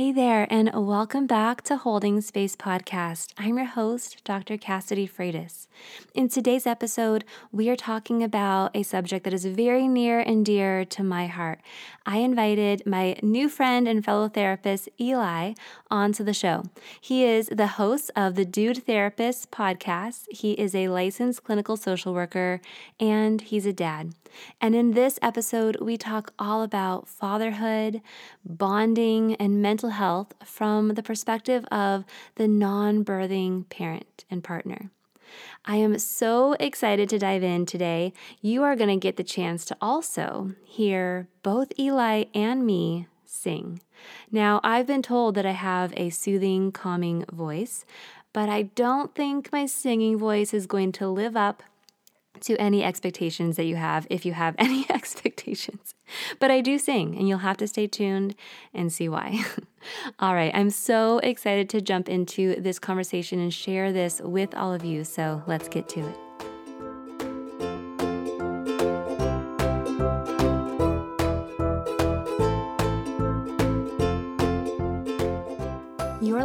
Hey 0.00 0.12
there, 0.12 0.46
and 0.48 0.70
welcome 0.72 1.26
back 1.26 1.60
to 1.64 1.76
Holding 1.76 2.22
Space 2.22 2.56
Podcast. 2.56 3.34
I'm 3.36 3.58
your 3.58 3.66
host, 3.66 4.24
Dr. 4.24 4.56
Cassidy 4.56 5.06
Freitas. 5.06 5.66
In 6.14 6.26
today's 6.26 6.66
episode, 6.66 7.22
we 7.52 7.68
are 7.68 7.76
talking 7.76 8.22
about 8.22 8.70
a 8.74 8.82
subject 8.82 9.24
that 9.24 9.34
is 9.34 9.44
very 9.44 9.86
near 9.86 10.18
and 10.18 10.42
dear 10.46 10.86
to 10.86 11.02
my 11.02 11.26
heart. 11.26 11.60
I 12.06 12.16
invited 12.16 12.86
my 12.86 13.16
new 13.22 13.50
friend 13.50 13.86
and 13.86 14.02
fellow 14.02 14.30
therapist, 14.30 14.88
Eli, 14.98 15.52
onto 15.90 16.24
the 16.24 16.32
show. 16.32 16.64
He 16.98 17.24
is 17.24 17.50
the 17.52 17.66
host 17.66 18.10
of 18.16 18.36
the 18.36 18.46
Dude 18.46 18.86
Therapist 18.86 19.50
podcast. 19.50 20.24
He 20.30 20.52
is 20.52 20.74
a 20.74 20.88
licensed 20.88 21.44
clinical 21.44 21.76
social 21.76 22.14
worker, 22.14 22.62
and 22.98 23.42
he's 23.42 23.66
a 23.66 23.72
dad. 23.74 24.14
And 24.60 24.74
in 24.74 24.92
this 24.92 25.18
episode, 25.22 25.80
we 25.80 25.96
talk 25.96 26.32
all 26.38 26.62
about 26.62 27.08
fatherhood, 27.08 28.00
bonding, 28.44 29.34
and 29.36 29.60
mental 29.60 29.89
health 29.90 30.34
from 30.44 30.94
the 30.94 31.02
perspective 31.02 31.64
of 31.70 32.04
the 32.36 32.48
non 32.48 33.04
birthing 33.04 33.68
parent 33.68 34.24
and 34.30 34.42
partner. 34.42 34.90
I 35.64 35.76
am 35.76 35.98
so 35.98 36.54
excited 36.58 37.08
to 37.10 37.18
dive 37.18 37.42
in 37.42 37.66
today. 37.66 38.12
You 38.40 38.62
are 38.62 38.76
going 38.76 38.90
to 38.90 38.96
get 38.96 39.16
the 39.16 39.24
chance 39.24 39.64
to 39.66 39.76
also 39.80 40.54
hear 40.64 41.28
both 41.42 41.78
Eli 41.78 42.24
and 42.34 42.66
me 42.66 43.06
sing. 43.24 43.80
Now, 44.30 44.60
I've 44.64 44.86
been 44.86 45.02
told 45.02 45.34
that 45.36 45.46
I 45.46 45.52
have 45.52 45.92
a 45.96 46.10
soothing, 46.10 46.72
calming 46.72 47.24
voice, 47.30 47.84
but 48.32 48.48
I 48.48 48.62
don't 48.62 49.14
think 49.14 49.52
my 49.52 49.66
singing 49.66 50.18
voice 50.18 50.54
is 50.54 50.66
going 50.66 50.92
to 50.92 51.08
live 51.08 51.36
up 51.36 51.62
to 52.40 52.56
any 52.56 52.82
expectations 52.82 53.56
that 53.56 53.64
you 53.64 53.76
have, 53.76 54.06
if 54.10 54.24
you 54.24 54.32
have 54.32 54.54
any 54.58 54.86
expectations. 54.90 55.94
But 56.38 56.50
I 56.50 56.60
do 56.60 56.78
sing, 56.78 57.16
and 57.16 57.28
you'll 57.28 57.38
have 57.38 57.56
to 57.58 57.68
stay 57.68 57.86
tuned 57.86 58.34
and 58.74 58.92
see 58.92 59.08
why. 59.08 59.44
all 60.18 60.34
right, 60.34 60.54
I'm 60.54 60.70
so 60.70 61.18
excited 61.18 61.68
to 61.70 61.80
jump 61.80 62.08
into 62.08 62.60
this 62.60 62.78
conversation 62.78 63.40
and 63.40 63.52
share 63.52 63.92
this 63.92 64.20
with 64.22 64.54
all 64.54 64.72
of 64.72 64.84
you. 64.84 65.04
So 65.04 65.42
let's 65.46 65.68
get 65.68 65.88
to 65.90 66.00
it. 66.00 66.29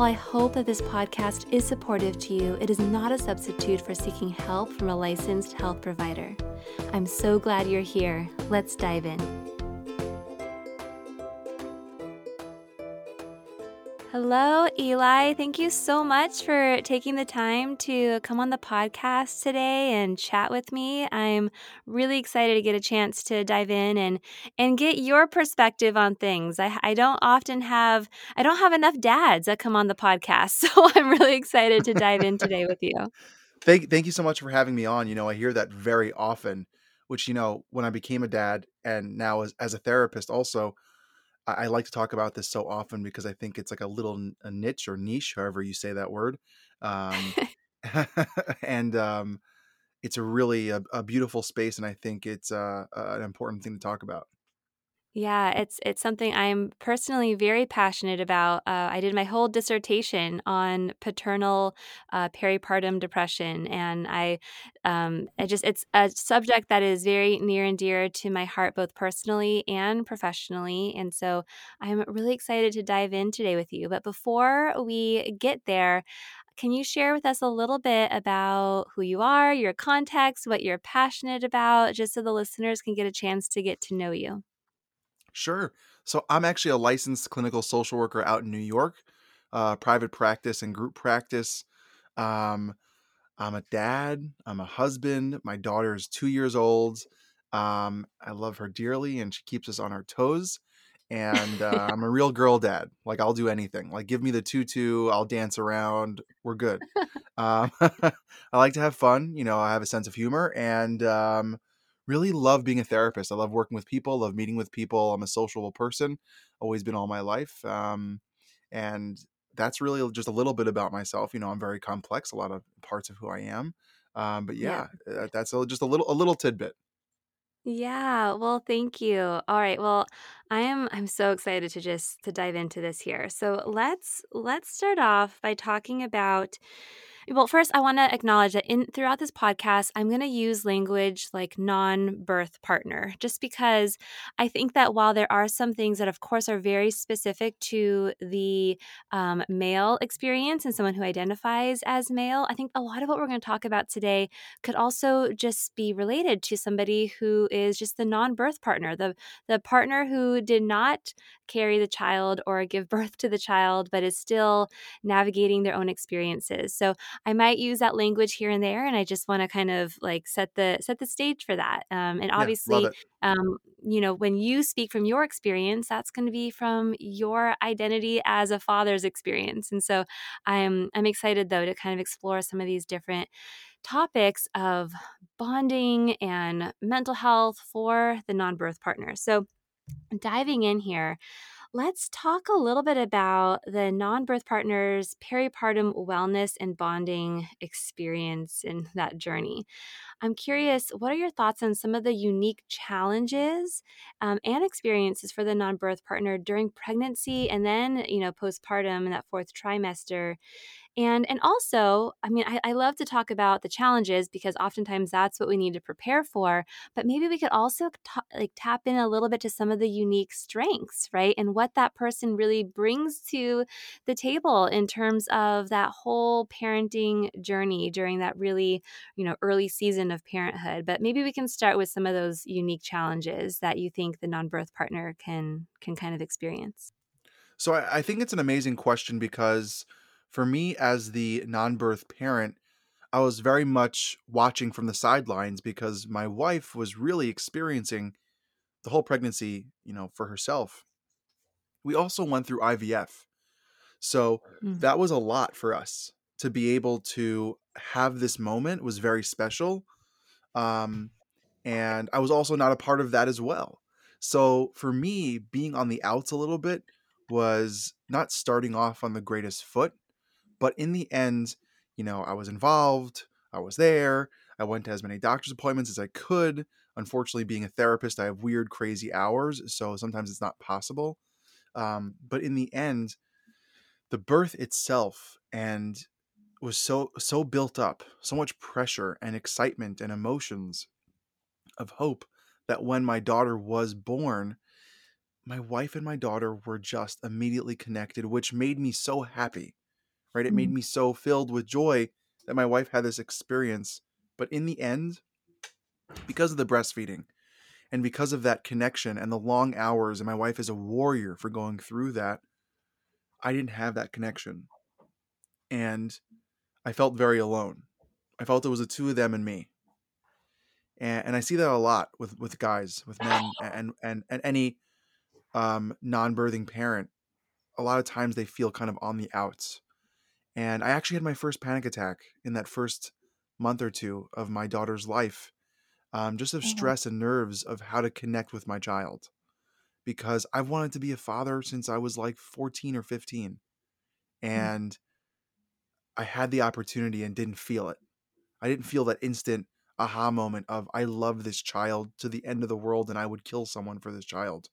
While 0.00 0.08
I 0.08 0.12
hope 0.12 0.54
that 0.54 0.64
this 0.64 0.80
podcast 0.80 1.52
is 1.52 1.62
supportive 1.62 2.18
to 2.20 2.32
you, 2.32 2.56
it 2.58 2.70
is 2.70 2.78
not 2.78 3.12
a 3.12 3.18
substitute 3.18 3.82
for 3.82 3.94
seeking 3.94 4.30
help 4.30 4.72
from 4.72 4.88
a 4.88 4.96
licensed 4.96 5.52
health 5.52 5.82
provider. 5.82 6.34
I'm 6.94 7.04
so 7.04 7.38
glad 7.38 7.66
you're 7.66 7.82
here. 7.82 8.26
Let's 8.48 8.74
dive 8.76 9.04
in. 9.04 9.39
Hello, 14.12 14.66
Eli. 14.76 15.34
Thank 15.34 15.56
you 15.60 15.70
so 15.70 16.02
much 16.02 16.42
for 16.42 16.80
taking 16.82 17.14
the 17.14 17.24
time 17.24 17.76
to 17.76 18.18
come 18.24 18.40
on 18.40 18.50
the 18.50 18.58
podcast 18.58 19.44
today 19.44 19.92
and 19.92 20.18
chat 20.18 20.50
with 20.50 20.72
me. 20.72 21.06
I'm 21.12 21.52
really 21.86 22.18
excited 22.18 22.54
to 22.54 22.62
get 22.62 22.74
a 22.74 22.80
chance 22.80 23.22
to 23.24 23.44
dive 23.44 23.70
in 23.70 23.96
and 23.96 24.18
and 24.58 24.76
get 24.76 24.98
your 24.98 25.28
perspective 25.28 25.96
on 25.96 26.16
things. 26.16 26.58
I, 26.58 26.76
I 26.82 26.92
don't 26.92 27.20
often 27.22 27.60
have 27.60 28.10
I 28.36 28.42
don't 28.42 28.58
have 28.58 28.72
enough 28.72 28.98
dads 28.98 29.46
that 29.46 29.60
come 29.60 29.76
on 29.76 29.86
the 29.86 29.94
podcast, 29.94 30.50
so 30.74 30.90
I'm 30.96 31.10
really 31.10 31.36
excited 31.36 31.84
to 31.84 31.94
dive 31.94 32.22
in 32.22 32.36
today 32.36 32.66
with 32.66 32.78
you. 32.80 32.96
Thank 33.60 33.90
thank 33.90 34.06
you 34.06 34.12
so 34.12 34.24
much 34.24 34.40
for 34.40 34.50
having 34.50 34.74
me 34.74 34.86
on. 34.86 35.06
You 35.06 35.14
know, 35.14 35.28
I 35.28 35.34
hear 35.34 35.52
that 35.52 35.70
very 35.70 36.12
often, 36.14 36.66
which 37.06 37.28
you 37.28 37.34
know, 37.34 37.64
when 37.70 37.84
I 37.84 37.90
became 37.90 38.24
a 38.24 38.28
dad 38.28 38.66
and 38.84 39.16
now 39.16 39.42
as 39.42 39.54
as 39.60 39.72
a 39.72 39.78
therapist 39.78 40.30
also 40.30 40.74
I, 41.46 41.52
I 41.52 41.66
like 41.66 41.84
to 41.86 41.90
talk 41.90 42.12
about 42.12 42.34
this 42.34 42.48
so 42.48 42.68
often 42.68 43.02
because 43.02 43.26
I 43.26 43.32
think 43.32 43.58
it's 43.58 43.70
like 43.70 43.80
a 43.80 43.86
little 43.86 44.30
a 44.42 44.50
niche 44.50 44.88
or 44.88 44.96
niche, 44.96 45.34
however 45.36 45.62
you 45.62 45.74
say 45.74 45.92
that 45.92 46.10
word. 46.10 46.38
Um, 46.82 47.34
and 48.62 48.94
um, 48.96 49.40
it's 50.02 50.16
a 50.16 50.22
really 50.22 50.70
a, 50.70 50.82
a, 50.92 51.02
beautiful 51.02 51.42
space, 51.42 51.78
and 51.78 51.86
I 51.86 51.96
think 52.02 52.26
it's 52.26 52.52
uh, 52.52 52.84
an 52.94 53.22
important 53.22 53.62
thing 53.62 53.74
to 53.74 53.78
talk 53.78 54.02
about. 54.02 54.28
Yeah, 55.12 55.50
it's 55.58 55.80
it's 55.84 56.00
something 56.00 56.32
I'm 56.32 56.70
personally 56.78 57.34
very 57.34 57.66
passionate 57.66 58.20
about. 58.20 58.58
Uh, 58.64 58.88
I 58.92 59.00
did 59.00 59.12
my 59.12 59.24
whole 59.24 59.48
dissertation 59.48 60.40
on 60.46 60.92
paternal 61.00 61.74
uh, 62.12 62.28
peripartum 62.28 63.00
depression, 63.00 63.66
and 63.66 64.06
I, 64.08 64.38
um, 64.84 65.26
I 65.36 65.46
just 65.46 65.64
it's 65.64 65.84
a 65.94 66.10
subject 66.10 66.68
that 66.68 66.84
is 66.84 67.02
very 67.02 67.40
near 67.40 67.64
and 67.64 67.76
dear 67.76 68.08
to 68.08 68.30
my 68.30 68.44
heart, 68.44 68.76
both 68.76 68.94
personally 68.94 69.64
and 69.66 70.06
professionally. 70.06 70.94
And 70.96 71.12
so 71.12 71.42
I'm 71.80 72.04
really 72.06 72.32
excited 72.32 72.72
to 72.74 72.82
dive 72.84 73.12
in 73.12 73.32
today 73.32 73.56
with 73.56 73.72
you. 73.72 73.88
But 73.88 74.04
before 74.04 74.74
we 74.80 75.32
get 75.40 75.62
there, 75.66 76.04
can 76.58 76.72
you 76.72 76.84
share 76.84 77.14
with 77.14 77.24
us 77.28 77.42
a 77.42 77.48
little 77.48 77.78
bit 77.78 78.10
about 78.12 78.88
who 78.96 79.02
you 79.02 79.22
are, 79.22 79.54
your 79.54 79.72
context, 79.74 80.48
what 80.48 80.64
you're 80.64 80.78
passionate 80.80 81.44
about, 81.44 81.94
just 81.94 82.14
so 82.14 82.22
the 82.22 82.34
listeners 82.34 82.82
can 82.82 82.96
get 82.96 83.06
a 83.06 83.12
chance 83.12 83.48
to 83.50 83.62
get 83.62 83.80
to 83.82 83.94
know 83.96 84.10
you? 84.12 84.42
Sure. 85.32 85.72
So 86.04 86.24
I'm 86.28 86.44
actually 86.44 86.72
a 86.72 86.76
licensed 86.76 87.30
clinical 87.30 87.62
social 87.62 87.98
worker 87.98 88.24
out 88.24 88.42
in 88.42 88.50
New 88.50 88.58
York, 88.58 88.96
uh, 89.52 89.76
private 89.76 90.10
practice 90.12 90.62
and 90.62 90.74
group 90.74 90.94
practice. 90.94 91.64
Um, 92.16 92.74
I'm 93.38 93.54
a 93.54 93.62
dad. 93.70 94.32
I'm 94.46 94.60
a 94.60 94.64
husband. 94.64 95.40
My 95.44 95.56
daughter 95.56 95.94
is 95.94 96.08
two 96.08 96.28
years 96.28 96.56
old. 96.56 97.00
Um, 97.52 98.06
I 98.22 98.32
love 98.32 98.58
her 98.58 98.68
dearly, 98.68 99.20
and 99.20 99.34
she 99.34 99.42
keeps 99.44 99.68
us 99.68 99.78
on 99.78 99.92
our 99.92 100.02
toes. 100.04 100.60
And 101.10 101.62
uh, 101.62 101.90
I'm 101.92 102.02
a 102.02 102.10
real 102.10 102.32
girl 102.32 102.58
dad. 102.58 102.90
Like 103.04 103.20
I'll 103.20 103.34
do 103.34 103.48
anything. 103.48 103.90
Like 103.90 104.06
give 104.06 104.22
me 104.22 104.30
the 104.30 104.42
tutu. 104.42 105.08
I'll 105.08 105.24
dance 105.24 105.58
around. 105.58 106.22
We're 106.44 106.54
good. 106.56 106.84
Um, 107.38 107.70
I 107.80 108.12
like 108.58 108.74
to 108.74 108.80
have 108.80 108.94
fun. 108.94 109.34
You 109.34 109.44
know, 109.44 109.58
I 109.58 109.72
have 109.72 109.82
a 109.82 109.86
sense 109.86 110.06
of 110.06 110.14
humor, 110.14 110.52
and 110.54 111.02
um, 111.02 111.58
really 112.10 112.32
love 112.32 112.64
being 112.64 112.80
a 112.80 112.84
therapist. 112.84 113.32
I 113.32 113.36
love 113.36 113.52
working 113.52 113.74
with 113.76 113.86
people, 113.86 114.18
love 114.18 114.34
meeting 114.34 114.56
with 114.56 114.72
people. 114.72 115.14
I'm 115.14 115.22
a 115.22 115.26
sociable 115.28 115.72
person, 115.72 116.18
always 116.60 116.82
been 116.82 116.94
all 116.96 117.06
my 117.06 117.20
life. 117.20 117.64
Um, 117.64 118.20
and 118.72 119.18
that's 119.54 119.80
really 119.80 120.10
just 120.12 120.28
a 120.28 120.32
little 120.32 120.54
bit 120.54 120.68
about 120.68 120.92
myself. 120.92 121.34
You 121.34 121.40
know, 121.40 121.50
I'm 121.50 121.60
very 121.60 121.80
complex, 121.80 122.32
a 122.32 122.36
lot 122.36 122.52
of 122.52 122.64
parts 122.82 123.10
of 123.10 123.16
who 123.18 123.28
I 123.28 123.40
am. 123.40 123.74
Um, 124.14 124.46
but 124.46 124.56
yeah, 124.56 124.86
yeah. 125.06 125.26
that's 125.32 125.52
a, 125.52 125.66
just 125.66 125.82
a 125.82 125.86
little 125.86 126.10
a 126.10 126.14
little 126.14 126.34
tidbit. 126.34 126.74
Yeah, 127.64 128.32
well, 128.34 128.60
thank 128.60 129.00
you. 129.02 129.20
All 129.20 129.60
right. 129.60 129.78
Well, 129.80 130.06
I 130.50 130.60
am 130.60 130.88
I'm 130.92 131.06
so 131.06 131.30
excited 131.32 131.70
to 131.72 131.80
just 131.80 132.22
to 132.24 132.32
dive 132.32 132.54
into 132.54 132.80
this 132.80 133.00
here. 133.00 133.28
So, 133.28 133.62
let's 133.66 134.22
let's 134.32 134.70
start 134.74 134.98
off 134.98 135.40
by 135.42 135.52
talking 135.54 136.02
about 136.02 136.58
well, 137.28 137.46
first, 137.46 137.70
I 137.74 137.80
want 137.80 137.98
to 137.98 138.12
acknowledge 138.12 138.54
that 138.54 138.66
in 138.66 138.86
throughout 138.86 139.18
this 139.18 139.30
podcast, 139.30 139.90
I'm 139.94 140.08
going 140.08 140.20
to 140.20 140.26
use 140.26 140.64
language 140.64 141.28
like 141.32 141.58
non-birth 141.58 142.60
partner, 142.62 143.14
just 143.20 143.40
because 143.40 143.98
I 144.38 144.48
think 144.48 144.72
that 144.74 144.94
while 144.94 145.14
there 145.14 145.30
are 145.30 145.46
some 145.48 145.72
things 145.74 145.98
that, 145.98 146.08
of 146.08 146.20
course, 146.20 146.48
are 146.48 146.58
very 146.58 146.90
specific 146.90 147.58
to 147.60 148.12
the 148.20 148.78
um, 149.12 149.44
male 149.48 149.98
experience 150.00 150.64
and 150.64 150.74
someone 150.74 150.94
who 150.94 151.02
identifies 151.02 151.80
as 151.86 152.10
male, 152.10 152.46
I 152.48 152.54
think 152.54 152.70
a 152.74 152.80
lot 152.80 153.02
of 153.02 153.08
what 153.08 153.18
we're 153.18 153.26
going 153.28 153.40
to 153.40 153.44
talk 153.46 153.64
about 153.64 153.88
today 153.88 154.30
could 154.62 154.74
also 154.74 155.32
just 155.32 155.74
be 155.76 155.92
related 155.92 156.42
to 156.44 156.56
somebody 156.56 157.08
who 157.20 157.48
is 157.50 157.78
just 157.78 157.96
the 157.96 158.04
non-birth 158.04 158.60
partner, 158.60 158.96
the 158.96 159.14
the 159.46 159.58
partner 159.58 160.06
who 160.06 160.40
did 160.40 160.62
not 160.62 161.12
carry 161.50 161.78
the 161.78 161.88
child 161.88 162.40
or 162.46 162.64
give 162.64 162.88
birth 162.88 163.16
to 163.18 163.28
the 163.28 163.38
child, 163.38 163.90
but 163.92 164.02
is 164.04 164.18
still 164.18 164.68
navigating 165.02 165.62
their 165.64 165.74
own 165.74 165.88
experiences. 165.90 166.74
So 166.74 166.94
I 167.26 167.34
might 167.34 167.58
use 167.58 167.80
that 167.80 167.96
language 167.96 168.34
here 168.34 168.50
and 168.50 168.62
there, 168.62 168.86
and 168.86 168.96
I 168.96 169.04
just 169.04 169.28
want 169.28 169.42
to 169.42 169.48
kind 169.48 169.70
of 169.70 169.96
like 170.00 170.28
set 170.28 170.54
the 170.54 170.78
set 170.80 170.98
the 170.98 171.06
stage 171.06 171.44
for 171.46 171.56
that. 171.56 171.84
Um, 171.90 172.20
and 172.22 172.30
obviously, 172.32 172.90
yeah, 173.22 173.30
um, 173.30 173.58
you 173.82 174.00
know, 174.00 174.14
when 174.14 174.36
you 174.36 174.62
speak 174.62 174.92
from 174.92 175.04
your 175.06 175.24
experience, 175.24 175.88
that's 175.88 176.10
going 176.10 176.26
to 176.26 176.32
be 176.32 176.50
from 176.50 176.94
your 177.00 177.54
identity 177.62 178.20
as 178.24 178.50
a 178.50 178.60
father's 178.60 179.04
experience. 179.04 179.72
And 179.72 179.82
so 179.82 180.04
I'm 180.46 180.90
I'm 180.94 181.06
excited 181.06 181.50
though 181.50 181.64
to 181.66 181.74
kind 181.74 181.94
of 181.94 182.00
explore 182.00 182.42
some 182.42 182.60
of 182.60 182.66
these 182.66 182.86
different 182.86 183.28
topics 183.84 184.48
of 184.54 184.92
bonding 185.38 186.16
and 186.16 186.74
mental 186.82 187.14
health 187.14 187.58
for 187.58 188.20
the 188.26 188.34
non-birth 188.34 188.80
partner. 188.80 189.16
So 189.16 189.46
diving 190.18 190.62
in 190.62 190.80
here 190.80 191.18
let's 191.74 192.08
talk 192.10 192.48
a 192.48 192.58
little 192.58 192.82
bit 192.82 192.96
about 192.98 193.60
the 193.66 193.92
non 193.92 194.24
birth 194.24 194.46
partner's 194.46 195.16
peripartum 195.22 195.94
wellness 195.94 196.54
and 196.60 196.76
bonding 196.76 197.48
experience 197.60 198.62
in 198.64 198.88
that 198.94 199.18
journey. 199.18 199.66
I'm 200.22 200.34
curious, 200.34 200.90
what 200.90 201.12
are 201.12 201.16
your 201.16 201.30
thoughts 201.30 201.62
on 201.62 201.74
some 201.74 201.94
of 201.94 202.04
the 202.04 202.14
unique 202.14 202.64
challenges 202.68 203.82
um, 204.20 204.38
and 204.44 204.64
experiences 204.64 205.32
for 205.32 205.44
the 205.44 205.54
non 205.54 205.76
birth 205.76 206.04
partner 206.04 206.38
during 206.38 206.70
pregnancy 206.70 207.50
and 207.50 207.66
then, 207.66 207.98
you 208.08 208.20
know, 208.20 208.32
postpartum 208.32 209.06
in 209.06 209.10
that 209.12 209.26
fourth 209.30 209.52
trimester? 209.54 210.36
And 210.96 211.28
and 211.30 211.38
also, 211.40 212.12
I 212.22 212.30
mean, 212.30 212.44
I, 212.46 212.60
I 212.64 212.72
love 212.72 212.96
to 212.96 213.04
talk 213.04 213.30
about 213.30 213.62
the 213.62 213.68
challenges 213.68 214.28
because 214.28 214.56
oftentimes 214.58 215.10
that's 215.10 215.38
what 215.38 215.48
we 215.48 215.56
need 215.56 215.74
to 215.74 215.80
prepare 215.80 216.24
for. 216.24 216.64
But 216.96 217.06
maybe 217.06 217.28
we 217.28 217.38
could 217.38 217.50
also 217.50 217.90
ta- 218.04 218.22
like 218.36 218.52
tap 218.56 218.82
in 218.86 218.96
a 218.96 219.08
little 219.08 219.28
bit 219.28 219.40
to 219.42 219.50
some 219.50 219.70
of 219.70 219.78
the 219.78 219.88
unique 219.88 220.32
strengths, 220.32 221.08
right? 221.12 221.34
And 221.38 221.54
what 221.54 221.74
that 221.74 221.94
person 221.94 222.36
really 222.36 222.64
brings 222.64 223.20
to 223.30 223.64
the 224.06 224.16
table 224.16 224.66
in 224.66 224.88
terms 224.88 225.28
of 225.28 225.68
that 225.68 225.90
whole 225.90 226.46
parenting 226.48 227.30
journey 227.40 227.90
during 227.90 228.18
that 228.18 228.36
really, 228.36 228.82
you 229.14 229.24
know, 229.24 229.36
early 229.42 229.68
season 229.68 230.10
of 230.10 230.24
parenthood. 230.24 230.86
But 230.86 231.00
maybe 231.00 231.22
we 231.22 231.32
can 231.32 231.46
start 231.46 231.78
with 231.78 231.88
some 231.88 232.04
of 232.06 232.14
those 232.14 232.42
unique 232.46 232.82
challenges 232.82 233.60
that 233.60 233.78
you 233.78 233.90
think 233.90 234.18
the 234.18 234.26
non-birth 234.26 234.74
partner 234.74 235.14
can 235.18 235.66
can 235.80 235.94
kind 235.94 236.14
of 236.16 236.20
experience. 236.20 236.92
So 237.56 237.74
I, 237.74 237.98
I 237.98 238.02
think 238.02 238.22
it's 238.22 238.32
an 238.32 238.38
amazing 238.38 238.76
question 238.76 239.18
because 239.18 239.84
for 240.30 240.46
me 240.46 240.76
as 240.76 241.12
the 241.12 241.44
non-birth 241.46 242.08
parent, 242.08 242.56
I 243.12 243.20
was 243.20 243.40
very 243.40 243.64
much 243.64 244.18
watching 244.28 244.72
from 244.72 244.86
the 244.86 244.94
sidelines 244.94 245.60
because 245.60 246.06
my 246.08 246.26
wife 246.26 246.74
was 246.74 246.96
really 246.96 247.28
experiencing 247.28 248.14
the 248.84 248.90
whole 248.90 249.02
pregnancy, 249.02 249.66
you 249.84 249.92
know, 249.94 250.10
for 250.14 250.28
herself. 250.28 250.86
We 251.84 251.94
also 251.94 252.24
went 252.24 252.46
through 252.46 252.62
IVF. 252.62 253.26
So 253.98 254.42
Mm. 254.62 254.80
that 254.80 254.98
was 254.98 255.10
a 255.10 255.18
lot 255.18 255.56
for 255.56 255.74
us 255.74 256.12
to 256.38 256.50
be 256.50 256.70
able 256.74 257.00
to 257.00 257.58
have 257.92 258.20
this 258.20 258.38
moment 258.38 258.82
was 258.82 258.98
very 258.98 259.22
special. 259.22 259.84
Um, 260.54 261.12
and 261.64 262.10
I 262.12 262.18
was 262.20 262.30
also 262.30 262.56
not 262.56 262.72
a 262.72 262.76
part 262.76 263.00
of 263.00 263.10
that 263.12 263.28
as 263.28 263.40
well. 263.40 263.82
So 264.20 264.72
for 264.76 264.92
me, 264.92 265.38
being 265.38 265.74
on 265.74 265.88
the 265.88 266.02
outs 266.04 266.30
a 266.30 266.36
little 266.36 266.58
bit 266.58 266.84
was 267.30 267.94
not 268.08 268.32
starting 268.32 268.74
off 268.74 269.04
on 269.04 269.12
the 269.14 269.20
greatest 269.20 269.64
foot, 269.64 269.94
but 270.60 270.78
in 270.78 270.92
the 270.92 271.12
end, 271.12 271.56
you 271.96 272.04
know, 272.04 272.24
I 272.24 272.34
was 272.34 272.48
involved, 272.48 273.26
I 273.52 273.60
was 273.60 273.76
there, 273.76 274.30
I 274.60 274.64
went 274.64 274.86
to 274.86 274.92
as 274.92 275.02
many 275.04 275.18
doctor's 275.18 275.52
appointments 275.52 275.90
as 275.90 275.98
I 276.00 276.08
could. 276.08 276.66
Unfortunately, 276.96 277.44
being 277.44 277.64
a 277.64 277.68
therapist, 277.70 278.20
I 278.20 278.26
have 278.26 278.44
weird, 278.44 278.70
crazy 278.70 279.12
hours, 279.14 279.74
so 279.74 279.96
sometimes 279.96 280.30
it's 280.30 280.42
not 280.42 280.60
possible. 280.60 281.18
Um, 281.74 282.16
but 282.26 282.42
in 282.42 282.54
the 282.54 282.72
end, 282.74 283.16
the 284.10 284.18
birth 284.18 284.54
itself 284.56 285.38
and 285.52 286.06
was 286.62 286.78
so 286.78 287.12
so 287.18 287.44
built 287.44 287.78
up, 287.78 288.04
so 288.22 288.36
much 288.36 288.58
pressure 288.60 289.18
and 289.22 289.36
excitement 289.36 290.00
and 290.00 290.12
emotions 290.12 290.88
of 291.78 291.90
hope 291.92 292.24
that 292.68 292.84
when 292.84 293.04
my 293.04 293.20
daughter 293.20 293.56
was 293.58 293.94
born, 293.94 294.56
my 295.46 295.60
wife 295.60 295.96
and 295.96 296.04
my 296.04 296.16
daughter 296.16 296.54
were 296.54 296.78
just 296.78 297.24
immediately 297.24 297.76
connected, 297.76 298.26
which 298.26 298.52
made 298.52 298.78
me 298.78 298.92
so 298.92 299.22
happy, 299.22 299.76
right? 300.34 300.46
It 300.46 300.54
made 300.54 300.70
Mm. 300.70 300.74
me 300.74 300.80
so 300.82 301.12
filled 301.12 301.50
with 301.50 301.66
joy 301.66 302.10
that 302.46 302.54
my 302.54 302.66
wife 302.66 302.90
had 302.90 303.04
this 303.04 303.18
experience. 303.18 304.02
But 304.36 304.52
in 304.52 304.66
the 304.66 304.80
end, 304.80 305.20
because 306.26 306.50
of 306.52 306.56
the 306.56 306.66
breastfeeding 306.66 307.24
and 307.92 308.02
because 308.02 308.32
of 308.32 308.42
that 308.42 308.64
connection 308.64 309.18
and 309.18 309.30
the 309.32 309.38
long 309.38 309.74
hours, 309.74 310.20
and 310.20 310.26
my 310.26 310.34
wife 310.34 310.58
is 310.58 310.68
a 310.68 310.74
warrior 310.74 311.36
for 311.36 311.50
going 311.50 311.78
through 311.78 312.12
that, 312.12 312.40
I 313.42 313.52
didn't 313.52 313.70
have 313.70 313.94
that 313.94 314.12
connection. 314.12 314.68
And 315.70 316.18
I 316.84 316.92
felt 316.92 317.14
very 317.16 317.38
alone. 317.38 317.84
I 318.38 318.44
felt 318.44 318.64
it 318.64 318.70
was 318.70 318.80
the 318.80 318.86
two 318.86 319.10
of 319.10 319.16
them 319.16 319.34
and 319.34 319.44
me. 319.44 319.68
And, 320.98 321.26
and 321.28 321.36
I 321.36 321.40
see 321.40 321.56
that 321.56 321.68
a 321.68 321.76
lot 321.76 322.10
with, 322.18 322.38
with 322.38 322.58
guys, 322.58 323.04
with 323.06 323.22
men, 323.22 323.54
and, 323.60 323.92
and, 324.02 324.24
and 324.28 324.40
any 324.44 324.78
um, 325.54 325.96
non 326.02 326.36
birthing 326.36 326.70
parent. 326.70 327.10
A 327.78 327.82
lot 327.82 327.98
of 327.98 328.04
times 328.04 328.34
they 328.34 328.44
feel 328.44 328.70
kind 328.70 328.90
of 328.90 328.98
on 329.02 329.16
the 329.16 329.30
outs. 329.32 329.80
And 330.56 330.82
I 330.82 330.90
actually 330.90 331.16
had 331.16 331.22
my 331.22 331.34
first 331.34 331.60
panic 331.60 331.84
attack 331.84 332.18
in 332.44 332.52
that 332.54 332.68
first 332.68 333.12
month 333.58 333.82
or 333.82 333.90
two 333.90 334.28
of 334.34 334.50
my 334.50 334.66
daughter's 334.66 335.06
life, 335.06 335.52
um, 336.12 336.36
just 336.36 336.54
of 336.54 336.64
Oh, 336.64 336.66
stress 336.66 337.06
and 337.06 337.18
nerves 337.18 337.62
of 337.62 337.80
how 337.80 338.00
to 338.00 338.10
connect 338.10 338.52
with 338.52 338.66
my 338.66 338.78
child. 338.78 339.30
Because 340.04 340.46
I've 340.52 340.68
wanted 340.68 340.92
to 340.92 340.98
be 341.00 341.12
a 341.12 341.16
father 341.16 341.62
since 341.62 341.88
I 341.88 341.98
was 341.98 342.18
like 342.18 342.36
14 342.36 342.96
or 342.96 343.02
15. 343.02 343.60
Mm. 344.42 344.48
And 344.48 344.98
I 346.16 346.24
had 346.24 346.50
the 346.50 346.62
opportunity 346.62 347.22
and 347.22 347.34
didn't 347.34 347.58
feel 347.58 347.88
it. 347.88 347.98
I 348.60 348.68
didn't 348.68 348.84
feel 348.86 349.04
that 349.06 349.18
instant 349.22 349.66
aha 349.98 350.30
moment 350.30 350.66
of 350.68 350.88
I 350.94 351.04
love 351.04 351.44
this 351.44 351.60
child 351.62 352.10
to 352.18 352.28
the 352.28 352.44
end 352.44 352.62
of 352.62 352.68
the 352.68 352.76
world 352.76 353.10
and 353.10 353.18
I 353.18 353.26
would 353.26 353.44
kill 353.44 353.66
someone 353.66 353.98
for 354.00 354.12
this 354.12 354.24
child, 354.24 354.68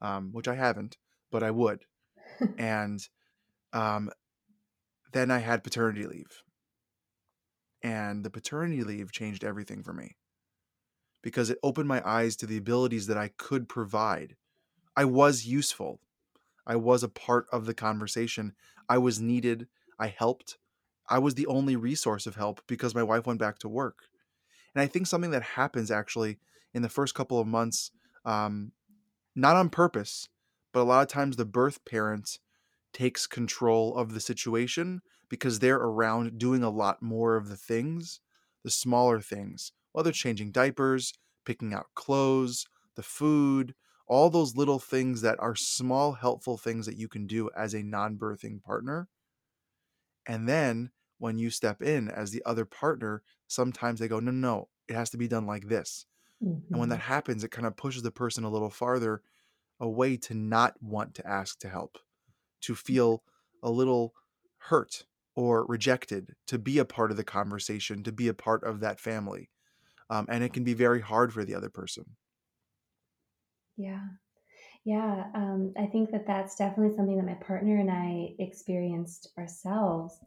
um, 0.00 0.32
which 0.32 0.48
I 0.48 0.54
haven't, 0.54 0.98
but 1.30 1.42
I 1.42 1.50
would. 1.50 1.84
And 2.58 3.00
um, 3.72 4.10
then 5.12 5.30
I 5.30 5.38
had 5.38 5.64
paternity 5.64 6.06
leave. 6.06 6.42
And 7.82 8.24
the 8.24 8.30
paternity 8.30 8.82
leave 8.82 9.12
changed 9.12 9.44
everything 9.44 9.82
for 9.82 9.92
me 9.92 10.16
because 11.22 11.50
it 11.50 11.58
opened 11.62 11.88
my 11.88 12.06
eyes 12.08 12.36
to 12.36 12.46
the 12.46 12.56
abilities 12.56 13.06
that 13.06 13.16
I 13.16 13.28
could 13.36 13.68
provide. 13.68 14.36
I 14.96 15.04
was 15.04 15.46
useful. 15.46 16.00
I 16.66 16.76
was 16.76 17.02
a 17.02 17.08
part 17.08 17.46
of 17.52 17.66
the 17.66 17.74
conversation. 17.74 18.54
I 18.88 18.98
was 18.98 19.20
needed. 19.20 19.68
I 19.98 20.08
helped. 20.08 20.58
I 21.08 21.18
was 21.18 21.34
the 21.34 21.46
only 21.46 21.76
resource 21.76 22.26
of 22.26 22.36
help 22.36 22.62
because 22.66 22.94
my 22.94 23.02
wife 23.02 23.26
went 23.26 23.40
back 23.40 23.58
to 23.60 23.68
work. 23.68 24.04
And 24.74 24.82
I 24.82 24.86
think 24.86 25.06
something 25.06 25.30
that 25.32 25.42
happens 25.42 25.90
actually 25.90 26.38
in 26.72 26.82
the 26.82 26.88
first 26.88 27.14
couple 27.14 27.38
of 27.38 27.46
months, 27.46 27.90
um, 28.24 28.72
not 29.34 29.56
on 29.56 29.68
purpose, 29.68 30.28
but 30.72 30.80
a 30.80 30.84
lot 30.84 31.02
of 31.02 31.08
times 31.08 31.36
the 31.36 31.44
birth 31.44 31.84
parent 31.84 32.38
takes 32.92 33.26
control 33.26 33.96
of 33.96 34.12
the 34.14 34.20
situation 34.20 35.02
because 35.28 35.58
they're 35.58 35.76
around 35.76 36.38
doing 36.38 36.62
a 36.62 36.70
lot 36.70 37.02
more 37.02 37.36
of 37.36 37.48
the 37.48 37.56
things, 37.56 38.20
the 38.64 38.70
smaller 38.70 39.20
things, 39.20 39.72
whether 39.92 40.10
it's 40.10 40.18
changing 40.18 40.52
diapers, 40.52 41.12
picking 41.44 41.72
out 41.74 41.86
clothes, 41.94 42.66
the 42.94 43.02
food, 43.02 43.74
all 44.06 44.30
those 44.30 44.56
little 44.56 44.78
things 44.78 45.22
that 45.22 45.38
are 45.40 45.54
small, 45.56 46.12
helpful 46.12 46.58
things 46.58 46.86
that 46.86 46.96
you 46.96 47.08
can 47.08 47.26
do 47.26 47.50
as 47.56 47.74
a 47.74 47.82
non 47.82 48.18
birthing 48.18 48.62
partner. 48.62 49.08
And 50.26 50.48
then 50.48 50.92
when 51.18 51.38
you 51.38 51.50
step 51.50 51.82
in 51.82 52.08
as 52.08 52.30
the 52.30 52.44
other 52.44 52.64
partner, 52.64 53.22
sometimes 53.46 54.00
they 54.00 54.08
go, 54.08 54.20
no, 54.20 54.30
no, 54.30 54.38
no, 54.56 54.68
it 54.88 54.94
has 54.94 55.10
to 55.10 55.16
be 55.18 55.28
done 55.28 55.46
like 55.46 55.68
this. 55.68 56.06
And 56.72 56.80
when 56.80 56.90
that 56.90 56.98
Mhm. 56.98 57.02
happens, 57.02 57.44
it 57.44 57.50
kind 57.52 57.66
of 57.66 57.76
pushes 57.76 58.02
the 58.02 58.12
person 58.12 58.44
a 58.44 58.50
little 58.50 58.70
farther 58.70 59.22
away 59.80 60.16
to 60.18 60.34
not 60.34 60.82
want 60.82 61.14
to 61.16 61.28
ask 61.28 61.58
to 61.60 61.70
help, 61.70 61.98
to 62.62 62.74
feel 62.74 63.22
a 63.62 63.70
little 63.70 64.14
hurt 64.58 65.04
or 65.34 65.64
rejected, 65.66 66.34
to 66.46 66.58
be 66.58 66.78
a 66.78 66.84
part 66.84 67.10
of 67.10 67.16
the 67.16 67.24
conversation, 67.24 68.02
to 68.02 68.12
be 68.12 68.28
a 68.28 68.34
part 68.34 68.64
of 68.64 68.80
that 68.80 69.00
family. 69.00 69.50
Um, 70.10 70.26
and 70.28 70.44
it 70.44 70.52
can 70.52 70.64
be 70.64 70.74
very 70.74 71.00
hard 71.00 71.32
for 71.32 71.44
the 71.44 71.54
other 71.54 71.70
person. 71.70 72.04
Yeah. 73.76 74.04
Yeah. 74.84 75.26
Um, 75.34 75.72
I 75.78 75.86
think 75.86 76.10
that 76.10 76.26
that's 76.26 76.56
definitely 76.56 76.96
something 76.96 77.16
that 77.16 77.26
my 77.26 77.34
partner 77.34 77.78
and 77.78 77.90
I 77.90 78.34
experienced 78.38 79.32
ourselves. 79.38 80.18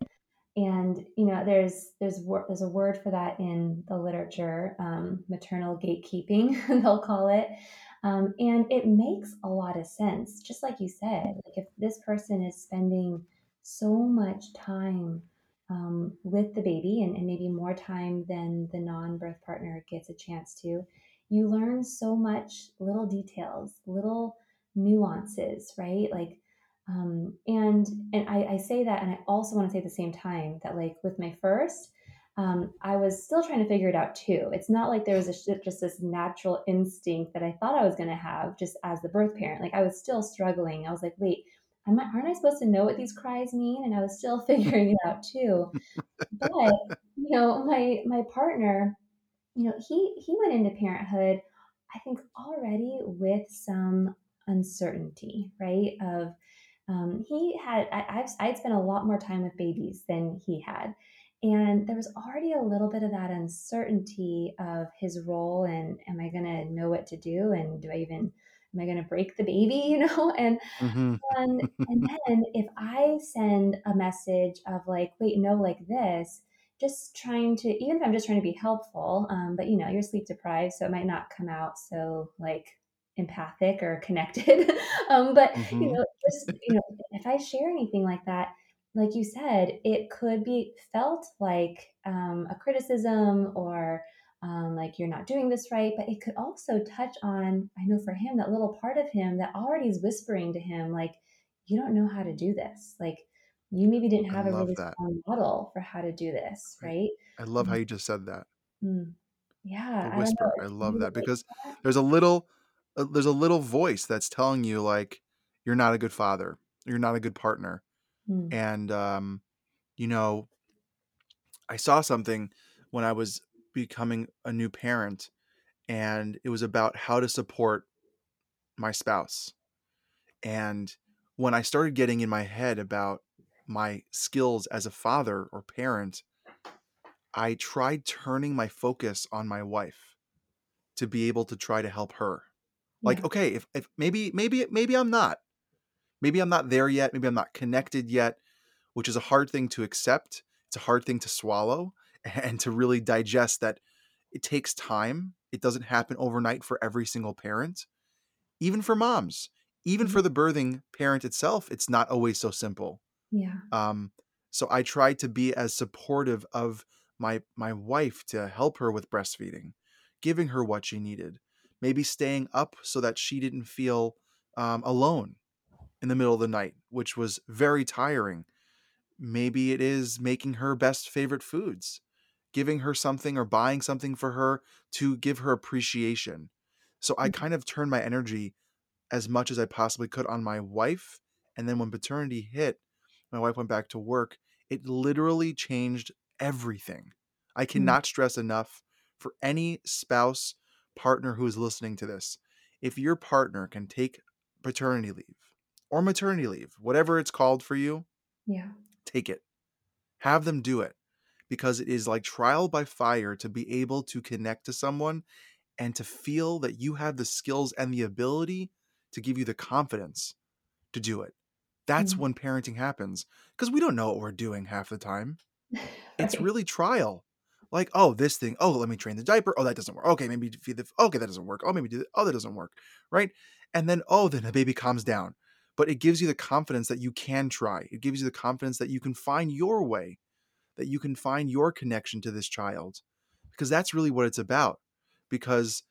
And 0.55 1.05
you 1.17 1.25
know, 1.25 1.43
there's 1.45 1.91
there's 1.99 2.23
there's 2.47 2.61
a 2.61 2.69
word 2.69 2.97
for 3.03 3.11
that 3.11 3.39
in 3.39 3.83
the 3.89 3.97
literature, 3.97 4.75
um, 4.79 5.25
maternal 5.27 5.77
gatekeeping, 5.77 6.65
they'll 6.81 6.99
call 6.99 7.27
it. 7.27 7.49
Um, 8.03 8.33
and 8.39 8.71
it 8.71 8.87
makes 8.87 9.35
a 9.43 9.49
lot 9.49 9.77
of 9.79 9.87
sense. 9.87 10.41
Just 10.41 10.63
like 10.63 10.79
you 10.79 10.87
said, 10.87 11.41
like 11.45 11.57
if 11.57 11.65
this 11.77 11.99
person 12.05 12.43
is 12.43 12.61
spending 12.61 13.23
so 13.63 13.93
much 13.93 14.53
time 14.53 15.21
um, 15.69 16.13
with 16.23 16.53
the 16.53 16.61
baby 16.61 17.01
and, 17.03 17.15
and 17.15 17.25
maybe 17.25 17.47
more 17.47 17.73
time 17.73 18.25
than 18.27 18.69
the 18.71 18.79
non-birth 18.79 19.41
partner 19.43 19.83
gets 19.89 20.09
a 20.09 20.13
chance 20.13 20.53
to, 20.61 20.85
you 21.29 21.47
learn 21.47 21.83
so 21.83 22.15
much 22.15 22.69
little 22.79 23.07
details, 23.07 23.73
little 23.87 24.37
nuances, 24.75 25.73
right? 25.77 26.07
Like 26.11 26.37
um, 26.87 27.33
and 27.47 27.87
and 28.13 28.29
I, 28.29 28.43
I 28.53 28.57
say 28.57 28.83
that 28.83 29.01
and 29.01 29.11
i 29.11 29.19
also 29.27 29.55
want 29.55 29.69
to 29.69 29.71
say 29.71 29.79
at 29.79 29.83
the 29.83 29.89
same 29.89 30.11
time 30.11 30.59
that 30.63 30.75
like 30.75 30.97
with 31.03 31.17
my 31.17 31.35
first 31.41 31.89
um, 32.37 32.73
i 32.81 32.95
was 32.95 33.23
still 33.23 33.43
trying 33.43 33.63
to 33.63 33.67
figure 33.67 33.89
it 33.89 33.95
out 33.95 34.15
too. 34.15 34.49
It's 34.51 34.69
not 34.69 34.89
like 34.89 35.05
there 35.05 35.15
was 35.17 35.27
a, 35.27 35.59
just 35.63 35.81
this 35.81 36.01
natural 36.01 36.63
instinct 36.67 37.33
that 37.33 37.43
i 37.43 37.55
thought 37.59 37.77
i 37.77 37.85
was 37.85 37.95
going 37.95 38.09
to 38.09 38.15
have 38.15 38.57
just 38.57 38.77
as 38.83 39.01
the 39.01 39.09
birth 39.09 39.35
parent. 39.37 39.61
Like 39.61 39.73
i 39.73 39.81
was 39.81 39.99
still 39.99 40.21
struggling. 40.21 40.87
I 40.87 40.91
was 40.91 41.03
like 41.03 41.15
wait 41.17 41.45
am 41.87 41.99
I, 41.99 42.05
aren't 42.13 42.27
i 42.27 42.33
supposed 42.33 42.59
to 42.59 42.67
know 42.67 42.83
what 42.83 42.97
these 42.97 43.13
cries 43.13 43.53
mean? 43.53 43.83
And 43.85 43.93
i 43.95 44.01
was 44.01 44.17
still 44.17 44.41
figuring 44.47 44.91
it 44.91 44.97
out 45.07 45.23
too. 45.23 45.71
But 46.39 46.73
you 47.15 47.29
know 47.29 47.63
my 47.63 48.03
my 48.05 48.23
partner 48.33 48.95
you 49.55 49.63
know 49.63 49.73
he 49.87 50.15
he 50.17 50.35
went 50.37 50.53
into 50.53 50.75
parenthood 50.77 51.39
i 51.95 51.99
think 51.99 52.19
already 52.37 52.99
with 53.03 53.49
some 53.49 54.13
uncertainty, 54.47 55.51
right? 55.59 55.93
Of 56.01 56.33
um, 56.87 57.23
he 57.27 57.57
had 57.63 57.87
I, 57.91 58.05
I've 58.09 58.29
I'd 58.39 58.57
spent 58.57 58.73
a 58.73 58.79
lot 58.79 59.05
more 59.05 59.17
time 59.17 59.43
with 59.43 59.57
babies 59.57 60.03
than 60.07 60.39
he 60.45 60.61
had, 60.61 60.93
and 61.53 61.87
there 61.87 61.95
was 61.95 62.11
already 62.15 62.53
a 62.53 62.61
little 62.61 62.89
bit 62.89 63.03
of 63.03 63.11
that 63.11 63.31
uncertainty 63.31 64.53
of 64.59 64.87
his 64.99 65.19
role 65.25 65.65
and 65.65 65.99
am 66.07 66.19
I 66.19 66.29
going 66.29 66.45
to 66.45 66.73
know 66.73 66.89
what 66.89 67.05
to 67.07 67.17
do 67.17 67.51
and 67.51 67.81
do 67.81 67.89
I 67.91 67.97
even 67.97 68.31
am 68.73 68.81
I 68.81 68.85
going 68.85 68.97
to 68.97 69.03
break 69.03 69.37
the 69.37 69.43
baby, 69.43 69.75
you 69.87 69.99
know? 69.99 70.33
And 70.37 70.59
Mm-hmm. 70.79 71.15
and 71.37 71.61
and 71.87 72.09
then 72.27 72.43
if 72.53 72.65
I 72.77 73.19
send 73.21 73.77
a 73.85 73.95
message 73.95 74.59
of 74.67 74.81
like, 74.87 75.13
wait, 75.19 75.37
no, 75.37 75.55
like 75.55 75.85
this, 75.87 76.41
just 76.79 77.15
trying 77.15 77.55
to 77.57 77.83
even 77.83 77.97
if 77.97 78.03
I'm 78.03 78.13
just 78.13 78.25
trying 78.25 78.39
to 78.39 78.43
be 78.43 78.57
helpful, 78.59 79.27
um, 79.29 79.55
but 79.55 79.67
you 79.67 79.77
know, 79.77 79.89
you're 79.89 80.01
sleep 80.01 80.25
deprived, 80.25 80.73
so 80.73 80.85
it 80.85 80.91
might 80.91 81.05
not 81.05 81.29
come 81.35 81.49
out 81.49 81.77
so 81.77 82.31
like 82.39 82.67
empathic 83.17 83.81
or 83.81 84.01
connected. 84.03 84.71
um, 85.09 85.33
but 85.33 85.55
you 85.55 85.63
mm-hmm. 85.63 85.93
know, 85.93 86.05
just 86.29 86.51
you 86.67 86.75
know, 86.75 86.81
if 87.11 87.25
I 87.25 87.37
share 87.37 87.69
anything 87.69 88.03
like 88.03 88.25
that, 88.25 88.49
like 88.95 89.15
you 89.15 89.23
said, 89.23 89.79
it 89.83 90.09
could 90.09 90.43
be 90.43 90.73
felt 90.93 91.25
like 91.39 91.93
um, 92.05 92.47
a 92.49 92.55
criticism 92.55 93.51
or 93.55 94.03
um, 94.41 94.75
like 94.75 94.99
you're 94.99 95.07
not 95.07 95.27
doing 95.27 95.49
this 95.49 95.69
right, 95.71 95.93
but 95.97 96.07
it 96.09 96.21
could 96.21 96.35
also 96.37 96.83
touch 96.83 97.15
on, 97.23 97.69
I 97.77 97.85
know 97.85 97.99
for 97.99 98.13
him, 98.13 98.37
that 98.37 98.51
little 98.51 98.77
part 98.81 98.97
of 98.97 99.09
him 99.09 99.37
that 99.39 99.55
already 99.55 99.89
is 99.89 100.01
whispering 100.03 100.53
to 100.53 100.59
him, 100.59 100.91
like, 100.91 101.15
you 101.67 101.77
don't 101.79 101.95
know 101.95 102.07
how 102.07 102.23
to 102.23 102.33
do 102.35 102.53
this. 102.53 102.95
Like, 102.99 103.17
you 103.71 103.87
maybe 103.89 104.07
didn't 104.09 104.29
have 104.31 104.45
a 104.45 104.53
really 104.53 104.75
that. 104.75 104.93
strong 104.93 105.21
model 105.27 105.71
for 105.73 105.79
how 105.79 106.01
to 106.01 106.11
do 106.11 106.31
this, 106.31 106.77
I, 106.81 106.87
right? 106.87 107.09
I 107.39 107.43
love 107.43 107.67
how 107.67 107.73
Mm, 107.73 107.77
you 107.77 107.85
just 107.85 108.05
said 108.05 108.25
that. 108.27 108.47
mm. 108.83 109.13
Yeah, 109.63 110.01
The 110.01 110.11
I 110.11 110.11
whisper. 110.11 110.51
I 110.59 110.67
Do 110.81 110.87
love 110.87 110.99
that 110.99 111.13
because 111.13 111.43
that? 111.65 111.75
there's 111.83 111.95
a 111.95 112.01
little 112.01 112.49
uh, 112.97 113.05
there's 113.05 113.25
a 113.25 113.31
little 113.31 113.59
voice 113.59 114.05
that's 114.05 114.29
telling 114.29 114.63
you 114.63 114.81
like 114.81 115.21
you're 115.65 115.75
not 115.75 115.93
a 115.93 115.97
good 115.97 116.13
father. 116.13 116.57
You're 116.85 116.99
not 116.99 117.15
a 117.15 117.19
good 117.19 117.35
partner. 117.35 117.83
Mm, 118.27 118.51
And 118.51 118.91
um, 118.91 119.41
you 119.97 120.07
know, 120.07 120.49
I 121.69 121.77
saw 121.77 122.01
something 122.01 122.51
when 122.91 123.03
I 123.03 123.11
was 123.11 123.41
becoming 123.73 124.27
a 124.43 124.53
new 124.53 124.69
parent 124.69 125.31
and 125.89 126.39
it 126.43 126.49
was 126.49 126.63
about 126.63 126.95
how 126.97 127.19
to 127.21 127.29
support 127.29 127.87
my 128.77 128.91
spouse. 128.91 129.53
And 130.43 130.95
when 131.37 131.53
I 131.53 131.63
started 131.63 131.95
getting 131.95 132.21
in 132.21 132.29
my 132.29 132.43
head 132.43 132.79
about 132.79 133.23
my 133.67 134.03
skills 134.11 134.67
as 134.67 134.85
a 134.85 134.91
father 134.91 135.45
or 135.45 135.63
parent, 135.63 136.23
I 137.33 137.55
tried 137.55 138.05
turning 138.05 138.55
my 138.55 138.67
focus 138.67 139.27
on 139.31 139.47
my 139.47 139.61
wife 139.63 140.15
to 140.97 141.07
be 141.07 141.27
able 141.27 141.45
to 141.45 141.55
try 141.57 141.81
to 141.81 141.89
help 141.89 142.13
her. 142.13 142.43
Like, 143.03 143.23
yeah. 143.23 143.25
okay, 143.25 143.49
if, 143.55 143.67
if 143.75 143.89
maybe 143.97 144.31
maybe 144.33 144.65
maybe 144.71 144.95
I'm 144.97 145.11
not. 145.11 145.39
Maybe 146.25 146.41
I'm 146.41 146.49
not 146.49 146.69
there 146.71 146.89
yet, 146.89 147.13
maybe 147.13 147.27
I'm 147.29 147.35
not 147.35 147.53
connected 147.53 148.11
yet, 148.11 148.39
which 148.93 149.09
is 149.09 149.17
a 149.17 149.21
hard 149.31 149.49
thing 149.51 149.69
to 149.69 149.83
accept. 149.83 150.43
It's 150.67 150.77
a 150.77 150.81
hard 150.81 151.05
thing 151.05 151.19
to 151.19 151.29
swallow 151.29 151.93
and 152.25 152.59
to 152.61 152.71
really 152.71 153.01
digest 153.01 153.61
that 153.61 153.79
it 154.31 154.43
takes 154.43 154.73
time. 154.73 155.35
It 155.53 155.61
doesn't 155.61 155.83
happen 155.83 156.17
overnight 156.19 156.63
for 156.63 156.83
every 156.83 157.07
single 157.07 157.35
parent. 157.35 157.87
Even 158.59 158.81
for 158.81 158.95
moms, 158.95 159.49
even 159.85 160.07
Mhm. 160.07 160.09
for 160.09 160.21
the 160.21 160.31
birthing 160.31 160.83
parent 160.97 161.25
itself, 161.25 161.71
it's 161.71 161.89
not 161.89 162.09
always 162.09 162.39
so 162.39 162.51
simple. 162.51 163.01
Yeah. 163.31 163.59
Um, 163.71 164.11
so 164.51 164.67
I 164.71 164.83
tried 164.83 165.19
to 165.19 165.29
be 165.29 165.53
as 165.53 165.73
supportive 165.75 166.45
of 166.53 166.85
my 167.19 167.43
my 167.55 167.73
wife 167.73 168.25
to 168.27 168.47
help 168.47 168.77
her 168.79 168.91
with 168.91 169.09
breastfeeding, 169.09 169.73
giving 170.21 170.49
her 170.49 170.63
what 170.63 170.85
she 170.85 170.99
needed, 170.99 171.39
maybe 171.81 172.03
staying 172.03 172.47
up 172.53 172.75
so 172.83 173.01
that 173.01 173.17
she 173.19 173.39
didn't 173.39 173.63
feel 173.65 174.15
um, 174.57 174.83
alone 174.85 175.37
in 176.01 176.09
the 176.09 176.15
middle 176.15 176.33
of 176.33 176.39
the 176.39 176.47
night, 176.47 176.75
which 176.89 177.17
was 177.17 177.39
very 177.47 177.85
tiring. 177.85 178.45
Maybe 179.17 179.71
it 179.71 179.81
is 179.81 180.19
making 180.19 180.55
her 180.55 180.75
best 180.75 181.09
favorite 181.09 181.43
foods, 181.43 182.01
giving 182.53 182.79
her 182.79 182.93
something 182.93 183.37
or 183.37 183.45
buying 183.45 183.81
something 183.81 184.15
for 184.15 184.31
her 184.33 184.61
to 184.93 185.17
give 185.17 185.39
her 185.39 185.51
appreciation. 185.51 186.49
So 186.99 187.15
I 187.17 187.27
Mm, 187.27 187.31
kind 187.31 187.53
of 187.53 187.65
turned 187.65 187.91
my 187.91 188.01
energy 188.01 188.55
as 189.11 189.29
much 189.29 189.51
as 189.51 189.59
I 189.59 189.65
possibly 189.65 190.07
could 190.07 190.27
on 190.27 190.43
my 190.43 190.59
wife. 190.59 191.19
And 191.57 191.69
then 191.69 191.79
when 191.79 191.91
paternity 191.91 192.41
hit, 192.41 192.79
my 193.31 193.39
wife 193.39 193.57
went 193.57 193.69
back 193.69 193.89
to 193.89 193.99
work. 193.99 194.37
It 194.69 194.85
literally 194.87 195.53
changed 195.53 196.11
everything. 196.39 197.11
I 197.55 197.65
mm, 197.75 197.95
cannot 197.95 198.05
stress 198.05 198.37
enough 198.37 198.83
for 199.17 199.35
any 199.41 199.79
spouse, 199.85 200.55
partner 200.95 201.35
who 201.35 201.45
is 201.45 201.57
listening 201.57 201.95
to 201.97 202.05
this. 202.05 202.37
If 202.81 202.97
your 202.97 203.15
partner 203.15 203.67
can 203.67 203.87
take 203.87 204.21
paternity 204.63 205.11
leave 205.11 205.35
or 205.89 206.01
maternity 206.01 206.47
leave, 206.47 206.73
whatever 206.79 207.19
it's 207.19 207.31
called 207.31 207.63
for 207.63 207.75
you, 207.75 208.05
Yeah. 208.45 208.71
take 209.05 209.29
it. 209.29 209.43
Have 210.19 210.45
them 210.45 210.61
do 210.61 210.81
it 210.81 210.95
because 211.49 211.79
it 211.79 211.87
is 211.87 212.07
like 212.07 212.23
trial 212.23 212.67
by 212.67 212.85
fire 212.85 213.35
to 213.37 213.49
be 213.49 213.81
able 213.81 214.03
to 214.03 214.21
connect 214.21 214.65
to 214.65 214.73
someone 214.73 215.23
and 215.77 215.95
to 215.95 216.03
feel 216.03 216.59
that 216.59 216.79
you 216.79 216.95
have 216.95 217.17
the 217.17 217.25
skills 217.25 217.71
and 217.73 217.93
the 217.93 218.01
ability 218.01 218.71
to 219.11 219.21
give 219.21 219.37
you 219.37 219.45
the 219.45 219.53
confidence 219.53 220.35
to 220.93 220.99
do 220.99 221.21
it. 221.21 221.33
That's 221.85 222.15
Mm. 222.15 222.17
when 222.17 222.33
parenting 222.33 222.77
happens 222.77 223.25
because 223.55 223.69
we 223.71 223.79
don't 223.79 223.95
know 223.95 224.07
what 224.07 224.19
we're 224.19 224.31
doing 224.31 224.65
half 224.65 224.89
the 224.89 224.97
time. 224.97 225.37
It's 226.17 226.39
really 226.39 226.63
trial. 226.63 227.25
Like, 227.71 227.89
oh, 227.93 228.13
this 228.13 228.37
thing. 228.37 228.55
Oh, 228.59 228.71
let 228.71 228.87
me 228.87 228.95
train 228.95 229.17
the 229.17 229.23
diaper. 229.23 229.53
Oh, 229.57 229.63
that 229.65 229.75
doesn't 229.75 229.93
work. 229.95 230.05
Okay, 230.05 230.27
maybe 230.29 230.49
feed 230.61 230.77
the. 230.77 230.85
Okay, 230.97 231.17
that 231.17 231.25
doesn't 231.25 231.45
work. 231.45 231.61
Oh, 231.65 231.73
maybe 231.73 231.89
do. 231.89 231.97
The, 231.99 232.05
oh, 232.15 232.23
that 232.23 232.31
doesn't 232.31 232.55
work. 232.55 232.71
Right. 233.11 233.31
And 233.73 233.89
then, 233.89 234.01
oh, 234.07 234.29
then 234.29 234.43
the 234.43 234.51
baby 234.53 234.73
calms 234.73 235.03
down. 235.03 235.35
But 235.77 235.89
it 235.89 235.95
gives 235.95 236.21
you 236.21 236.27
the 236.27 236.35
confidence 236.35 236.87
that 236.87 236.99
you 237.01 237.11
can 237.11 237.49
try. 237.49 237.87
It 237.91 238.01
gives 238.01 238.19
you 238.21 238.25
the 238.25 238.31
confidence 238.31 238.77
that 238.77 238.89
you 238.89 238.99
can 238.99 239.13
find 239.13 239.51
your 239.51 239.83
way, 239.83 240.19
that 240.77 240.87
you 240.87 240.99
can 240.99 241.15
find 241.15 241.49
your 241.51 241.71
connection 241.71 242.21
to 242.21 242.31
this 242.31 242.47
child, 242.49 243.01
because 243.51 243.69
that's 243.69 243.93
really 243.93 244.11
what 244.11 244.25
it's 244.27 244.37
about. 244.39 244.81
Because 245.29 245.83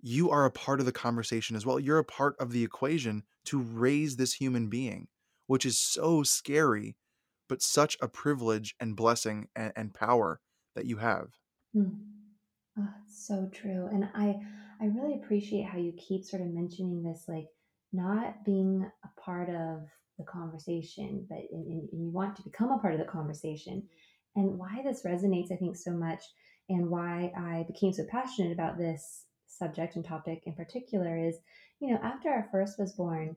you 0.00 0.30
are 0.30 0.44
a 0.44 0.50
part 0.50 0.80
of 0.80 0.86
the 0.86 0.92
conversation 0.92 1.56
as 1.56 1.66
well. 1.66 1.80
You're 1.80 1.98
a 1.98 2.04
part 2.04 2.36
of 2.38 2.52
the 2.52 2.64
equation 2.64 3.24
to 3.46 3.60
raise 3.60 4.16
this 4.16 4.34
human 4.34 4.68
being, 4.68 5.08
which 5.46 5.66
is 5.66 5.78
so 5.78 6.22
scary, 6.22 6.96
but 7.48 7.62
such 7.62 7.96
a 8.00 8.08
privilege 8.08 8.74
and 8.80 8.96
blessing 8.96 9.48
and, 9.56 9.72
and 9.76 9.94
power 9.94 10.40
that 10.74 10.86
you 10.86 10.98
have. 10.98 11.38
Mm. 11.74 11.98
Oh, 12.78 12.94
so 13.06 13.48
true. 13.52 13.86
And 13.86 14.06
I 14.14 14.40
I 14.80 14.86
really 14.86 15.14
appreciate 15.14 15.64
how 15.64 15.78
you 15.78 15.92
keep 15.92 16.24
sort 16.24 16.42
of 16.42 16.48
mentioning 16.48 17.02
this, 17.02 17.28
like 17.28 17.48
not 17.94 18.44
being 18.44 18.90
a 19.04 19.20
part 19.20 19.48
of 19.48 19.82
the 20.18 20.24
conversation, 20.24 21.26
but 21.28 21.38
and, 21.50 21.66
and 21.66 21.88
and 21.92 22.02
you 22.02 22.10
want 22.10 22.36
to 22.36 22.42
become 22.42 22.72
a 22.72 22.78
part 22.78 22.94
of 22.94 23.00
the 23.00 23.06
conversation. 23.06 23.82
And 24.36 24.58
why 24.58 24.82
this 24.84 25.04
resonates, 25.04 25.52
I 25.52 25.56
think, 25.56 25.76
so 25.76 25.92
much, 25.92 26.22
and 26.68 26.90
why 26.90 27.32
I 27.36 27.64
became 27.66 27.92
so 27.92 28.04
passionate 28.10 28.52
about 28.52 28.76
this 28.76 29.26
subject 29.46 29.94
and 29.96 30.04
topic 30.04 30.42
in 30.46 30.54
particular 30.54 31.16
is, 31.16 31.36
you 31.80 31.92
know, 31.92 32.00
after 32.02 32.28
our 32.30 32.48
first 32.50 32.78
was 32.78 32.92
born, 32.92 33.36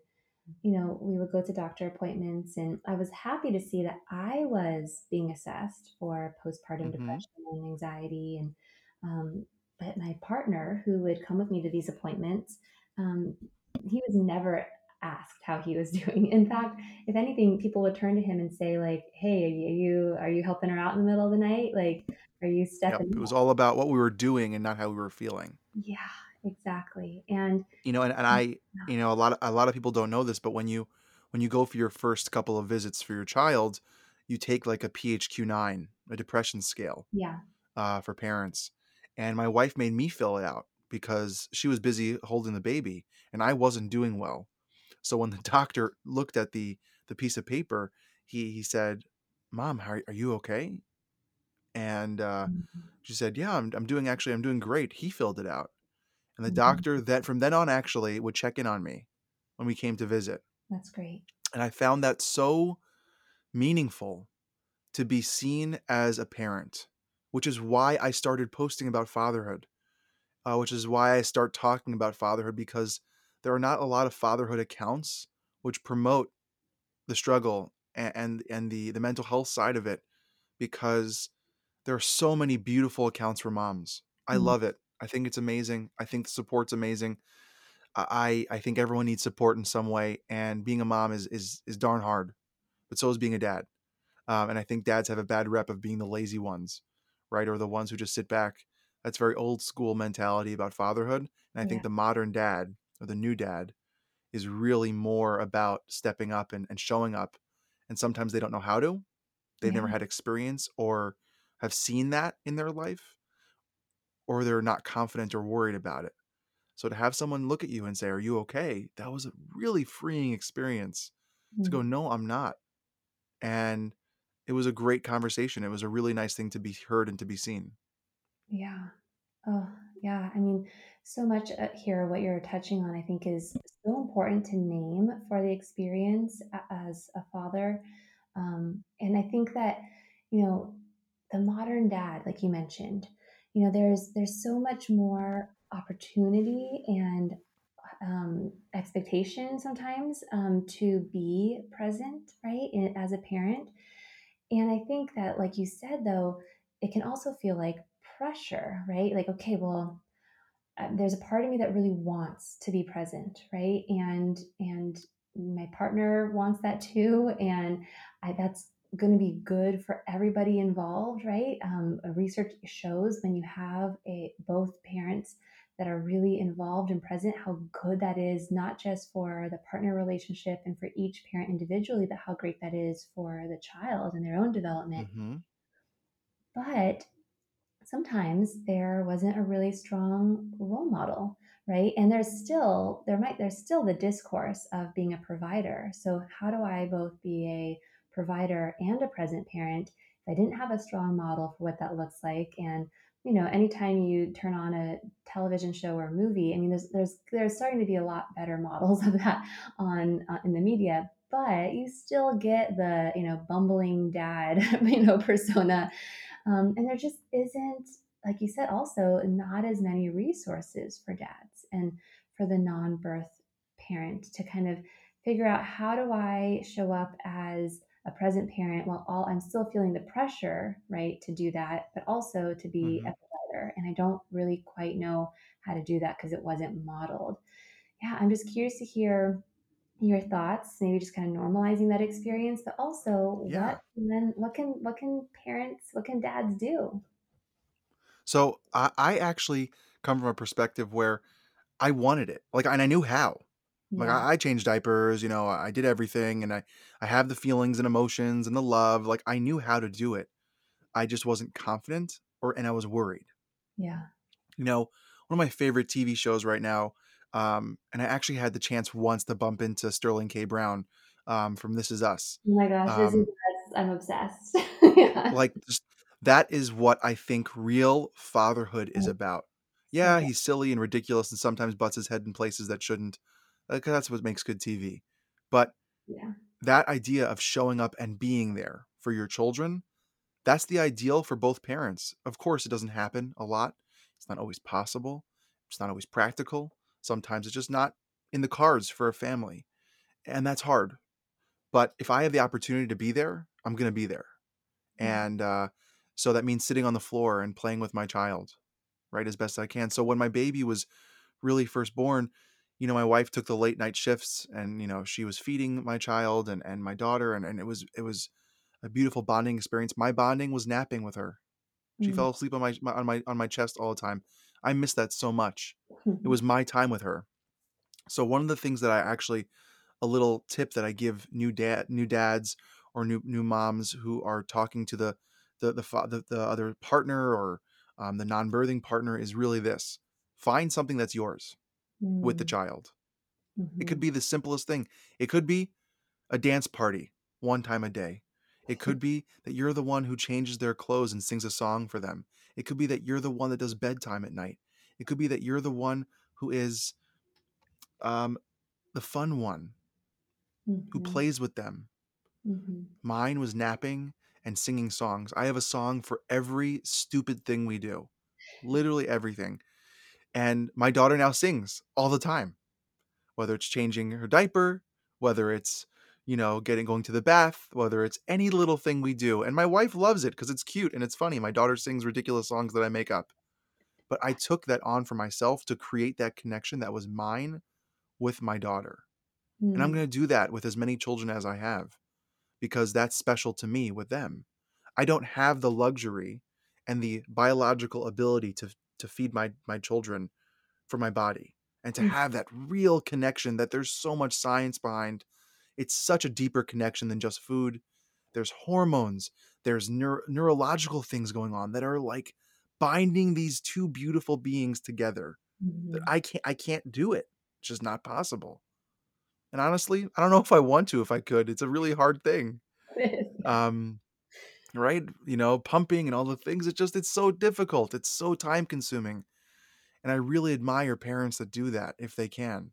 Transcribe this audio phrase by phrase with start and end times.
[0.63, 3.99] you know, we would go to doctor appointments, and I was happy to see that
[4.09, 8.37] I was being assessed for postpartum hmm depression and anxiety.
[8.39, 8.55] And,
[9.03, 9.45] um,
[9.79, 12.57] but my partner, who would come with me to these appointments,
[12.97, 13.35] um,
[13.83, 14.67] he was never
[15.01, 16.27] asked how he was doing.
[16.27, 20.17] In fact, if anything, people would turn to him and say, like, "Hey, are you
[20.19, 21.73] are you helping her out in the middle of the night?
[21.75, 22.05] Like,
[22.41, 23.05] are you Yep.
[23.05, 25.59] stepping It was all about what we were doing and not how we were feeling.
[25.73, 26.09] Yeah,
[26.43, 27.23] exactly.
[27.29, 29.91] And You know, and, and I, you know, a lot of a lot of people
[29.91, 30.87] don't know this, but when you
[31.31, 33.81] when you go for your first couple of visits for your child,
[34.27, 37.39] you take like a PHQ9, a depression scale yeah,
[37.77, 38.71] uh, for parents.
[39.17, 43.05] And my wife made me fill it out because she was busy holding the baby
[43.33, 44.47] and I wasn't doing well.
[45.03, 47.91] So when the doctor looked at the the piece of paper,
[48.25, 49.03] he he said,
[49.51, 50.73] "Mom, how, are you okay?"
[51.75, 52.89] And uh, Mhm.
[53.03, 55.71] she said, "Yeah, I'm I'm doing actually I'm doing great." He filled it out,
[56.37, 56.51] and the Mhm.
[56.51, 59.07] doctor that from then on actually would check in on me
[59.57, 61.23] when we came to visit, that's great.
[61.53, 62.79] and I found that so
[63.53, 64.29] meaningful
[64.93, 66.87] to be seen as a parent,
[67.31, 69.67] which is why I started posting about fatherhood
[70.47, 73.01] uh, which is why I start talking about fatherhood because
[73.43, 75.27] there are not a lot of fatherhood accounts
[75.63, 76.31] which promote
[77.07, 80.03] the struggle and and, and the the mental health side of it
[80.59, 81.29] because
[81.85, 84.03] there are so many beautiful accounts for moms.
[84.27, 84.37] I Mhm.
[84.37, 84.77] love it.
[85.01, 85.91] I think it's amazing.
[85.99, 87.19] I think the support's amazing.
[87.95, 91.61] I I think everyone needs support in some way, and being a mom is is
[91.65, 92.33] is darn hard,
[92.89, 93.65] but so is being a dad.
[94.27, 96.83] Um, and I think dads have a bad rep of being the lazy ones,
[97.31, 98.66] right, or the ones who just sit back.
[99.07, 101.21] That's very old school mentality about fatherhood.
[101.23, 101.67] And I Yeah.
[101.67, 103.73] think the modern dad or the new dad
[104.33, 107.37] is really more about stepping up and, and showing up.
[107.89, 109.03] And sometimes they don't know how to.
[109.61, 111.17] They've never had experience or
[111.59, 113.15] have seen that in their life,
[114.27, 116.13] or they're not confident or worried about it.
[116.75, 118.89] So to have someone look at you and say, Are you okay?
[118.97, 121.11] That was a really freeing experience
[121.63, 121.89] to go, Mm.
[121.89, 122.57] No, I'm not.
[123.41, 123.95] And
[124.47, 125.63] it was a great conversation.
[125.65, 127.73] It was a really nice thing to be heard and to be seen.
[128.49, 128.79] Yeah.
[129.47, 129.67] Oh,
[130.03, 130.29] yeah.
[130.35, 130.67] I mean,
[131.03, 135.09] so much uh, here, what you're touching on, I think is so important to name
[135.29, 137.81] for the experience as a father.
[138.35, 139.79] Um, and I think that,
[140.31, 140.75] you know,
[141.31, 143.07] the modern dad, like you mentioned,
[143.53, 147.33] you know, there's there's so much more opportunity and
[148.01, 153.69] um, expectation sometimes um, to be present, right, in, as a parent.
[154.51, 156.39] And I think that, like you said, though,
[156.81, 157.77] it can also feel like
[158.17, 159.13] pressure, right?
[159.13, 160.01] Like, okay, well,
[160.79, 163.83] uh, there's a part of me that really wants to be present, right?
[163.89, 164.97] And and
[165.35, 167.85] my partner wants that too, and
[168.23, 171.57] I, that's going to be good for everybody involved, right?
[171.63, 175.35] Um, research shows when you have a both parents
[175.77, 179.95] that are really involved and present, how good that is, not just for the partner
[179.95, 184.25] relationship and for each parent individually, but how great that is for the child and
[184.25, 185.07] their own development.
[185.15, 185.35] hmm
[186.55, 187.05] But
[187.89, 191.37] sometimes there wasn't a really strong role model
[191.69, 191.91] right?
[191.97, 195.91] And there's still there might there's still the discourse of being a provider.
[195.93, 197.79] So how do i both be a
[198.13, 201.97] provider and a present parent if i didn't have a strong model for what that
[201.97, 202.53] looks like?
[202.57, 202.87] And
[203.23, 207.17] you know anytime you turn on a television show or movie i mean there's there's
[207.31, 209.43] there's starting to be a lot better models of that
[209.77, 215.03] on uh, in the media but you still get the you know bumbling dad you
[215.03, 215.91] know persona
[216.47, 217.89] um, and there just isn't,
[218.25, 221.91] like you said, also not as many resources for dads and
[222.35, 223.41] for the non birth
[223.79, 224.77] parent to kind of
[225.23, 229.65] figure out how do I show up as a present parent while all I'm still
[229.65, 233.73] feeling the pressure, right, to do that, but also to be hmm a provider.
[233.75, 235.31] And I don't really quite know
[235.61, 237.37] how to do that because it wasn't modeled.
[238.01, 239.43] Yeah, I'm just curious to hear
[239.99, 243.59] your thoughts, maybe just kind of normalizing that experience, but also Yeah.
[243.59, 247.03] what then what can what can parents, what can dads do?
[248.25, 249.71] So I, I actually
[250.03, 251.21] come from a perspective where
[251.79, 252.43] I wanted it.
[252.53, 253.41] Like, and I knew how.
[253.97, 256.63] Like, Yeah, I, I changed diapers, you know, I did everything, and I,
[257.01, 259.07] I have the feelings and emotions and the love.
[259.07, 260.29] Like, I knew how to do it.
[260.95, 263.27] I just wasn't confident, or and I was worried.
[263.77, 264.07] yeah.
[264.57, 264.79] You know,
[265.27, 266.93] one of my favorite TV shows right now,
[267.37, 270.45] um, and I actually had the chance once to bump into Sterling K.
[270.45, 270.85] Brown
[271.27, 272.39] um, from This Is Us.
[272.47, 273.25] Oh my gosh, this is Um,
[273.75, 274.57] I'm obsessed.
[274.95, 275.31] Yeah.
[275.33, 275.83] like just
[276.23, 279.43] that is what I think real fatherhood is Oh, about.
[279.91, 283.19] Yeah, he's silly and ridiculous and sometimes butts his head in places that shouldn't.
[283.69, 285.03] Because that's what makes good TV.
[285.51, 285.73] But
[286.07, 286.31] Yeah.
[286.61, 289.83] that idea of showing up and being there for your children,
[290.45, 292.15] that's the ideal for both parents.
[292.25, 293.75] Of course, it doesn't happen a lot.
[294.17, 295.25] It's not always possible.
[295.69, 296.71] It's not always practical.
[297.07, 297.95] Sometimes it's just not
[298.33, 299.67] in the cards for a family.
[300.25, 300.97] And that's hard.
[301.71, 304.25] But if I have the opportunity to be there, I'm going to be there
[304.99, 305.69] and uh,
[306.15, 308.55] so that means sitting on the floor and playing with my child
[309.11, 310.87] right as best i can so when my baby was
[311.41, 312.31] really first born
[312.79, 315.83] you know my wife took the late night shifts and you know she was feeding
[315.83, 318.29] my child and, and my daughter and, and it was it was
[318.83, 321.39] a beautiful bonding experience my bonding was napping with her
[322.01, 322.13] she Mm.
[322.13, 324.23] fell asleep on my, my on my on my chest all the time
[324.63, 325.75] i miss that so much
[326.23, 327.25] it was my time with her
[328.09, 329.47] so one of the things that i actually
[330.01, 332.57] a little tip that I give new dad, new dads,
[332.95, 335.17] or new new moms who are talking to the
[335.59, 337.61] the the the, the other partner or
[337.99, 339.99] um, the non-birthing partner is really this:
[340.37, 341.57] find something that's yours
[342.21, 342.47] with the Mm.
[342.47, 342.93] child.
[343.79, 344.01] It could Mhm.
[344.01, 344.87] be the simplest thing.
[345.19, 345.71] It could be
[346.29, 348.23] a dance party one time a day.
[348.67, 351.87] It could be that you're the one who changes their clothes and sings a song
[351.87, 352.25] for them.
[352.55, 354.59] It could be that you're the one that does bedtime at night.
[354.99, 356.93] It could be that you're the one who is
[358.01, 358.37] um,
[358.93, 359.73] the fun one
[360.89, 360.99] who Mhm.
[360.99, 361.89] plays with them
[362.43, 362.97] Mhm.
[363.01, 365.33] Mine was napping and singing songs.
[365.35, 368.09] I have a song for every stupid thing we do,
[368.61, 369.61] literally everything.
[370.33, 372.57] And my daughter now sings all the time.
[373.35, 374.83] whether it's changing her diaper,
[375.19, 375.87] whether it's
[376.27, 379.41] you know, getting going to the bath, whether it's any little thing we do.
[379.43, 381.39] And my wife loves it because it's cute and it's funny.
[381.39, 383.31] My daughter sings ridiculous songs that I make up.
[384.09, 387.61] But I took that on for myself to create that connection that was mine
[388.19, 388.99] with my daughter.
[389.63, 389.73] Mm.
[389.73, 389.95] And I'm hmm.
[389.95, 391.97] going to do that with as many children as I have
[392.59, 394.45] because that's special to me with them.
[394.97, 396.41] I don't have the luxury
[396.87, 400.29] and the biological ability to to feed my my children
[400.87, 402.09] for my body and to mm.
[402.09, 405.23] have that real connection that there's so much science behind
[405.77, 407.81] it's such a deeper connection than just food.
[408.33, 409.31] There's hormones,
[409.63, 412.33] there's neuro- neurological things going on that are like
[412.79, 415.37] binding these two beautiful beings together.
[415.63, 415.93] Mm-hmm.
[415.93, 417.25] That I can't I can't do it.
[417.59, 418.61] It's just not possible.
[419.51, 421.49] And honestly, I don't know if I want to if I could.
[421.49, 422.59] It's a really hard thing.
[423.45, 423.99] um
[424.75, 425.03] right?
[425.25, 426.67] You know, pumping and all the things.
[426.67, 427.93] It just it's so difficult.
[427.93, 429.23] It's so time consuming.
[430.03, 432.71] And I really admire parents that do that if they can.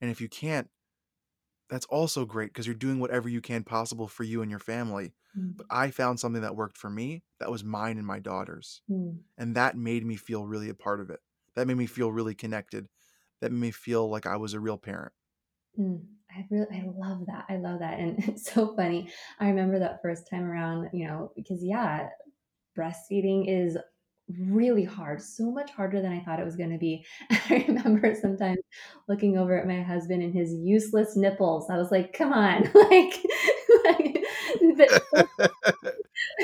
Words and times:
And 0.00 0.10
if 0.10 0.20
you 0.20 0.28
can't, 0.28 0.68
that's 1.68 1.86
also 1.86 2.24
great 2.24 2.50
because 2.50 2.66
you're 2.66 2.74
doing 2.74 3.00
whatever 3.00 3.28
you 3.28 3.40
can 3.40 3.64
possible 3.64 4.08
for 4.08 4.24
you 4.24 4.42
and 4.42 4.50
your 4.50 4.60
family. 4.60 5.14
Mm. 5.36 5.56
But 5.56 5.66
I 5.70 5.90
found 5.90 6.20
something 6.20 6.42
that 6.42 6.56
worked 6.56 6.76
for 6.76 6.90
me 6.90 7.22
that 7.40 7.50
was 7.50 7.64
mine 7.64 7.98
and 7.98 8.06
my 8.06 8.18
daughter's. 8.18 8.82
Mm. 8.90 9.18
And 9.38 9.54
that 9.56 9.76
made 9.76 10.04
me 10.04 10.16
feel 10.16 10.46
really 10.46 10.68
a 10.68 10.74
part 10.74 11.00
of 11.00 11.10
it. 11.10 11.20
That 11.54 11.66
made 11.66 11.76
me 11.76 11.86
feel 11.86 12.12
really 12.12 12.34
connected. 12.34 12.88
That 13.40 13.52
made 13.52 13.60
me 13.60 13.70
feel 13.70 14.08
like 14.08 14.26
I 14.26 14.36
was 14.36 14.54
a 14.54 14.60
real 14.60 14.78
parent. 14.78 15.12
Mm. 15.78 16.04
I 16.30 16.46
really, 16.50 16.66
I 16.70 16.84
love 16.94 17.26
that. 17.26 17.46
I 17.48 17.56
love 17.56 17.80
that. 17.80 17.98
And 17.98 18.18
it's 18.28 18.44
so 18.52 18.74
funny. 18.76 19.10
I 19.40 19.48
remember 19.48 19.78
that 19.78 20.02
first 20.02 20.28
time 20.30 20.44
around, 20.44 20.90
you 20.92 21.06
know, 21.06 21.32
because 21.34 21.64
yeah, 21.64 22.08
breastfeeding 22.78 23.44
is 23.48 23.78
really 24.48 24.84
hard, 24.84 25.22
so 25.22 25.50
much 25.50 25.70
harder 25.70 26.02
than 26.02 26.12
I 26.12 26.20
thought 26.20 26.40
it 26.40 26.44
was 26.44 26.56
going 26.56 26.72
to 26.72 26.78
be. 26.78 27.04
I 27.30 27.64
remember 27.68 28.14
sometimes 28.20 28.58
looking 29.08 29.38
over 29.38 29.58
at 29.58 29.66
my 29.66 29.82
husband 29.82 30.22
and 30.22 30.34
his 30.34 30.52
useless 30.52 31.16
nipples. 31.16 31.70
I 31.70 31.76
was 31.76 31.90
like, 31.90 32.12
come 32.12 32.32
on, 32.32 32.62
like, 32.74 33.24
like 33.84 34.24
but, 34.76 35.38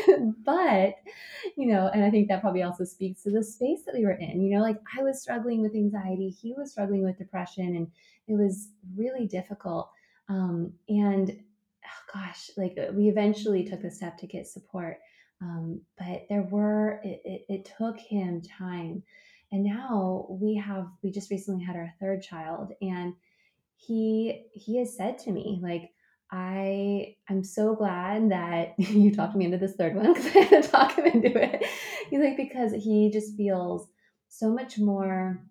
but, 0.44 0.94
you 1.56 1.66
know, 1.66 1.90
and 1.92 2.04
I 2.04 2.10
think 2.10 2.28
that 2.28 2.40
probably 2.40 2.62
also 2.62 2.84
speaks 2.84 3.22
to 3.24 3.30
the 3.30 3.42
space 3.42 3.80
that 3.86 3.94
we 3.94 4.04
were 4.04 4.12
in. 4.12 4.40
You 4.42 4.56
know, 4.56 4.62
like 4.62 4.78
I 4.98 5.02
was 5.02 5.20
struggling 5.20 5.60
with 5.60 5.74
anxiety, 5.74 6.30
he 6.30 6.54
was 6.56 6.70
struggling 6.70 7.04
with 7.04 7.18
depression, 7.18 7.76
and 7.76 7.88
it 8.28 8.34
was 8.34 8.68
really 8.96 9.26
difficult. 9.26 9.90
Um, 10.28 10.72
and 10.88 11.30
oh 11.84 12.12
gosh, 12.14 12.50
like 12.56 12.78
we 12.92 13.08
eventually 13.08 13.64
took 13.64 13.82
the 13.82 13.90
step 13.90 14.16
to 14.18 14.26
get 14.26 14.46
support 14.46 14.98
um, 15.42 15.80
but 15.98 16.26
there 16.28 16.42
were, 16.42 17.00
it, 17.02 17.20
it, 17.24 17.44
it 17.48 17.72
took 17.76 17.98
him 17.98 18.40
time. 18.40 19.02
And 19.50 19.64
now 19.64 20.26
we 20.30 20.54
have, 20.54 20.86
we 21.02 21.10
just 21.10 21.30
recently 21.30 21.62
had 21.62 21.76
our 21.76 21.92
third 22.00 22.22
child 22.22 22.72
and 22.80 23.14
he, 23.76 24.46
he 24.52 24.78
has 24.78 24.96
said 24.96 25.18
to 25.18 25.32
me, 25.32 25.58
like, 25.60 25.90
I 26.32 27.16
I'm 27.28 27.44
so 27.44 27.74
glad 27.74 28.30
that 28.30 28.74
you 28.78 29.14
talked 29.14 29.36
me 29.36 29.44
into 29.44 29.58
this 29.58 29.74
third 29.74 29.94
one 29.94 30.14
because 30.14 30.26
I 30.34 30.38
had 30.40 30.62
to 30.62 30.68
talk 30.68 30.92
him 30.96 31.04
into 31.04 31.28
it. 31.28 31.62
He's 32.10 32.20
like 32.20 32.38
because 32.38 32.72
he 32.72 33.10
just 33.12 33.36
feels 33.36 33.86
so 34.28 34.50
much 34.50 34.78
more 34.78 35.44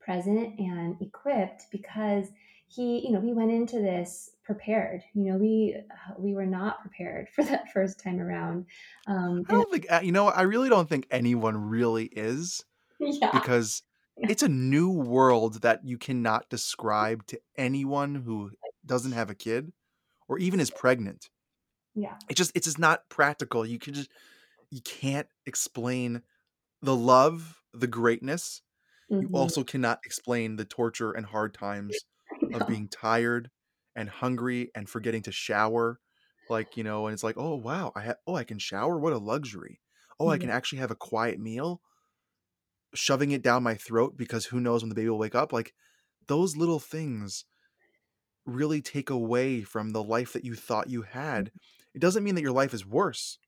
present 0.00 0.58
and 0.58 1.00
equipped 1.00 1.66
because 1.70 2.26
he 2.66 3.06
you 3.06 3.12
know 3.12 3.20
he 3.20 3.32
went 3.32 3.52
into 3.52 3.76
this 3.76 4.30
prepared. 4.48 5.02
You 5.12 5.24
know 5.24 5.36
we 5.36 5.76
uh, 5.76 6.14
we 6.16 6.32
were 6.32 6.46
not 6.46 6.80
prepared 6.80 7.28
for 7.34 7.44
that 7.44 7.70
first 7.70 8.02
time 8.02 8.18
around. 8.18 8.64
Um 9.06 9.44
i 9.46 9.52
don't 9.52 9.70
think 9.70 9.86
uh, 9.92 10.00
you 10.02 10.10
know 10.10 10.28
i 10.28 10.42
really 10.42 10.70
don't 10.70 10.88
think 10.88 11.06
anyone 11.10 11.68
really 11.68 12.06
is 12.06 12.64
yeah. 12.98 13.30
because 13.30 13.82
it's 14.16 14.42
a 14.42 14.48
new 14.48 14.90
world 14.90 15.60
that 15.60 15.84
you 15.84 15.98
cannot 15.98 16.48
describe 16.48 17.26
to 17.26 17.38
anyone 17.58 18.14
who 18.14 18.50
doesn't 18.86 19.12
have 19.12 19.28
a 19.28 19.34
kid 19.34 19.70
or 20.28 20.38
even 20.38 20.60
is 20.60 20.70
pregnant. 20.70 21.28
Yeah. 21.94 22.14
It 22.30 22.36
just 22.36 22.52
it's 22.54 22.66
just 22.66 22.78
not 22.78 23.06
practical. 23.10 23.66
You 23.66 23.78
can 23.78 23.92
just 23.92 24.10
you 24.70 24.80
can't 24.80 25.28
explain 25.44 26.22
the 26.80 26.96
love 26.96 27.60
the 27.74 27.86
greatness. 27.86 28.62
Mm-hmm. 29.10 29.22
you 29.22 29.28
also 29.32 29.64
cannot 29.64 30.00
explain 30.04 30.56
the 30.56 30.66
torture 30.66 31.12
and 31.12 31.24
hard 31.24 31.54
times 31.54 31.96
of 32.52 32.66
being 32.66 32.88
tired 32.88 33.50
and 33.98 34.08
hungry 34.08 34.70
and 34.76 34.88
forgetting 34.88 35.22
to 35.22 35.32
shower 35.32 35.98
like 36.48 36.76
you 36.76 36.84
know 36.84 37.06
and 37.06 37.12
it's 37.12 37.24
like 37.24 37.36
oh 37.36 37.56
wow 37.56 37.92
i 37.96 38.00
have 38.00 38.16
oh 38.26 38.36
i 38.36 38.44
can 38.44 38.58
shower? 38.58 38.98
What 38.98 39.12
a 39.12 39.18
luxury. 39.18 39.80
Oh 40.20 40.28
i 40.28 40.38
can 40.38 40.50
actually 40.50 40.78
have 40.78 40.92
a 40.92 40.96
quiet 40.96 41.38
meal. 41.38 41.82
Shoving 42.94 43.32
it 43.32 43.42
down 43.42 43.64
my 43.64 43.74
throat 43.74 44.16
because 44.16 44.46
who 44.46 44.60
knows 44.60 44.82
when 44.82 44.88
the 44.88 44.94
baby 44.94 45.10
will 45.10 45.18
wake 45.18 45.34
up 45.34 45.52
like 45.52 45.74
those 46.28 46.56
little 46.56 46.78
things 46.78 47.44
really 48.46 48.80
take 48.80 49.10
away 49.10 49.62
from 49.62 49.90
the 49.90 50.02
life 50.02 50.32
that 50.32 50.44
you 50.44 50.54
thought 50.54 50.88
you 50.88 51.02
had. 51.02 51.46
Mm-hmm. 51.46 51.96
it 51.96 52.00
doesn't 52.00 52.24
mean 52.24 52.36
that 52.36 52.42
your 52.42 52.52
life 52.52 52.72
is 52.72 52.86
worse 52.86 53.38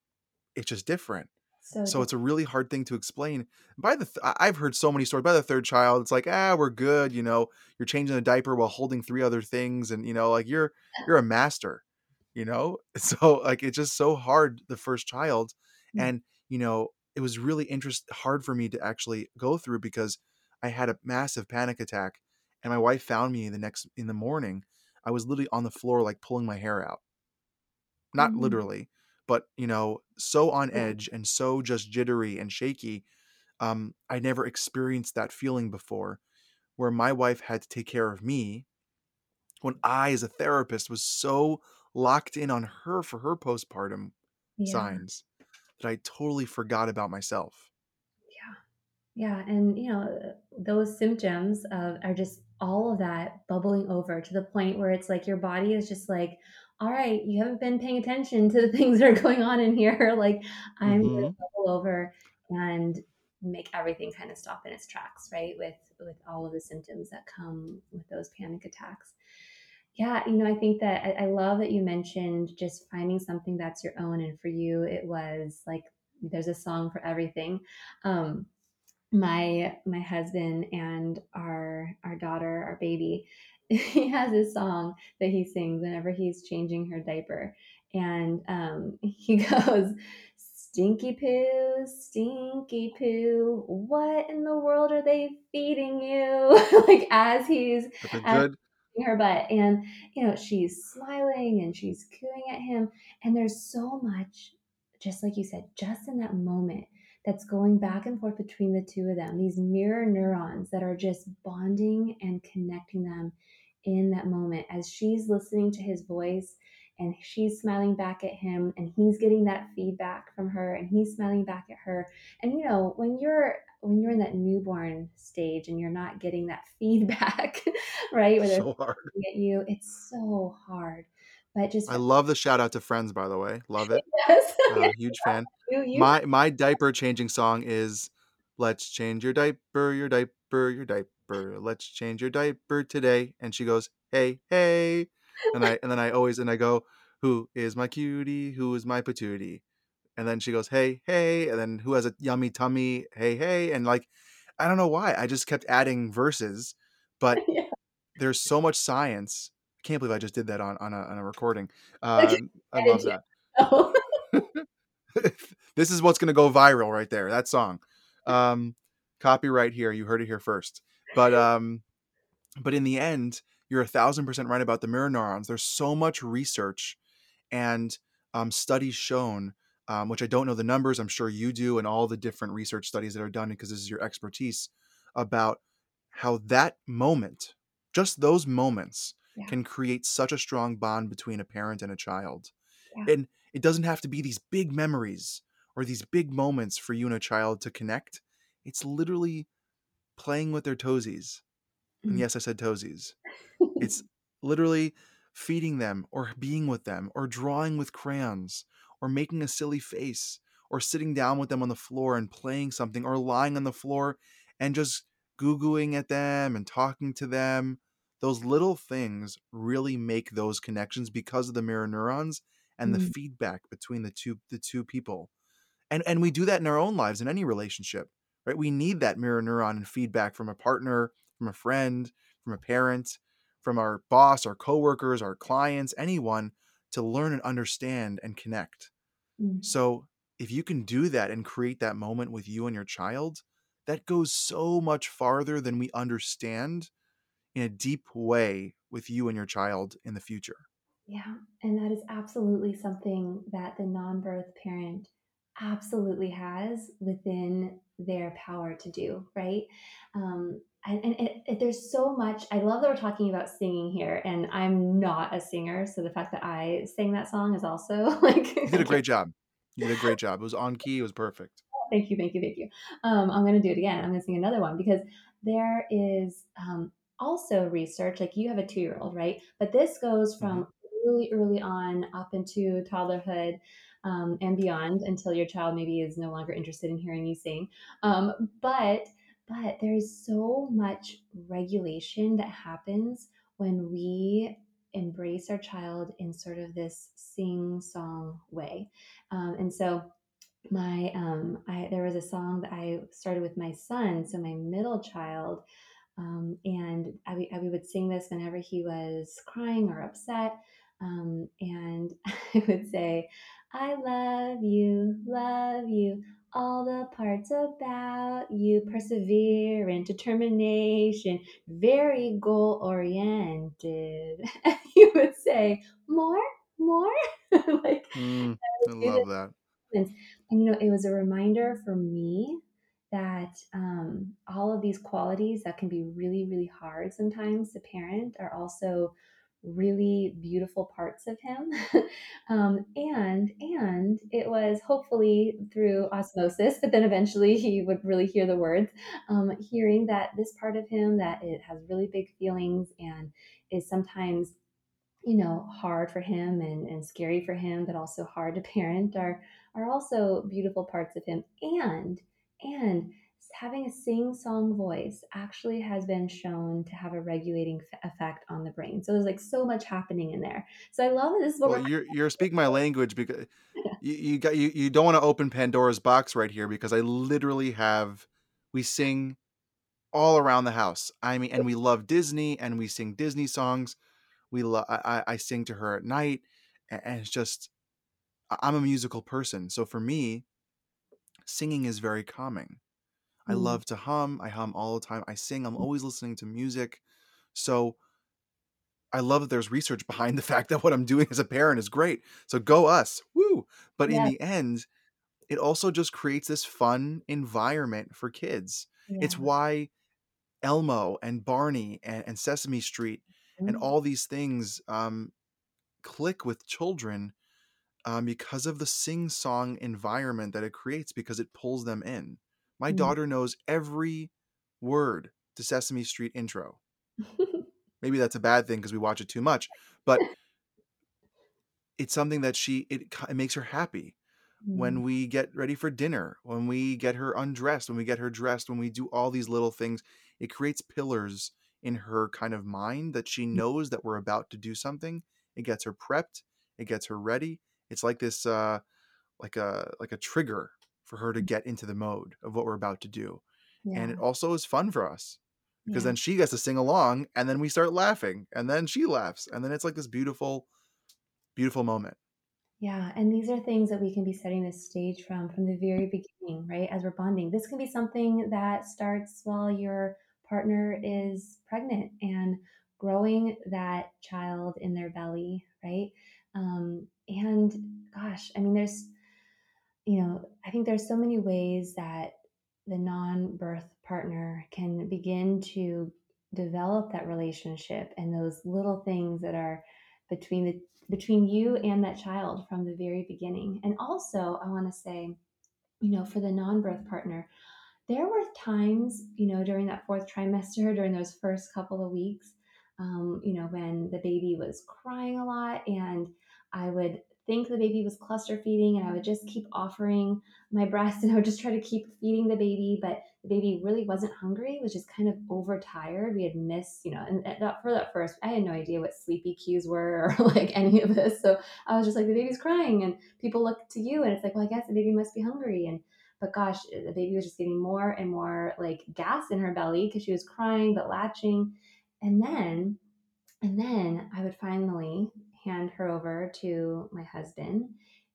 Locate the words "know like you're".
10.13-10.71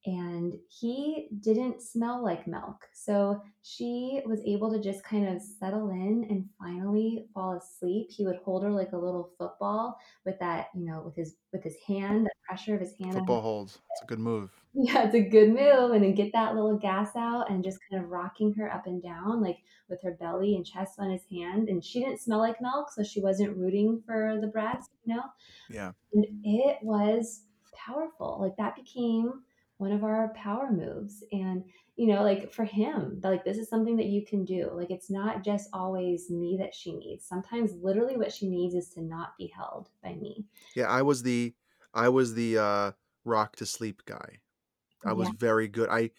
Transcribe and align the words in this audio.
and 0.07 0.55
he 0.69 1.29
didn't 1.41 1.83
smell 1.83 2.23
like 2.23 2.47
milk. 2.47 2.87
So 2.93 3.43
she 3.63 4.21
was 4.25 4.41
able 4.47 4.73
to 4.73 4.81
just 4.81 5.03
kind 5.03 5.29
of 5.29 5.43
settle 5.43 5.91
in 5.91 6.27
and 6.31 6.49
finally 6.59 7.27
fall 7.35 7.57
asleep. 7.57 8.07
He 8.11 8.25
would 8.25 8.37
hold 8.45 8.63
her 8.63 8.71
like 8.71 8.93
a 8.93 8.97
little 8.97 9.33
football 9.37 9.99
with 10.25 10.39
that, 10.39 10.69
you 10.75 10.87
know, 10.87 11.03
with 11.05 11.17
his 11.17 11.37
with 11.53 11.65
his 11.65 11.77
hand, 11.87 12.27
the 12.27 12.31
pressure 12.47 12.75
of 12.75 12.81
his 12.81 12.95
hand 13.01 13.15
Football 13.15 13.43
holds. 13.43 13.79
It's 13.91 14.03
a 14.03 14.07
good 14.07 14.21
move. 14.21 14.53
Yeah, 14.79 15.05
it's 15.05 15.15
a 15.15 15.21
good 15.21 15.49
move, 15.49 15.93
and 15.93 16.05
then 16.05 16.15
get 16.15 16.33
that 16.33 16.55
little 16.55 16.77
gas 16.77 17.17
out 17.17 17.51
and 17.51 17.65
just 17.65 17.79
kind 17.91 18.05
of 18.05 18.11
rocking 18.11 18.53
her 18.55 18.71
up 18.71 18.87
and 18.87 19.03
down, 19.03 19.41
like 19.41 19.59
with 19.89 20.03
her 20.03 20.17
belly 20.21 20.55
and 20.55 20.67
chest 20.67 20.97
on 20.99 21.11
his 21.11 21.23
hand. 21.31 21.69
And 21.69 21.83
she 21.83 22.01
didn't 22.01 22.21
smell 22.21 22.41
like 22.41 22.61
milk, 22.61 22.91
so 22.93 23.03
she 23.03 23.21
wasn't 23.21 23.57
rooting 23.57 24.03
for 24.07 24.39
the 24.41 24.49
breast, 24.49 24.91
you 25.05 25.15
know? 25.15 25.23
Yeah. 25.71 25.93
And 26.13 26.27
it 26.45 26.77
was 26.83 27.45
powerful. 27.75 28.39
Like 28.41 28.57
that 28.59 28.77
became 28.77 29.43
one 29.79 29.93
of 29.93 30.05
our 30.05 30.33
power 30.35 30.71
moves. 30.71 31.25
And, 31.33 31.65
you 31.97 32.09
know, 32.09 32.23
like 32.23 32.53
for 32.53 32.65
him, 32.65 33.21
like 33.23 33.45
this 33.45 33.57
is 33.57 33.71
something 33.71 33.97
that 33.97 34.07
you 34.07 34.27
can 34.27 34.45
do. 34.45 34.71
Like 34.75 34.91
it's 34.91 35.11
not 35.11 35.43
just 35.43 35.71
always 35.73 36.31
me 36.31 36.57
that 36.61 36.75
she 36.75 36.95
needs. 36.95 37.27
Sometimes 37.27 37.73
literally 37.83 38.17
what 38.17 38.33
she 38.33 38.47
needs 38.47 38.75
is 38.75 38.89
to 38.91 39.03
not 39.03 39.37
be 39.39 39.53
held 39.57 39.89
by 40.03 40.15
me. 40.15 40.45
Yeah, 40.75 40.89
I 40.89 41.01
was 41.01 41.23
the 41.23 41.55
I 41.95 42.11
was 42.11 42.35
the 42.35 42.59
uh 42.59 42.93
rock 43.25 43.57
to 43.57 43.67
sleep 43.67 44.03
guy. 44.05 44.41
I 45.05 45.13
was 45.13 45.29
Yeah. 45.29 45.33
very 45.33 45.69
good. 45.69 45.89
I 45.91 46.11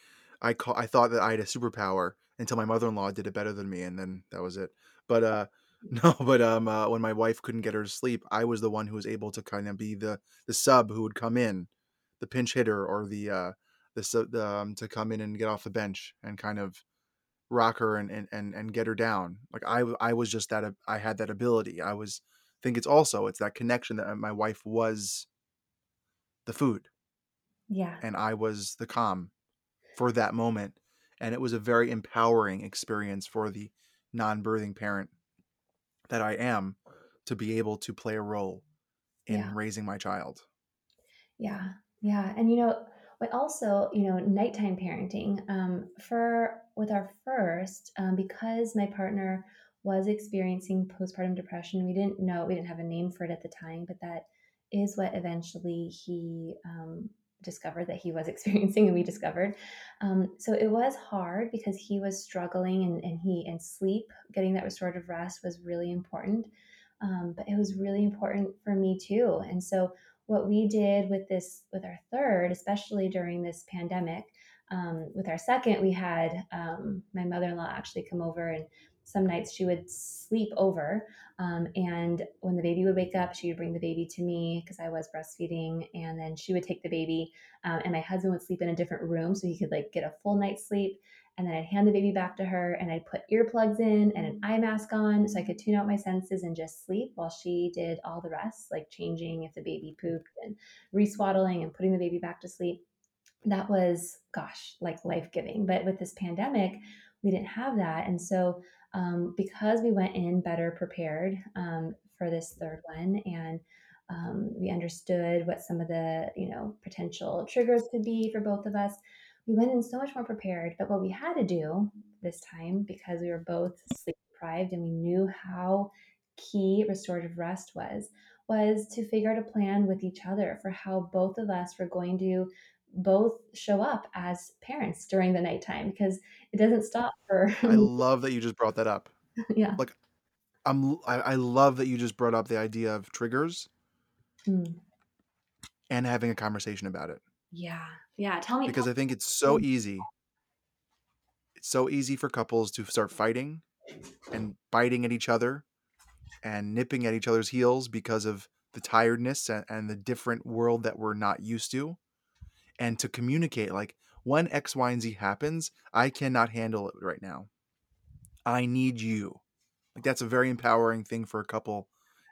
I 0.42 0.54
call 0.54 0.76
I 0.76 0.88
thought 0.88 1.12
that 1.12 1.22
I 1.22 1.32
had 1.32 1.40
a 1.40 1.44
superpower 1.44 2.14
until 2.40 2.58
my 2.58 2.66
mother-in-law 2.66 3.12
did 3.12 3.28
it 3.28 3.34
better 3.34 3.54
than 3.54 3.70
me 3.70 3.82
and 3.84 3.98
then 3.98 4.24
that 4.32 4.42
was 4.42 4.58
it. 4.58 4.72
But 5.08 5.24
uh 5.24 5.48
no, 5.84 6.16
but 6.20 6.42
um 6.42 6.68
uh, 6.68 6.90
when 6.90 7.02
my 7.02 7.14
wife 7.14 7.42
couldn't 7.42 7.62
get 7.62 7.74
her 7.76 7.84
to 7.84 7.90
sleep, 7.90 8.24
I 8.32 8.46
was 8.46 8.62
the 8.62 8.72
one 8.72 8.88
who 8.88 8.96
was 8.96 9.06
able 9.08 9.32
to 9.32 9.44
kind 9.44 9.68
of 9.68 9.78
be 9.78 9.96
the 9.96 10.20
the 10.48 10.54
sub 10.54 10.90
who 10.92 11.04
would 11.04 11.16
come 11.16 11.38
in, 11.38 11.68
the 12.20 12.28
pinch 12.28 12.54
hitter 12.54 12.86
or 12.86 13.06
the 13.08 13.30
uh 13.30 13.52
the 13.96 14.04
sub 14.04 14.32
the, 14.32 14.46
um 14.46 14.76
to 14.76 14.88
come 14.88 15.12
in 15.12 15.22
and 15.22 15.38
get 15.38 15.48
off 15.48 15.64
the 15.64 15.70
bench 15.72 16.14
and 16.24 16.38
kind 16.38 16.60
of 16.60 16.84
rock 17.50 17.78
her 17.80 17.96
and 17.98 18.12
and 18.12 18.28
and, 18.32 18.54
and 18.56 18.74
get 18.74 18.88
her 18.88 18.96
down. 18.96 19.40
Like 19.54 19.64
I 19.66 19.80
I 20.02 20.14
was 20.14 20.30
just 20.32 20.50
that 20.50 20.74
I 20.88 20.98
had 20.98 21.18
that 21.18 21.30
ability. 21.30 21.82
I 21.82 21.94
was 21.94 22.22
think 22.64 22.78
it's 22.78 22.88
also 22.88 23.28
it's 23.28 23.40
that 23.40 23.56
connection 23.56 23.98
that 23.98 24.08
uh, 24.10 24.16
my 24.16 24.32
wife 24.32 24.66
was 24.66 25.28
the 26.46 26.54
food 26.54 26.90
Yeah. 27.70 27.98
and 28.02 28.16
I 28.16 28.34
was 28.34 28.76
the 28.76 28.88
calm 28.88 29.32
for 29.96 30.12
that 30.14 30.34
moment. 30.34 30.76
And 31.20 31.34
it 31.34 31.42
was 31.42 31.54
a 31.54 31.60
very 31.60 31.92
empowering 31.92 32.62
experience 32.64 33.28
for 33.28 33.50
the 33.50 33.72
non 34.14 34.44
birthing 34.44 34.76
parent 34.76 35.10
that 36.10 36.22
I 36.22 36.34
am 36.34 36.76
to 37.26 37.36
be 37.36 37.58
able 37.58 37.78
to 37.78 37.94
play 37.94 38.16
a 38.16 38.22
role 38.22 38.64
in 39.28 39.42
Yeah. 39.42 39.54
raising 39.54 39.86
my 39.86 39.98
child. 39.98 40.46
Yeah, 41.38 41.74
yeah, 42.02 42.34
and 42.38 42.50
you 42.50 42.58
know, 42.58 42.86
but 43.20 43.32
also, 43.34 43.90
you 43.94 44.04
know, 44.04 44.20
nighttime 44.20 44.78
parenting. 44.78 45.48
Um, 45.50 45.90
for 46.00 46.62
with 46.76 46.92
our 46.92 47.12
first, 47.26 47.92
um, 47.98 48.16
because 48.16 48.76
my 48.76 48.88
partner 48.88 49.46
was 49.84 50.08
experiencing 50.08 50.88
postpartum 50.88 51.36
depression, 51.36 51.86
we 51.86 51.94
didn't 51.94 52.20
know, 52.20 52.46
we 52.46 52.56
didn't 52.56 52.68
have 52.68 52.80
a 52.80 52.84
name 52.84 53.12
for 53.12 53.24
it 53.24 53.32
at 53.32 53.42
the 53.42 53.50
time, 53.50 53.86
but 53.88 53.98
that 54.02 54.26
is 54.72 54.98
what 54.98 55.16
eventually 55.16 55.88
he 55.88 56.56
um, 56.66 57.10
discovered 57.44 57.88
that 57.88 57.98
he 57.98 58.12
was 58.12 58.28
experiencing, 58.30 58.88
and 58.88 58.96
we 58.96 59.04
discovered. 59.04 59.56
Um, 60.02 60.36
so 60.38 60.54
it 60.54 60.70
was 60.70 60.96
hard 60.96 61.52
because 61.52 61.78
he 61.78 62.00
was 62.00 62.24
struggling, 62.24 62.84
and, 62.84 63.04
and 63.04 63.20
he 63.20 63.46
and 63.48 63.62
sleep, 63.62 64.06
getting 64.34 64.54
that 64.54 64.64
restorative 64.64 65.10
rest 65.10 65.42
was 65.44 65.60
really 65.64 65.92
important. 65.92 66.46
Um, 67.02 67.36
but 67.38 67.48
it 67.48 67.56
was 67.56 67.76
really 67.76 68.04
important 68.04 68.50
for 68.64 68.74
me 68.74 68.98
too, 69.00 69.42
and 69.48 69.64
so 69.64 69.92
what 70.28 70.48
we 70.48 70.68
did 70.68 71.10
with 71.10 71.28
this 71.28 71.64
with 71.74 71.84
our 71.84 72.00
third 72.12 72.52
especially 72.52 73.10
during 73.10 73.42
this 73.42 73.66
pandemic 73.70 74.26
um, 74.72 75.10
with 75.16 75.28
our 75.28 75.38
second 75.38 75.82
we 75.82 75.92
had 75.92 76.44
um, 76.52 77.02
my 77.14 77.24
mother-in-law 77.24 77.70
actually 77.70 78.06
come 78.10 78.22
over 78.22 78.50
and 78.50 78.66
some 79.08 79.26
nights 79.26 79.54
she 79.54 79.66
would 79.66 79.90
sleep 79.90 80.50
over 80.58 81.08
um, 81.40 81.68
and 81.76 82.24
when 82.42 82.56
the 82.56 82.62
baby 82.62 82.84
would 82.84 82.96
wake 82.96 83.16
up 83.16 83.34
she 83.34 83.48
would 83.48 83.58
bring 83.58 83.74
the 83.74 83.80
baby 83.80 84.06
to 84.06 84.22
me 84.22 84.62
because 84.64 84.80
i 84.80 84.90
was 84.90 85.10
breastfeeding 85.16 85.88
and 85.94 86.20
then 86.20 86.36
she 86.36 86.54
would 86.54 86.64
take 86.64 86.84
the 86.84 86.90
baby 86.90 87.32
um, 87.64 87.80
and 87.84 87.94
my 87.94 88.02
husband 88.02 88.34
would 88.34 88.44
sleep 88.44 88.62
in 88.62 88.70
a 88.70 88.76
different 88.76 89.04
room 89.04 89.34
so 89.34 89.48
he 89.48 89.58
could 89.58 89.72
like 89.72 89.92
get 89.94 90.04
a 90.04 90.14
full 90.22 90.36
night's 90.36 90.68
sleep 90.68 91.00
and 91.38 91.46
then 91.46 91.54
I'd 91.54 91.66
hand 91.66 91.88
the 91.88 91.92
baby 91.92 92.12
back 92.12 92.36
to 92.38 92.46
her 92.46 92.74
and 92.74 92.92
I'd 92.92 93.06
put 93.06 93.22
earplugs 93.32 93.80
in 93.80 94.12
and 94.16 94.26
an 94.26 94.40
eye 94.42 94.58
mask 94.58 94.92
on 94.92 95.28
so 95.28 95.40
I 95.40 95.44
could 95.44 95.60
tune 95.60 95.76
out 95.76 95.86
my 95.86 95.96
senses 95.96 96.42
and 96.42 96.56
just 96.56 96.84
sleep 96.86 97.12
while 97.14 97.30
she 97.30 97.72
did 97.76 98.00
all 98.04 98.22
the 98.22 98.30
rest, 98.30 98.72
like 98.72 98.90
changing 98.90 99.44
if 99.44 99.54
the 99.54 99.62
baby 99.62 99.96
pooped 100.02 100.32
and 100.44 100.56
reswaddling 100.94 101.62
and 101.62 101.74
putting 101.74 101.92
the 101.92 102.00
baby 102.00 102.18
back 102.18 102.42
to 102.42 102.50
sleep. 102.50 102.84
That 103.46 103.70
was, 103.70 104.18
gosh, 104.34 104.76
like 104.82 105.04
life 105.06 105.32
giving. 105.32 105.66
But 105.66 105.86
with 105.86 106.00
this 106.00 106.14
pandemic, 106.14 106.74
we 107.24 107.32
didn't 107.32 107.48
have 107.48 107.78
that. 107.78 108.08
And 108.08 108.22
so, 108.22 108.62
um, 108.94 109.34
because 109.38 109.82
we 109.82 109.92
went 109.92 110.16
in 110.16 110.42
better 110.42 110.76
prepared 110.78 111.38
um, 111.56 111.96
for 112.18 112.30
this 112.30 112.56
third 112.60 112.82
one 112.96 113.22
and 113.26 113.60
um, 114.10 114.50
we 114.56 114.70
understood 114.70 115.46
what 115.46 115.62
some 115.62 115.82
of 115.82 115.90
the 115.90 116.32
you 116.38 116.48
know 116.50 116.74
potential 116.82 117.46
triggers 117.48 117.84
could 117.92 118.04
be 118.04 118.32
for 118.32 118.40
both 118.40 118.66
of 118.66 118.74
us 118.74 118.94
we 119.48 119.56
went 119.56 119.72
in 119.72 119.82
so 119.82 119.98
much 119.98 120.14
more 120.14 120.26
prepared. 120.26 120.76
But 120.78 120.90
what 120.90 121.02
we 121.02 121.10
had 121.10 121.34
to 121.36 121.44
do 121.44 121.90
this 122.22 122.42
time, 122.42 122.84
because 122.88 123.22
we 123.22 123.30
were 123.30 123.44
both 123.48 123.82
sleep 123.96 124.18
deprived 124.32 124.74
and 124.74 124.84
we 124.84 124.92
knew 124.92 125.28
how 125.28 125.92
key 126.36 126.86
restorative 126.88 127.38
rest 127.38 127.72
was, 127.74 128.10
was 128.50 128.88
to 128.94 129.08
figure 129.08 129.32
out 129.32 129.40
a 129.40 129.52
plan 129.52 129.88
with 129.88 130.04
each 130.04 130.20
other 130.28 130.60
for 130.62 130.70
how 130.70 131.10
both 131.14 131.38
of 131.38 131.50
us 131.50 131.76
were 131.80 131.88
going 131.88 132.18
to 132.20 132.52
both 132.98 133.40
show 133.54 133.82
up 133.82 134.08
as 134.16 134.54
parents 134.62 135.06
during 135.06 135.34
the 135.34 135.42
nighttime 135.42 135.90
because 135.92 136.20
it 136.52 136.58
doesn't 136.58 136.84
stop 136.84 137.14
for 137.28 137.56
I 137.64 137.68
love 137.76 138.22
that 138.24 138.32
you 138.34 138.42
just 138.42 138.56
brought 138.58 138.76
that 138.76 138.88
up. 138.88 139.10
yeah 139.56 139.76
Like 139.78 139.94
I'm 140.66 140.98
I, 141.08 141.16
I 141.22 141.36
love 141.36 141.78
that 141.78 141.88
you 141.88 141.98
just 141.98 142.18
brought 142.18 142.34
up 142.36 142.48
the 142.48 142.58
idea 142.58 142.96
of 142.96 143.12
triggers 143.12 143.68
Mm. 144.48 144.76
and 145.90 146.06
having 146.06 146.30
a 146.32 146.36
conversation 146.36 146.88
about 146.88 147.10
it. 147.10 147.22
yeah 147.52 147.86
yeah 148.18 148.40
tell 148.40 148.60
me 148.60 148.68
Because 148.68 148.88
I 148.88 148.94
think 148.94 149.12
it's 149.12 149.26
so 149.26 149.60
easy. 149.60 150.00
It's 151.56 151.68
so 151.70 151.90
easy 151.90 152.16
for 152.16 152.30
couples 152.30 152.72
to 152.72 152.86
start 152.86 153.12
fighting 153.12 153.62
and 154.32 154.56
biting 154.72 155.06
at 155.06 155.12
each 155.12 155.28
other 155.30 155.64
and 156.44 156.74
nipping 156.76 157.06
at 157.06 157.14
each 157.14 157.28
other's 157.28 157.50
heels 157.50 157.88
because 157.88 158.26
of 158.26 158.48
the 158.74 158.82
tiredness 158.82 159.50
and, 159.50 159.66
and 159.70 159.90
the 159.90 159.96
different 159.96 160.46
world 160.46 160.84
that 160.84 161.00
we're 161.00 161.14
not 161.16 161.40
used 161.42 161.72
to. 161.72 161.98
And 162.80 163.00
to 163.00 163.10
communicate 163.10 163.74
like 163.74 163.96
when 164.24 164.52
X, 164.52 164.76
Y, 164.76 164.92
and 164.92 165.02
Z 165.02 165.14
happens, 165.14 165.72
I 165.94 166.10
cannot 166.10 166.50
handle 166.50 166.90
it 166.90 166.96
right 167.02 167.22
now. 167.22 167.48
I 168.46 168.66
need 168.66 169.02
you. 169.02 169.40
Like 169.96 170.04
that's 170.04 170.22
a 170.22 170.28
very 170.28 170.50
empowering 170.50 171.04
thing 171.04 171.26
for 171.26 171.40
a 171.40 171.46
couple 171.46 171.88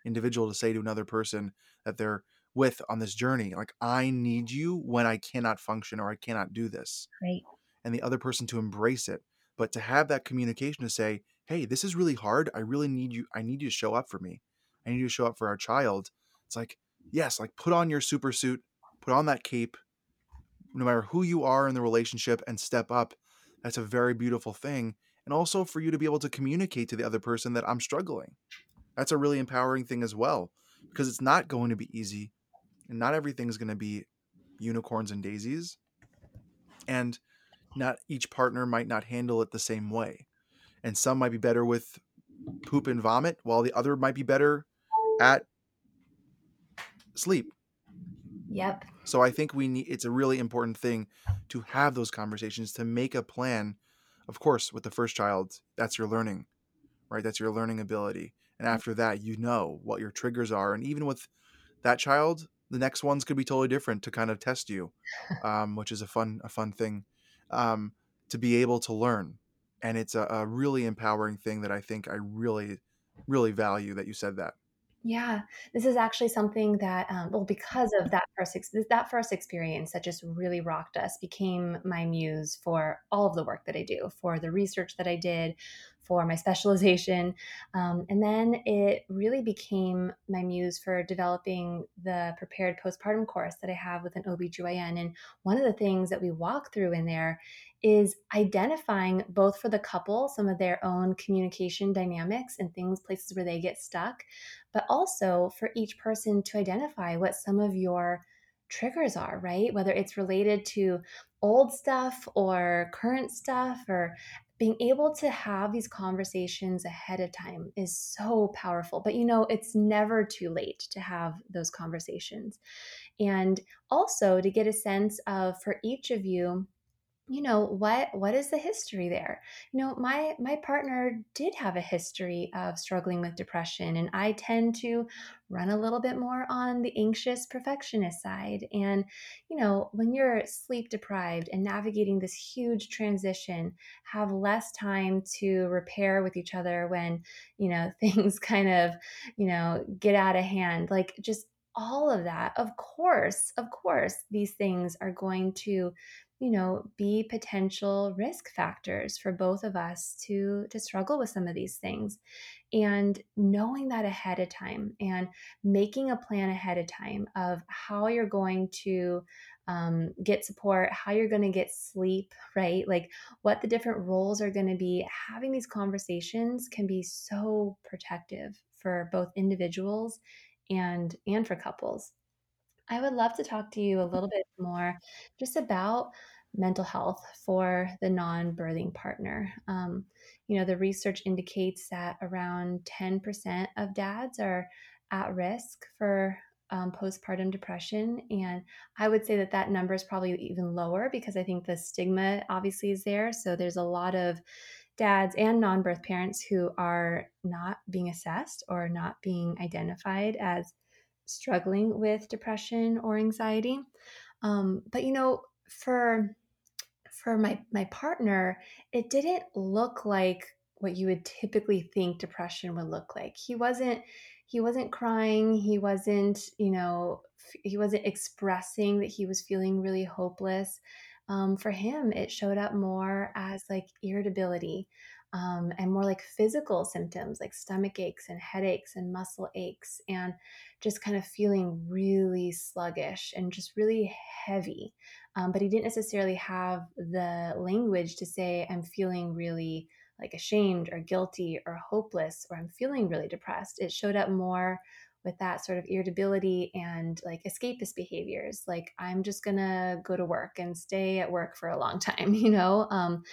individual 0.05 0.47
to 0.47 0.53
say 0.53 0.71
to 0.71 0.79
another 0.79 1.05
person 1.05 1.51
that 1.83 1.97
they're 1.97 2.23
with 2.53 2.81
on 2.89 2.99
this 2.99 3.15
journey. 3.15 3.53
Like 3.55 3.73
I 3.81 4.09
need 4.11 4.51
you 4.51 4.77
when 4.77 5.05
I 5.05 5.17
cannot 5.17 5.59
function 5.59 5.99
or 5.99 6.09
I 6.09 6.15
cannot 6.15 6.53
do 6.53 6.69
this. 6.69 7.07
Right. 7.21 7.41
And 7.83 7.93
the 7.93 8.01
other 8.01 8.17
person 8.17 8.47
to 8.47 8.59
embrace 8.59 9.07
it. 9.07 9.21
But 9.57 9.71
to 9.73 9.79
have 9.79 10.07
that 10.09 10.25
communication 10.25 10.83
to 10.83 10.89
say, 10.89 11.21
hey, 11.45 11.65
this 11.65 11.83
is 11.83 11.95
really 11.95 12.15
hard. 12.15 12.49
I 12.53 12.59
really 12.59 12.87
need 12.87 13.13
you. 13.13 13.25
I 13.35 13.41
need 13.41 13.61
you 13.61 13.69
to 13.69 13.73
show 13.73 13.93
up 13.93 14.09
for 14.09 14.19
me. 14.19 14.41
I 14.85 14.91
need 14.91 14.97
you 14.97 15.07
to 15.07 15.13
show 15.13 15.27
up 15.27 15.37
for 15.37 15.47
our 15.47 15.57
child. 15.57 16.09
It's 16.47 16.55
like, 16.55 16.77
yes, 17.11 17.39
like 17.39 17.51
put 17.55 17.73
on 17.73 17.89
your 17.89 18.01
super 18.01 18.31
suit, 18.31 18.61
put 19.01 19.13
on 19.13 19.27
that 19.27 19.43
cape, 19.43 19.77
no 20.75 20.85
matter 20.85 21.03
who 21.03 21.23
you 21.23 21.43
are 21.43 21.67
in 21.67 21.73
the 21.73 21.81
relationship 21.81 22.41
and 22.47 22.59
step 22.59 22.91
up. 22.91 23.13
That's 23.63 23.77
a 23.77 23.83
very 23.83 24.13
beautiful 24.13 24.53
thing. 24.53 24.95
And 25.25 25.33
also 25.33 25.63
for 25.63 25.79
you 25.79 25.89
to 25.89 25.97
be 25.97 26.05
able 26.05 26.19
to 26.19 26.29
communicate 26.29 26.89
to 26.89 26.95
the 26.95 27.03
other 27.03 27.19
person 27.19 27.53
that 27.53 27.67
I'm 27.67 27.79
struggling. 27.79 28.35
That's 28.95 29.11
a 29.11 29.17
really 29.17 29.39
empowering 29.39 29.85
thing 29.85 30.03
as 30.03 30.13
well 30.13 30.51
because 30.89 31.07
it's 31.07 31.21
not 31.21 31.47
going 31.47 31.71
to 31.71 31.75
be 31.75 31.89
easy 31.97 32.31
and 32.89 32.99
not 32.99 33.13
everything's 33.13 33.57
going 33.57 33.69
to 33.69 33.75
be 33.75 34.05
unicorns 34.59 35.11
and 35.11 35.23
daisies. 35.23 35.77
And 36.87 37.17
not 37.75 37.97
each 38.07 38.29
partner 38.29 38.65
might 38.65 38.87
not 38.87 39.05
handle 39.05 39.41
it 39.41 39.51
the 39.51 39.59
same 39.59 39.89
way. 39.89 40.27
And 40.83 40.97
some 40.97 41.17
might 41.17 41.31
be 41.31 41.37
better 41.37 41.65
with 41.65 41.97
poop 42.65 42.87
and 42.87 43.01
vomit, 43.01 43.39
while 43.43 43.63
the 43.63 43.73
other 43.73 43.95
might 43.95 44.15
be 44.15 44.23
better 44.23 44.65
at 45.19 45.45
sleep. 47.15 47.51
Yep 48.55 48.85
So 49.03 49.21
I 49.21 49.31
think 49.31 49.53
we 49.53 49.67
need 49.67 49.85
it's 49.87 50.05
a 50.05 50.11
really 50.11 50.39
important 50.39 50.77
thing 50.77 51.07
to 51.49 51.61
have 51.69 51.93
those 51.93 52.11
conversations 52.11 52.73
to 52.73 52.85
make 52.85 53.15
a 53.15 53.23
plan. 53.23 53.75
Of 54.27 54.39
course, 54.39 54.73
with 54.73 54.83
the 54.83 54.91
first 54.91 55.15
child, 55.15 55.59
that's 55.77 55.99
your 55.99 56.07
learning, 56.07 56.47
right? 57.09 57.23
That's 57.23 57.39
your 57.39 57.51
learning 57.51 57.79
ability. 57.79 58.33
And 58.57 58.67
after 58.67 58.93
that, 58.95 59.21
you 59.21 59.37
know 59.37 59.79
what 59.83 59.99
your 59.99 60.11
triggers 60.11 60.51
are. 60.51 60.73
And 60.73 60.83
even 60.83 61.05
with 61.05 61.27
that 61.83 61.99
child, 61.99 62.47
the 62.71 62.79
next 62.79 63.03
ones 63.03 63.23
could 63.23 63.37
be 63.37 63.43
totally 63.43 63.67
different 63.67 64.01
to 64.03 64.11
kind 64.11 64.31
of 64.31 64.39
test 64.39 64.69
you, 64.69 64.91
um, 65.43 65.75
which 65.75 65.91
is 65.91 66.01
a 66.01 66.07
fun 66.07 66.41
a 66.43 66.49
fun 66.49 66.71
thing 66.71 67.05
um, 67.51 67.93
to 68.29 68.37
be 68.37 68.55
able 68.57 68.79
to 68.81 68.93
learn. 68.93 69.37
And 69.83 69.97
it's 69.97 70.15
a, 70.15 70.25
a 70.29 70.45
really 70.47 70.85
empowering 70.85 71.37
thing 71.37 71.61
that 71.61 71.71
I 71.71 71.81
think 71.81 72.07
I 72.07 72.15
really 72.15 72.79
really 73.27 73.51
value 73.51 73.93
that 73.93 74.07
you 74.07 74.13
said 74.13 74.37
that. 74.37 74.55
Yeah, 75.07 75.41
this 75.71 75.85
is 75.85 75.97
actually 75.97 76.29
something 76.29 76.79
that, 76.79 77.05
um, 77.11 77.29
well, 77.29 77.45
because 77.45 77.91
of 78.01 78.09
that 78.09 78.23
first 78.35 78.55
ex- 78.55 78.73
that 78.89 79.09
first 79.11 79.31
experience 79.31 79.91
that 79.91 80.03
just 80.03 80.23
really 80.23 80.61
rocked 80.61 80.97
us, 80.97 81.19
became 81.19 81.77
my 81.85 82.05
muse 82.05 82.55
for 82.63 83.03
all 83.11 83.27
of 83.27 83.35
the 83.35 83.43
work 83.43 83.65
that 83.65 83.75
I 83.75 83.83
do, 83.83 84.09
for 84.19 84.39
the 84.39 84.51
research 84.51 84.97
that 84.97 85.07
I 85.07 85.15
did, 85.15 85.55
for 86.01 86.25
my 86.25 86.33
specialization, 86.45 87.35
um, 87.75 88.07
and 88.09 88.21
then 88.23 88.63
it 88.65 89.05
really 89.07 89.43
became 89.43 90.11
my 90.27 90.41
muse 90.41 90.79
for 90.79 91.03
developing 91.03 91.85
the 92.03 92.33
prepared 92.39 92.79
postpartum 92.83 93.27
course 93.27 93.55
that 93.61 93.69
I 93.69 93.73
have 93.73 94.01
with 94.01 94.15
an 94.15 94.23
OBGYN. 94.25 94.97
And 94.99 95.15
one 95.43 95.57
of 95.57 95.63
the 95.63 95.73
things 95.73 96.09
that 96.09 96.21
we 96.21 96.31
walk 96.31 96.73
through 96.73 96.93
in 96.93 97.05
there 97.05 97.39
is 97.83 98.15
identifying 98.33 99.23
both 99.29 99.59
for 99.59 99.69
the 99.69 99.77
couple 99.77 100.27
some 100.29 100.47
of 100.47 100.57
their 100.57 100.83
own 100.83 101.13
communication 101.15 101.93
dynamics 101.93 102.55
and 102.57 102.73
things, 102.73 102.99
places 102.99 103.35
where 103.35 103.45
they 103.45 103.59
get 103.59 103.77
stuck 103.79 104.23
but 104.75 104.85
also 104.89 105.51
for 105.57 105.71
each 105.73 105.97
person 105.97 106.43
to 106.43 106.57
identify 106.57 107.15
what 107.15 107.33
some 107.33 107.61
of 107.61 107.73
your 107.73 108.21
triggers 108.67 109.15
are, 109.15 109.39
right? 109.41 109.73
Whether 109.73 109.93
it's 109.93 110.17
related 110.17 110.65
to 110.65 110.99
old 111.41 111.71
stuff 111.71 112.27
or 112.35 112.91
current 112.93 113.31
stuff 113.31 113.79
or 113.87 114.15
being 114.59 114.75
able 114.81 115.15
to 115.15 115.29
have 115.29 115.71
these 115.71 115.87
conversations 115.87 116.83
ahead 116.83 117.21
of 117.21 117.31
time 117.31 117.71
is 117.77 117.97
so 117.97 118.51
powerful. 118.53 118.99
But 118.99 119.15
you 119.15 119.23
know, 119.23 119.45
it's 119.49 119.75
never 119.75 120.25
too 120.25 120.49
late 120.49 120.79
to 120.91 120.99
have 120.99 121.35
those 121.49 121.69
conversations. 121.69 122.59
And 123.17 123.61
also 123.89 124.41
to 124.41 124.51
get 124.51 124.67
a 124.67 124.73
sense 124.73 125.19
of 125.25 125.61
for 125.61 125.77
each 125.83 126.11
of 126.11 126.25
you, 126.25 126.67
you 127.27 127.41
know 127.41 127.61
what 127.61 128.09
what 128.13 128.35
is 128.35 128.51
the 128.51 128.57
history 128.57 129.09
there? 129.09 129.41
You 129.71 129.79
know 129.79 129.95
my 129.95 130.35
my 130.39 130.57
partner 130.57 131.21
did 131.33 131.55
have 131.55 131.75
a 131.75 131.81
history 131.81 132.51
of 132.55 132.77
struggling 132.77 133.19
with 133.21 133.35
depression 133.35 133.97
and 133.97 134.09
i 134.13 134.33
tend 134.33 134.75
to 134.75 135.07
run 135.49 135.69
a 135.69 135.79
little 135.79 135.99
bit 135.99 136.17
more 136.17 136.45
on 136.49 136.81
the 136.81 136.95
anxious 136.97 137.45
perfectionist 137.47 138.21
side. 138.21 138.67
And 138.73 139.05
you 139.49 139.57
know 139.57 139.89
when 139.93 140.13
you're 140.13 140.43
sleep 140.45 140.89
deprived 140.89 141.49
and 141.51 141.63
navigating 141.63 142.19
this 142.19 142.33
huge 142.33 142.89
transition 142.89 143.73
have 144.11 144.31
less 144.31 144.71
time 144.71 145.23
to 145.39 145.67
repair 145.67 146.21
with 146.23 146.37
each 146.37 146.53
other 146.53 146.87
when 146.87 147.23
you 147.57 147.69
know 147.69 147.91
things 147.99 148.37
kind 148.37 148.69
of 148.69 148.91
you 149.37 149.47
know 149.47 149.83
get 149.99 150.15
out 150.15 150.35
of 150.35 150.43
hand 150.43 150.91
like 150.91 151.13
just 151.21 151.47
all 151.75 152.09
of 152.09 152.23
that. 152.23 152.53
Of 152.57 152.75
course 152.77 153.51
of 153.57 153.69
course 153.69 154.15
these 154.31 154.53
things 154.53 154.95
are 155.01 155.11
going 155.11 155.53
to 155.65 155.91
you 156.39 156.51
know 156.51 156.83
be 156.97 157.25
potential 157.29 158.13
risk 158.17 158.49
factors 158.53 159.17
for 159.17 159.31
both 159.31 159.63
of 159.63 159.75
us 159.75 160.15
to 160.25 160.65
to 160.69 160.79
struggle 160.79 161.17
with 161.17 161.29
some 161.29 161.47
of 161.47 161.55
these 161.55 161.77
things. 161.77 162.19
And 162.73 163.19
knowing 163.37 163.87
that 163.89 164.05
ahead 164.05 164.39
of 164.39 164.49
time 164.49 164.95
and 164.99 165.27
making 165.63 166.11
a 166.11 166.17
plan 166.17 166.49
ahead 166.49 166.77
of 166.77 166.87
time 166.87 167.27
of 167.35 167.61
how 167.67 168.07
you're 168.07 168.27
going 168.27 168.69
to 168.83 169.23
um, 169.67 170.13
get 170.23 170.45
support 170.45 170.91
how 170.91 171.11
you're 171.11 171.29
going 171.29 171.41
to 171.41 171.49
get 171.49 171.73
sleep 171.73 172.33
right? 172.55 172.87
Like 172.87 173.09
what 173.41 173.61
the 173.61 173.67
different 173.67 174.05
roles 174.05 174.41
are 174.41 174.51
going 174.51 174.67
to 174.67 174.75
be. 174.75 175.07
Having 175.29 175.53
these 175.53 175.67
conversations 175.67 176.67
can 176.69 176.85
be 176.85 177.01
so 177.01 177.77
protective 177.83 178.59
for 178.75 179.09
both 179.11 179.29
individuals 179.35 180.19
and 180.69 181.15
and 181.27 181.47
for 181.47 181.55
couples 181.55 182.11
I 182.89 183.01
would 183.01 183.13
love 183.13 183.35
to 183.37 183.43
talk 183.43 183.71
to 183.71 183.81
you 183.81 184.01
a 184.01 184.03
little 184.03 184.29
bit 184.29 184.45
more 184.59 184.97
just 185.39 185.55
about 185.55 186.11
mental 186.57 186.83
health 186.83 187.21
for 187.45 187.89
the 188.01 188.09
non 188.09 188.53
birthing 188.53 188.93
partner. 188.93 189.51
Um, 189.67 190.05
you 190.47 190.59
know, 190.59 190.65
the 190.65 190.77
research 190.77 191.21
indicates 191.25 191.89
that 191.89 192.17
around 192.21 192.87
10% 192.99 193.67
of 193.77 193.93
dads 193.93 194.39
are 194.39 194.67
at 195.11 195.35
risk 195.35 195.85
for 195.97 196.37
um, 196.71 196.91
postpartum 196.91 197.51
depression. 197.51 198.21
And 198.29 198.63
I 198.97 199.07
would 199.07 199.25
say 199.25 199.37
that 199.37 199.51
that 199.51 199.69
number 199.69 199.93
is 199.93 200.03
probably 200.03 200.35
even 200.35 200.73
lower 200.73 201.09
because 201.11 201.37
I 201.37 201.43
think 201.43 201.65
the 201.65 201.77
stigma 201.77 202.43
obviously 202.49 202.91
is 202.91 203.03
there. 203.03 203.31
So 203.31 203.55
there's 203.55 203.77
a 203.77 203.83
lot 203.83 204.15
of 204.15 204.39
dads 204.97 205.35
and 205.37 205.59
non 205.59 205.81
birth 205.81 206.01
parents 206.03 206.43
who 206.43 206.71
are 206.77 207.27
not 207.43 207.77
being 207.89 208.09
assessed 208.09 208.63
or 208.69 208.89
not 208.89 209.15
being 209.21 209.55
identified 209.61 210.37
as 210.37 210.73
struggling 211.25 211.99
with 211.99 212.29
depression 212.29 212.97
or 212.99 213.17
anxiety. 213.17 213.79
Um, 214.41 214.83
but 214.91 215.03
you 215.03 215.11
know, 215.11 215.41
for 215.69 216.35
for 217.11 217.37
my 217.37 217.59
my 217.71 217.85
partner, 217.85 218.57
it 218.91 219.09
didn't 219.09 219.43
look 219.55 220.05
like 220.05 220.45
what 220.75 220.95
you 220.95 221.07
would 221.07 221.25
typically 221.25 221.89
think 221.93 222.19
depression 222.19 222.75
would 222.75 222.87
look 222.89 223.15
like. 223.15 223.35
He 223.37 223.55
wasn't 223.55 224.01
he 224.47 224.61
wasn't 224.61 224.91
crying, 224.91 225.55
he 225.55 225.79
wasn't, 225.79 226.39
you 226.57 226.69
know, 226.69 227.21
he 227.63 227.77
wasn't 227.77 228.05
expressing 228.05 228.99
that 228.99 229.07
he 229.07 229.25
was 229.25 229.41
feeling 229.41 229.81
really 229.81 230.03
hopeless. 230.03 230.79
Um, 231.27 231.57
for 231.57 231.71
him, 231.71 232.11
it 232.11 232.31
showed 232.31 232.57
up 232.59 232.73
more 232.73 233.31
as 233.35 233.63
like 233.69 233.87
irritability 234.03 234.87
um, 235.35 235.73
and 235.77 235.91
more 235.91 236.05
like 236.05 236.21
physical 236.21 236.85
symptoms 236.85 237.39
like 237.41 237.53
stomach 237.53 237.99
aches 237.99 238.29
and 238.29 238.39
headaches 238.39 238.95
and 238.95 239.11
muscle 239.11 239.49
aches 239.53 239.99
and 240.07 240.33
just 240.79 241.01
kind 241.01 241.17
of 241.17 241.25
feeling 241.25 241.85
really 241.89 242.53
sluggish 242.53 243.33
and 243.35 243.51
just 243.51 243.73
really 243.75 244.15
heavy. 244.45 244.93
Um, 245.35 245.51
but 245.51 245.61
he 245.61 245.67
didn't 245.67 245.83
necessarily 245.83 246.35
have 246.35 246.83
the 246.95 247.53
language 247.57 248.15
to 248.15 248.25
say, 248.25 248.65
I'm 248.69 248.81
feeling 248.81 249.33
really 249.33 249.89
like 250.21 250.33
ashamed 250.33 250.87
or 250.93 250.99
guilty 250.99 251.59
or 251.67 251.75
hopeless 251.75 252.47
or 252.49 252.55
I'm 252.55 252.69
feeling 252.69 253.09
really 253.09 253.27
depressed. 253.27 253.79
It 253.79 253.91
showed 253.91 254.15
up 254.15 254.29
more 254.29 254.79
with 255.25 255.37
that 255.39 255.65
sort 255.65 255.77
of 255.77 255.85
irritability 255.87 256.71
and 256.75 257.19
like 257.25 257.41
escapist 257.43 257.95
behaviors 257.95 258.63
like 258.67 258.93
i'm 258.99 259.23
just 259.23 259.43
gonna 259.43 259.97
go 260.03 260.15
to 260.15 260.23
work 260.23 260.59
and 260.59 260.77
stay 260.77 261.19
at 261.19 261.31
work 261.31 261.57
for 261.57 261.69
a 261.69 261.79
long 261.79 261.99
time 261.99 262.33
you 262.33 262.49
know 262.49 262.87
um, 262.91 263.23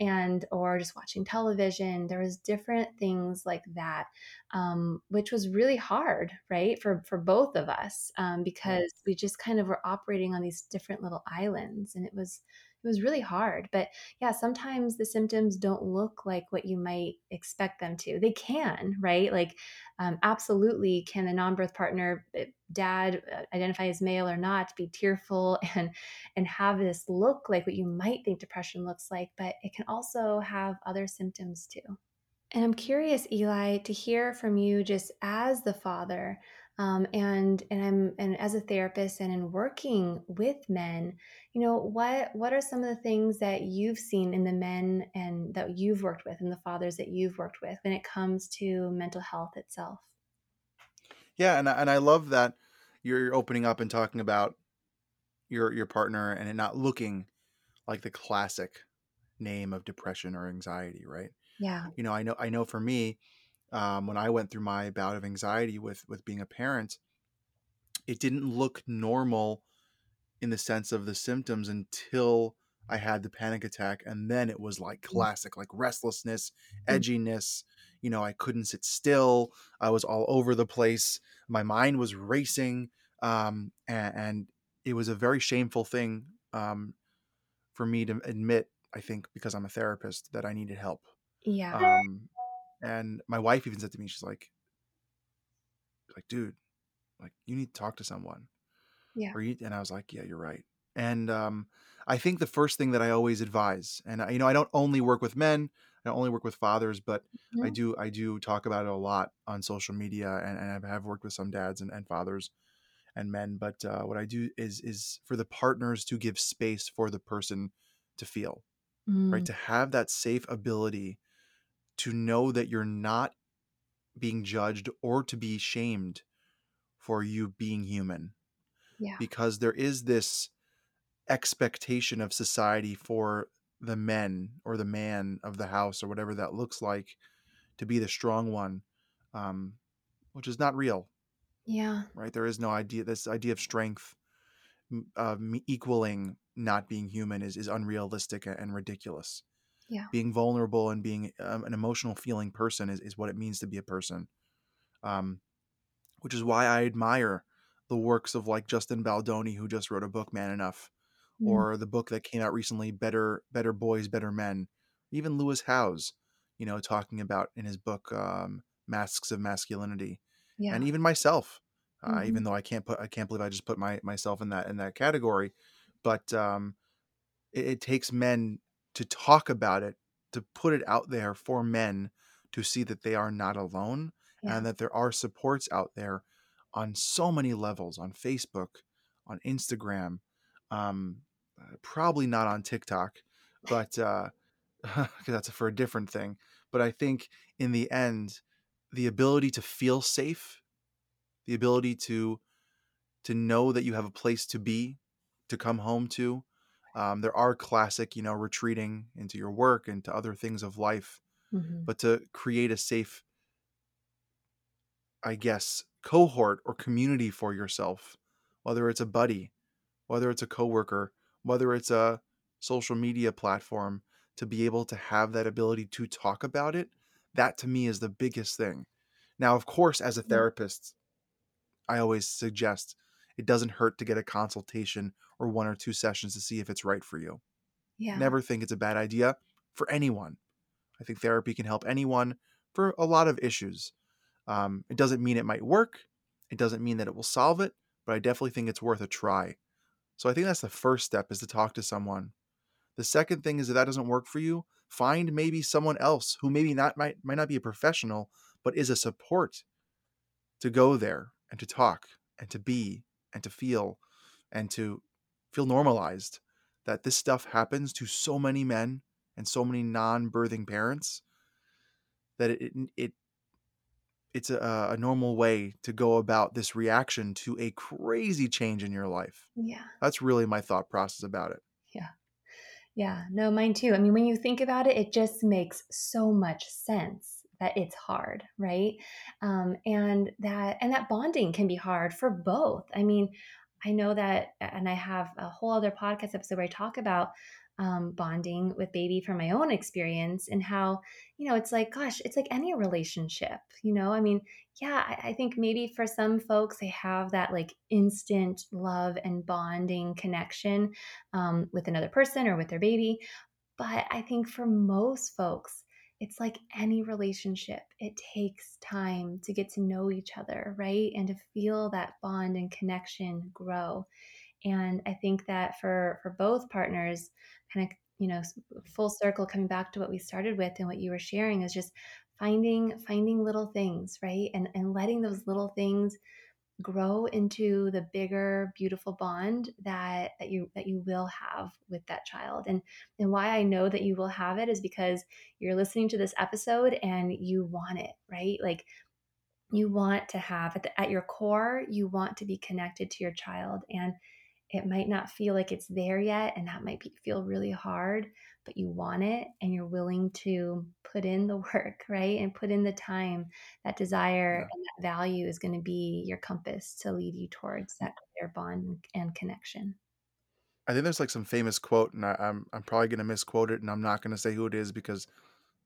and 0.00 0.44
or 0.52 0.78
just 0.78 0.96
watching 0.96 1.24
television. 1.24 2.06
There 2.06 2.20
was 2.20 2.36
different 2.36 2.88
things 2.98 3.44
like 3.44 3.64
that 3.74 4.06
um, 4.52 5.02
which 5.08 5.32
was 5.32 5.48
really 5.48 5.76
hard 5.76 6.32
right 6.50 6.80
for 6.80 7.02
for 7.06 7.18
both 7.18 7.56
of 7.56 7.68
us 7.68 8.10
um, 8.16 8.42
because 8.42 8.92
we 9.06 9.14
just 9.14 9.38
kind 9.38 9.60
of 9.60 9.66
were 9.66 9.80
operating 9.84 10.34
on 10.34 10.42
these 10.42 10.62
different 10.62 11.02
little 11.02 11.22
islands 11.26 11.94
and 11.94 12.06
it 12.06 12.14
was 12.14 12.40
was 12.88 13.02
really 13.02 13.20
hard 13.20 13.68
but 13.70 13.88
yeah 14.20 14.32
sometimes 14.32 14.96
the 14.96 15.06
symptoms 15.06 15.56
don't 15.56 15.82
look 15.82 16.26
like 16.26 16.44
what 16.50 16.64
you 16.64 16.76
might 16.76 17.14
expect 17.30 17.80
them 17.80 17.96
to. 17.96 18.18
They 18.20 18.32
can 18.32 18.96
right? 19.00 19.32
Like 19.32 19.56
um, 19.98 20.18
absolutely 20.22 21.06
can 21.10 21.26
the 21.26 21.32
non-birth 21.32 21.74
partner 21.74 22.26
eh, 22.34 22.46
dad 22.72 23.22
uh, 23.34 23.42
identify 23.54 23.88
as 23.88 24.00
male 24.00 24.28
or 24.28 24.36
not 24.36 24.74
be 24.76 24.88
tearful 24.88 25.58
and 25.74 25.90
and 26.36 26.46
have 26.46 26.78
this 26.78 27.04
look 27.08 27.48
like 27.48 27.66
what 27.66 27.76
you 27.76 27.86
might 27.86 28.20
think 28.24 28.38
depression 28.38 28.84
looks 28.84 29.08
like 29.10 29.30
but 29.36 29.54
it 29.62 29.74
can 29.74 29.84
also 29.88 30.40
have 30.40 30.76
other 30.86 31.06
symptoms 31.06 31.66
too. 31.66 31.80
And 32.52 32.64
i'm 32.64 32.74
curious 32.74 33.26
eli 33.30 33.78
to 33.78 33.92
hear 33.92 34.32
from 34.32 34.56
you 34.56 34.82
just 34.82 35.12
as 35.22 35.62
the 35.62 35.74
father 35.74 36.38
um, 36.78 37.06
and 37.12 37.62
and 37.70 37.84
I'm 37.84 38.14
and 38.18 38.38
as 38.38 38.54
a 38.54 38.60
therapist 38.60 39.20
and 39.20 39.32
in 39.32 39.52
working 39.52 40.24
with 40.28 40.68
men, 40.68 41.18
you 41.52 41.60
know 41.60 41.76
what 41.76 42.34
what 42.34 42.52
are 42.52 42.60
some 42.60 42.84
of 42.84 42.88
the 42.88 43.02
things 43.02 43.38
that 43.40 43.62
you've 43.62 43.98
seen 43.98 44.32
in 44.34 44.44
the 44.44 44.52
men 44.52 45.10
and 45.14 45.54
that 45.54 45.76
you've 45.78 46.02
worked 46.02 46.24
with 46.24 46.40
and 46.40 46.52
the 46.52 46.60
fathers 46.64 46.96
that 46.96 47.08
you've 47.08 47.38
worked 47.38 47.60
with 47.60 47.78
when 47.82 47.92
it 47.94 48.04
comes 48.04 48.48
to 48.48 48.90
mental 48.92 49.20
health 49.20 49.56
itself? 49.56 49.98
Yeah, 51.36 51.58
and 51.58 51.68
I, 51.68 51.80
and 51.80 51.90
I 51.90 51.98
love 51.98 52.30
that 52.30 52.56
you're 53.02 53.34
opening 53.34 53.64
up 53.64 53.80
and 53.80 53.90
talking 53.90 54.20
about 54.20 54.56
your 55.48 55.72
your 55.72 55.86
partner 55.86 56.32
and 56.32 56.48
it 56.48 56.54
not 56.54 56.76
looking 56.76 57.26
like 57.88 58.02
the 58.02 58.10
classic 58.10 58.80
name 59.38 59.72
of 59.72 59.84
depression 59.84 60.34
or 60.36 60.48
anxiety, 60.48 61.04
right? 61.06 61.30
Yeah. 61.58 61.90
You 61.96 62.04
know, 62.04 62.12
I 62.12 62.22
know 62.24 62.36
I 62.38 62.50
know 62.50 62.64
for 62.64 62.80
me, 62.80 63.18
um, 63.72 64.06
when 64.06 64.16
I 64.16 64.30
went 64.30 64.50
through 64.50 64.62
my 64.62 64.90
bout 64.90 65.16
of 65.16 65.24
anxiety 65.24 65.78
with 65.78 66.02
with 66.08 66.24
being 66.24 66.40
a 66.40 66.46
parent, 66.46 66.98
it 68.06 68.18
didn't 68.18 68.48
look 68.48 68.82
normal 68.86 69.62
in 70.40 70.50
the 70.50 70.58
sense 70.58 70.92
of 70.92 71.06
the 71.06 71.14
symptoms 71.14 71.68
until 71.68 72.54
I 72.88 72.96
had 72.96 73.22
the 73.22 73.30
panic 73.30 73.64
attack, 73.64 74.02
and 74.06 74.30
then 74.30 74.48
it 74.48 74.58
was 74.58 74.80
like 74.80 75.02
classic, 75.02 75.56
like 75.56 75.68
restlessness, 75.72 76.52
edginess. 76.88 77.64
You 78.00 78.10
know, 78.10 78.24
I 78.24 78.32
couldn't 78.32 78.66
sit 78.66 78.84
still. 78.84 79.52
I 79.80 79.90
was 79.90 80.04
all 80.04 80.24
over 80.28 80.54
the 80.54 80.66
place. 80.66 81.20
My 81.48 81.62
mind 81.62 81.98
was 81.98 82.14
racing, 82.14 82.88
um, 83.22 83.72
and, 83.86 84.16
and 84.16 84.46
it 84.84 84.94
was 84.94 85.08
a 85.08 85.14
very 85.14 85.40
shameful 85.40 85.84
thing 85.84 86.24
um, 86.54 86.94
for 87.74 87.84
me 87.84 88.06
to 88.06 88.20
admit. 88.24 88.68
I 88.94 89.00
think 89.00 89.28
because 89.34 89.54
I'm 89.54 89.66
a 89.66 89.68
therapist 89.68 90.32
that 90.32 90.46
I 90.46 90.54
needed 90.54 90.78
help. 90.78 91.02
Yeah. 91.44 91.76
Um, 91.76 92.28
and 92.82 93.22
my 93.28 93.38
wife 93.38 93.66
even 93.66 93.78
said 93.80 93.92
to 93.92 94.00
me, 94.00 94.06
she's 94.08 94.22
like, 94.22 94.52
like, 96.14 96.26
dude, 96.28 96.56
like 97.20 97.32
you 97.46 97.56
need 97.56 97.74
to 97.74 97.78
talk 97.80 97.98
to 97.98 98.04
someone. 98.04 98.48
Yeah. 99.14 99.38
You, 99.38 99.56
and 99.62 99.74
I 99.74 99.80
was 99.80 99.90
like, 99.90 100.12
yeah, 100.12 100.24
you're 100.24 100.38
right. 100.38 100.64
And 100.96 101.30
um, 101.30 101.68
I 102.06 102.18
think 102.18 102.38
the 102.40 102.46
first 102.46 102.78
thing 102.78 102.92
that 102.92 103.02
I 103.02 103.10
always 103.10 103.40
advise, 103.40 104.02
and 104.06 104.22
I, 104.22 104.30
you 104.30 104.38
know, 104.38 104.48
I 104.48 104.52
don't 104.54 104.70
only 104.72 105.00
work 105.00 105.22
with 105.22 105.36
men, 105.36 105.70
I 106.04 106.08
don't 106.08 106.18
only 106.18 106.30
work 106.30 106.44
with 106.44 106.56
fathers, 106.56 107.00
but 107.00 107.24
Mhm. 107.52 107.64
I 107.64 107.70
do, 107.70 107.96
I 107.98 108.10
do 108.10 108.38
talk 108.40 108.66
about 108.66 108.86
it 108.86 108.90
a 108.90 108.96
lot 108.96 109.32
on 109.46 109.62
social 109.62 109.94
media, 109.94 110.30
and, 110.38 110.58
and 110.58 110.86
I 110.86 110.88
have 110.88 111.04
worked 111.04 111.24
with 111.24 111.34
some 111.34 111.50
dads 111.50 111.80
and, 111.80 111.92
and 111.92 112.06
fathers 112.06 112.50
and 113.16 113.32
men. 113.32 113.58
But 113.58 113.84
uh, 113.84 114.04
what 114.04 114.18
I 114.18 114.26
do 114.26 114.50
is, 114.58 114.80
is 114.80 115.20
for 115.24 115.36
the 115.36 115.44
partners 115.46 116.04
to 116.06 116.18
give 116.18 116.38
space 116.38 116.88
for 116.88 117.10
the 117.10 117.20
person 117.20 117.72
to 118.18 118.26
feel, 118.26 118.64
right? 119.30 119.44
Mm, 119.44 119.46
To 119.46 119.52
have 119.52 119.90
that 119.92 120.10
safe 120.10 120.46
ability 120.48 121.18
to 121.98 122.12
know 122.12 122.52
that 122.52 122.68
you're 122.68 122.84
not 122.84 123.34
being 124.18 124.44
judged 124.44 124.88
or 125.02 125.22
to 125.24 125.36
be 125.36 125.58
shamed 125.58 126.22
for 126.98 127.22
you 127.22 127.48
being 127.48 127.84
human 127.84 128.32
yeah. 128.98 129.16
because 129.18 129.58
there 129.58 129.72
is 129.72 130.04
this 130.04 130.50
expectation 131.28 132.20
of 132.20 132.32
society 132.32 132.94
for 132.94 133.48
the 133.80 133.96
men 133.96 134.50
or 134.64 134.76
the 134.76 134.84
man 134.84 135.38
of 135.44 135.56
the 135.56 135.68
house 135.68 136.02
or 136.02 136.08
whatever 136.08 136.34
that 136.34 136.54
looks 136.54 136.82
like 136.82 137.16
to 137.76 137.86
be 137.86 137.98
the 137.98 138.08
strong 138.08 138.50
one 138.50 138.82
um, 139.34 139.74
which 140.32 140.48
is 140.48 140.58
not 140.58 140.74
real 140.74 141.08
Yeah. 141.64 142.02
right 142.14 142.32
there 142.32 142.46
is 142.46 142.58
no 142.58 142.70
idea 142.70 143.04
this 143.04 143.28
idea 143.28 143.52
of 143.52 143.60
strength 143.60 144.16
uh, 145.16 145.36
equaling 145.66 146.36
not 146.56 146.88
being 146.88 147.08
human 147.08 147.42
is, 147.42 147.56
is 147.56 147.68
unrealistic 147.68 148.46
and 148.46 148.74
ridiculous 148.74 149.42
Yeah. 149.88 150.08
being 150.10 150.32
vulnerable 150.32 150.90
and 150.90 151.02
being 151.02 151.32
um, 151.40 151.64
an 151.64 151.74
emotional 151.74 152.14
feeling 152.14 152.50
person 152.50 152.90
is, 152.90 153.00
is 153.00 153.18
what 153.18 153.30
it 153.30 153.36
means 153.36 153.58
to 153.60 153.66
be 153.66 153.76
a 153.78 153.82
person 153.82 154.28
um, 155.02 155.40
which 156.20 156.34
is 156.34 156.44
why 156.44 156.66
i 156.66 156.84
admire 156.84 157.44
the 157.88 157.96
works 157.96 158.34
of 158.34 158.46
like 158.46 158.66
justin 158.66 159.02
baldoni 159.02 159.54
who 159.54 159.68
just 159.68 159.90
wrote 159.90 160.02
a 160.04 160.08
book 160.08 160.32
man 160.32 160.50
enough 160.50 160.90
Mm, 161.40 161.64
or 161.64 161.76
the 161.76 161.86
book 161.86 162.10
that 162.10 162.24
came 162.24 162.42
out 162.42 162.52
recently 162.52 162.90
better 162.90 163.42
better 163.52 163.72
boys 163.72 164.08
better 164.08 164.32
men 164.32 164.68
even 165.10 165.38
lewis 165.38 165.62
howes 165.62 166.14
you 166.58 166.66
know 166.66 166.80
talking 166.80 167.20
about 167.20 167.50
in 167.56 167.64
his 167.64 167.76
book 167.76 168.12
um, 168.12 168.64
masks 168.86 169.30
of 169.32 169.40
masculinity 169.40 170.20
yeah. 170.58 170.74
and 170.74 170.84
even 170.84 171.00
myself 171.00 171.60
uh, 172.02 172.22
Mhm. 172.22 172.24
even 172.24 172.44
though 172.44 172.54
i 172.54 172.62
can't 172.62 172.86
put 172.86 172.98
i 173.00 173.06
can't 173.06 173.28
believe 173.28 173.42
i 173.42 173.48
just 173.48 173.66
put 173.66 173.78
my 173.78 174.00
myself 174.02 174.40
in 174.40 174.50
that 174.50 174.68
in 174.68 174.76
that 174.76 174.94
category 174.94 175.52
but 176.02 176.32
um, 176.32 176.76
it, 177.52 177.66
it 177.66 177.80
takes 177.80 178.12
men 178.12 178.58
to 178.98 179.04
talk 179.04 179.48
about 179.48 179.82
it 179.84 179.94
to 180.32 180.44
put 180.54 180.74
it 180.74 180.82
out 180.88 181.08
there 181.08 181.32
for 181.34 181.62
men 181.62 182.10
to 182.52 182.62
see 182.62 182.82
that 182.82 183.02
they 183.02 183.14
are 183.14 183.30
not 183.30 183.56
alone 183.56 184.12
Yeah. 184.42 184.56
and 184.56 184.66
that 184.66 184.78
there 184.78 184.92
are 184.94 185.12
supports 185.12 185.68
out 185.72 185.92
there 185.94 186.24
on 186.74 186.94
so 186.94 187.30
many 187.32 187.54
levels 187.54 187.96
on 187.98 188.12
facebook 188.12 188.82
on 189.26 189.38
instagram 189.46 190.18
um, 190.70 191.22
uh, 191.60 191.76
probably 191.82 192.26
not 192.26 192.46
on 192.48 192.62
tiktok 192.62 193.18
but 193.62 193.98
uh, 193.98 194.28
that's 195.26 195.50
for 195.50 195.68
a 195.68 195.74
different 195.74 196.10
thing 196.10 196.36
but 196.72 196.80
i 196.80 196.90
think 196.90 197.28
in 197.58 197.72
the 197.72 197.90
end 197.90 198.40
the 198.92 199.06
ability 199.06 199.50
to 199.50 199.62
feel 199.62 200.02
safe 200.02 200.60
the 201.46 201.54
ability 201.54 201.94
to 201.94 202.40
to 203.24 203.34
know 203.34 203.72
that 203.72 203.84
you 203.84 203.94
have 203.94 204.04
a 204.06 204.10
place 204.22 204.46
to 204.46 204.58
be 204.58 204.98
to 205.48 205.56
come 205.56 205.78
home 205.78 206.06
to 206.08 206.44
um, 206.98 207.22
there 207.22 207.36
are 207.36 207.54
classic 207.56 208.16
you 208.16 208.22
know 208.22 208.34
retreating 208.34 209.08
into 209.16 209.38
your 209.38 209.52
work 209.52 209.88
and 209.88 210.04
to 210.06 210.14
other 210.14 210.34
things 210.34 210.62
of 210.64 210.78
life 210.78 211.22
Mhm. 211.52 211.84
but 211.86 211.98
to 212.00 212.22
create 212.32 212.72
a 212.72 212.78
safe 212.78 213.24
i 215.22 215.34
guess 215.34 215.84
cohort 216.02 216.60
or 216.64 216.74
community 216.74 217.30
for 217.30 217.52
yourself 217.54 218.16
whether 218.62 218.88
it's 218.88 219.00
a 219.00 219.06
buddy 219.06 219.52
whether 220.08 220.30
it's 220.30 220.42
a 220.42 220.46
coworker 220.46 221.12
whether 221.42 221.74
it's 221.74 221.90
a 221.90 222.22
social 222.60 222.96
media 222.96 223.32
platform 223.32 224.02
to 224.36 224.46
be 224.46 224.66
able 224.66 224.84
to 224.86 224.96
have 224.96 225.32
that 225.32 225.46
ability 225.48 225.86
to 225.86 226.06
talk 226.06 226.44
about 226.44 226.76
it 226.76 226.90
that 227.34 227.58
to 227.58 227.68
me 227.68 227.86
is 227.86 228.00
the 228.00 228.10
biggest 228.10 228.56
thing 228.56 228.86
now 229.38 229.56
of 229.56 229.66
course 229.66 230.00
as 230.00 230.18
a 230.18 230.22
therapist 230.24 230.94
i 231.88 231.98
always 231.98 232.28
suggest 232.28 232.96
it 233.38 233.46
doesn't 233.46 233.70
hurt 233.70 233.98
to 233.98 234.06
get 234.06 234.18
a 234.18 234.24
consultation 234.24 235.14
or 235.40 235.48
one 235.48 235.68
or 235.68 235.76
two 235.76 235.94
sessions 235.94 236.34
to 236.34 236.42
see 236.42 236.60
if 236.60 236.70
it's 236.70 236.84
right 236.86 237.04
for 237.04 237.18
you 237.18 237.42
Yeah. 237.98 238.24
never 238.24 238.40
think 238.40 238.62
it's 238.62 238.72
a 238.72 238.76
bad 238.76 238.96
idea 238.96 239.36
for 239.74 239.90
anyone 239.90 240.38
I 241.00 241.04
think 241.04 241.20
therapy 241.20 241.54
can 241.54 241.66
help 241.66 241.84
anyone 241.86 242.38
for 242.74 242.94
a 242.98 243.06
lot 243.06 243.28
of 243.28 243.38
issues. 243.42 243.92
Um, 244.46 244.84
it 244.90 244.96
doesn't 244.96 245.22
mean 245.22 245.36
it 245.38 245.46
might 245.46 245.62
work. 245.62 246.06
It 246.50 246.58
doesn't 246.58 246.84
mean 246.84 246.98
that 246.98 247.08
it 247.08 247.14
will 247.16 247.22
solve 247.24 247.60
it, 247.60 247.74
but 248.06 248.14
I 248.14 248.20
definitely 248.20 248.50
think 248.50 248.68
it's 248.68 248.82
worth 248.82 249.00
a 249.00 249.08
try. 249.08 249.56
So 250.16 250.30
I 250.30 250.34
think 250.34 250.46
that's 250.46 250.62
the 250.62 250.70
first 250.70 251.06
step 251.06 251.32
is 251.32 251.40
to 251.40 251.46
talk 251.48 251.74
to 251.74 251.82
someone. 251.82 252.32
The 252.96 253.04
second 253.04 253.42
thing 253.44 253.58
is 253.60 253.70
if 253.70 253.74
that 253.74 253.86
doesn't 253.86 254.08
work 254.08 254.26
for 254.26 254.40
you, 254.40 254.66
find 254.88 255.32
maybe 255.32 255.62
someone 255.62 255.98
else 255.98 256.38
who 256.40 256.50
maybe 256.50 256.74
not 256.74 256.96
might 256.96 257.18
might 257.24 257.36
not 257.36 257.48
be 257.48 257.56
a 257.56 257.60
professional, 257.60 258.30
but 258.64 258.76
is 258.76 258.90
a 258.90 258.96
support 258.96 259.64
to 260.60 260.70
go 260.70 260.96
there 260.96 261.32
and 261.50 261.58
to 261.60 261.66
talk 261.66 262.08
and 262.38 262.50
to 262.50 262.58
be 262.58 263.04
and 263.32 263.42
to 263.42 263.50
feel 263.50 263.98
and 264.50 264.70
to 264.70 265.02
feel 265.52 265.66
normalized 265.66 266.40
that 266.84 267.02
this 267.02 267.16
stuff 267.16 267.46
happens 267.52 267.92
to 267.92 268.06
so 268.06 268.38
many 268.38 268.64
men 268.64 269.02
and 269.36 269.46
so 269.46 269.64
many 269.64 269.82
non-birthing 269.82 270.66
parents 270.66 271.22
that 272.38 272.50
it 272.50 272.72
it 272.96 273.12
it's 274.34 274.50
a, 274.50 274.88
a 274.92 274.96
normal 274.96 275.36
way 275.36 275.74
to 275.82 275.92
go 275.92 276.16
about 276.16 276.54
this 276.54 276.76
reaction 276.76 277.34
to 277.34 277.56
a 277.58 277.70
crazy 277.72 278.48
change 278.48 278.84
in 278.84 278.92
your 278.92 279.08
life. 279.08 279.48
Yeah. 279.56 279.82
That's 280.00 280.22
really 280.22 280.46
my 280.46 280.60
thought 280.60 280.88
process 280.90 281.24
about 281.24 281.50
it. 281.50 281.62
Yeah. 281.94 282.08
Yeah. 282.94 283.24
No, 283.30 283.50
mine 283.50 283.74
too. 283.74 283.94
I 283.94 283.98
mean, 283.98 284.12
when 284.12 284.26
you 284.26 284.36
think 284.36 284.60
about 284.60 284.86
it, 284.86 284.96
it 284.96 285.12
just 285.12 285.42
makes 285.42 285.82
so 285.90 286.30
much 286.30 286.64
sense 286.68 287.37
that 287.60 287.76
it's 287.76 287.94
hard, 287.94 288.42
right? 288.58 288.94
Um, 289.42 289.76
and 289.86 290.30
that 290.40 290.78
and 290.80 290.92
that 290.92 291.08
bonding 291.08 291.52
can 291.52 291.66
be 291.66 291.74
hard 291.74 292.14
for 292.14 292.30
both. 292.30 292.84
I 292.94 293.02
mean, 293.02 293.30
I 293.84 293.92
know 293.92 294.14
that, 294.14 294.54
and 294.60 294.88
I 294.88 294.94
have 294.94 295.30
a 295.38 295.48
whole 295.48 295.72
other 295.72 295.92
podcast 295.92 296.34
episode 296.34 296.56
where 296.56 296.64
I 296.64 296.68
talk 296.68 296.98
about 296.98 297.30
um, 297.78 298.12
bonding 298.12 298.74
with 298.76 298.92
baby 298.92 299.22
from 299.24 299.38
my 299.38 299.50
own 299.50 299.70
experience 299.70 300.48
and 300.48 300.62
how 300.62 301.00
you 301.36 301.48
know 301.48 301.54
it's 301.54 301.70
like 301.70 301.92
gosh 301.94 302.20
it's 302.24 302.36
like 302.36 302.48
any 302.50 302.74
relationship 302.74 303.60
you 303.82 303.94
know 303.94 304.12
i 304.12 304.20
mean 304.20 304.40
yeah 304.80 305.04
I, 305.06 305.28
I, 305.28 305.32
think 305.32 305.54
maybe 305.56 305.92
for 305.94 306.04
some 306.04 306.40
folks 306.40 306.78
they 306.78 306.88
have 306.88 307.30
that 307.30 307.52
like 307.52 307.74
instant 307.90 308.62
love 308.72 309.16
and 309.24 309.46
bonding 309.46 310.16
connection 310.16 310.90
um, 311.32 311.68
with 311.72 311.86
another 311.86 312.08
person 312.08 312.48
or 312.48 312.56
with 312.56 312.66
their 312.66 312.80
baby 312.80 313.18
but 313.76 314.06
i 314.10 314.22
think 314.22 314.48
for 314.48 314.66
most 314.66 315.36
folks 315.36 315.84
it's 316.20 316.40
like 316.40 316.58
any 316.76 317.02
relationship 317.02 317.82
it 318.00 318.14
takes 318.34 318.76
time 318.78 319.40
to 319.44 319.52
get 319.52 319.68
to 319.70 319.80
know 319.80 320.10
each 320.10 320.36
other 320.36 320.74
right? 320.78 321.12
And 321.14 321.28
to 321.28 321.34
feel 321.54 321.90
that 321.90 322.14
bond 322.22 322.56
and 322.56 322.70
connection 322.70 323.50
grow. 323.54 324.06
And 324.64 325.02
i 325.06 325.14
think 325.14 325.46
that 325.46 325.78
for 325.80 326.18
for 326.22 326.30
both 326.30 326.68
partners 326.70 327.30
kind 327.72 327.90
of 327.90 327.96
you 328.18 328.28
know 328.28 328.42
full 328.86 329.10
circle 329.10 329.46
coming 329.46 329.68
back 329.68 329.92
to 329.92 330.00
what 330.00 330.10
we 330.10 330.18
started 330.18 330.58
with 330.58 330.72
and 330.78 330.88
what 330.88 330.98
you 330.98 331.10
were 331.10 331.18
sharing 331.18 331.62
is 331.62 331.72
just 331.72 331.92
finding 332.38 332.98
finding 333.00 333.44
little 333.44 333.66
things 333.66 334.18
right? 334.22 334.50
And 334.54 334.68
and 334.74 334.92
letting 334.94 335.20
those 335.22 335.46
little 335.46 335.68
things 335.68 336.16
grow 336.80 337.26
into 337.26 337.90
the 337.90 338.06
bigger 338.12 338.72
beautiful 338.76 339.12
bond 339.12 339.70
that 339.82 340.32
that 340.38 340.50
you 340.50 340.70
that 340.74 340.86
you 340.86 341.02
will 341.06 341.26
have 341.26 341.70
with 341.88 342.06
that 342.06 342.24
child. 342.24 342.64
And 342.66 342.82
and 343.18 343.30
why 343.30 343.48
i 343.48 343.62
know 343.62 343.88
that 343.88 344.02
you 344.02 344.14
will 344.14 344.28
have 344.28 344.58
it 344.58 344.68
is 344.68 344.80
because 344.80 345.24
you're 345.58 345.74
listening 345.74 346.08
to 346.10 346.18
this 346.18 346.34
episode 346.38 346.94
and 347.02 347.32
you 347.32 347.64
want 347.64 347.98
it 347.98 348.10
right? 348.30 348.58
Like 348.62 348.84
you 349.70 349.90
want 349.90 350.28
to 350.30 350.38
have 350.38 350.76
at, 350.76 350.82
the, 350.82 351.00
at 351.00 351.10
your 351.10 351.22
core 351.22 351.82
you 351.88 352.08
want 352.08 352.36
to 352.38 352.44
be 352.44 352.58
connected 352.58 353.10
to 353.10 353.24
your 353.24 353.32
child. 353.32 353.82
And 353.90 354.14
it 354.70 354.86
might 354.86 355.08
not 355.08 355.30
feel 355.30 355.54
like 355.54 355.72
it's 355.72 355.86
there 355.86 356.20
yet 356.20 356.54
and 356.56 356.68
that 356.68 356.84
might 356.84 357.00
be, 357.00 357.12
feel 357.24 357.42
really 357.42 357.70
hard 357.70 358.30
but 358.68 358.76
you 358.76 358.90
want 358.90 359.22
it 359.22 359.48
and 359.62 359.72
you're 359.72 359.86
willing 359.86 360.30
to 360.32 360.84
put 361.10 361.24
in 361.24 361.46
the 361.46 361.56
work 361.74 362.04
right 362.10 362.38
and 362.38 362.54
put 362.54 362.70
in 362.70 362.84
the 362.84 362.92
time 362.92 363.46
that 363.84 363.96
desire 363.96 364.58
yeah. 364.58 364.68
and 364.70 364.84
that 364.84 365.08
value 365.08 365.46
is 365.46 365.58
going 365.58 365.72
to 365.72 365.80
be 365.80 366.22
your 366.26 366.36
compass 366.36 366.94
to 367.00 367.10
lead 367.10 367.34
you 367.34 367.48
towards 367.48 367.96
that 367.98 368.12
clear 368.36 368.52
bond 368.54 368.98
and 369.14 369.34
connection 369.34 369.94
i 370.86 370.92
think 370.92 371.02
there's 371.02 371.18
like 371.18 371.30
some 371.30 371.46
famous 371.46 371.78
quote 371.78 372.12
and 372.12 372.26
I, 372.26 372.32
am 372.32 372.36
I'm, 372.40 372.66
I'm 372.74 372.82
probably 372.82 373.08
going 373.08 373.18
to 373.18 373.24
misquote 373.24 373.70
it 373.70 373.80
and 373.80 373.90
i'm 373.90 374.02
not 374.02 374.20
going 374.20 374.36
to 374.36 374.40
say 374.40 374.52
who 374.52 374.66
it 374.66 374.74
is 374.74 374.92
because 374.92 375.26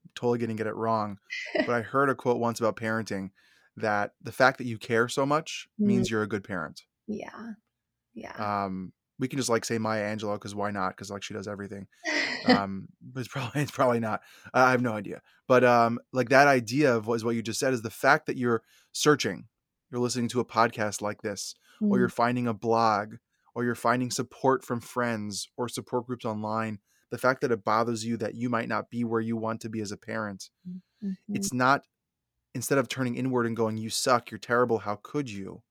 I'm 0.05 0.11
totally 0.17 0.39
going 0.39 0.51
to 0.51 0.61
get 0.61 0.67
it 0.67 0.75
wrong 0.75 1.19
but 1.55 1.71
i 1.71 1.83
heard 1.83 2.11
a 2.11 2.17
quote 2.17 2.41
once 2.41 2.59
about 2.59 2.75
parenting 2.75 3.31
that 3.77 4.11
the 4.21 4.33
fact 4.33 4.59
that 4.59 4.67
you 4.67 4.77
care 4.77 5.07
so 5.07 5.25
much 5.25 5.69
mm. 5.81 5.87
means 5.87 6.11
you're 6.11 6.25
a 6.25 6.29
good 6.29 6.43
parent 6.43 6.83
yeah 7.07 7.53
yeah. 8.15 8.65
Um, 8.65 8.93
we 9.19 9.29
can 9.29 9.39
just 9.39 9.49
like 9.49 9.65
say 9.65 9.79
Maya 9.79 10.15
Angelou 10.15 10.35
because 10.35 10.55
why 10.55 10.71
not? 10.71 10.91
Because 10.91 11.11
like 11.11 11.23
she 11.23 11.35
does 11.35 11.49
everything. 11.49 11.87
um, 12.47 12.89
but 13.01 13.21
it's 13.21 13.29
probably 13.29 13.63
it's 13.63 13.71
probably 13.71 14.01
not. 14.01 14.21
I 14.53 14.71
have 14.71 14.83
no 14.83 14.93
idea. 14.93 15.23
But 15.47 15.65
um, 15.65 15.99
like 16.13 16.31
that 16.31 16.49
idea 16.49 16.95
of 16.95 17.07
what 17.07 17.15
is 17.15 17.25
what 17.25 17.37
you 17.37 17.43
just 17.43 17.61
said 17.61 17.73
is 17.73 17.83
the 17.83 17.91
fact 17.91 18.27
that 18.27 18.37
you're 18.37 18.63
searching, 18.93 19.47
you're 19.91 20.01
listening 20.01 20.29
to 20.29 20.41
a 20.41 20.45
podcast 20.45 21.03
like 21.03 21.23
this, 21.23 21.55
mm. 21.81 21.91
or 21.91 21.99
you're 21.99 22.09
mm. 22.09 22.13
finding 22.13 22.47
a 22.47 22.55
blog, 22.55 23.15
or 23.55 23.65
you're 23.65 23.75
finding 23.75 24.11
support 24.11 24.65
from 24.65 24.81
friends 24.81 25.49
or 25.57 25.69
support 25.69 26.07
groups 26.07 26.25
online. 26.25 26.79
The 27.11 27.19
fact 27.19 27.43
that 27.43 27.53
it 27.53 27.65
bothers 27.65 28.07
you 28.07 28.17
that 28.17 28.35
you 28.35 28.49
might 28.49 28.69
not 28.69 28.89
be 28.89 29.05
where 29.05 29.21
you 29.21 29.37
want 29.37 29.61
to 29.61 29.69
be 29.69 29.81
as 29.81 29.93
a 29.93 29.99
parent, 29.99 30.49
mm-hmm. 30.69 31.13
it's 31.29 31.53
not. 31.53 31.83
Instead 32.55 32.77
of 32.77 32.87
turning 32.87 33.17
inward 33.17 33.47
and 33.47 33.57
going, 33.57 33.79
"You 33.79 33.89
suck, 33.89 34.31
you're 34.31 34.39
terrible, 34.39 34.79
how 34.79 34.99
could 35.03 35.31
you? 35.31 35.63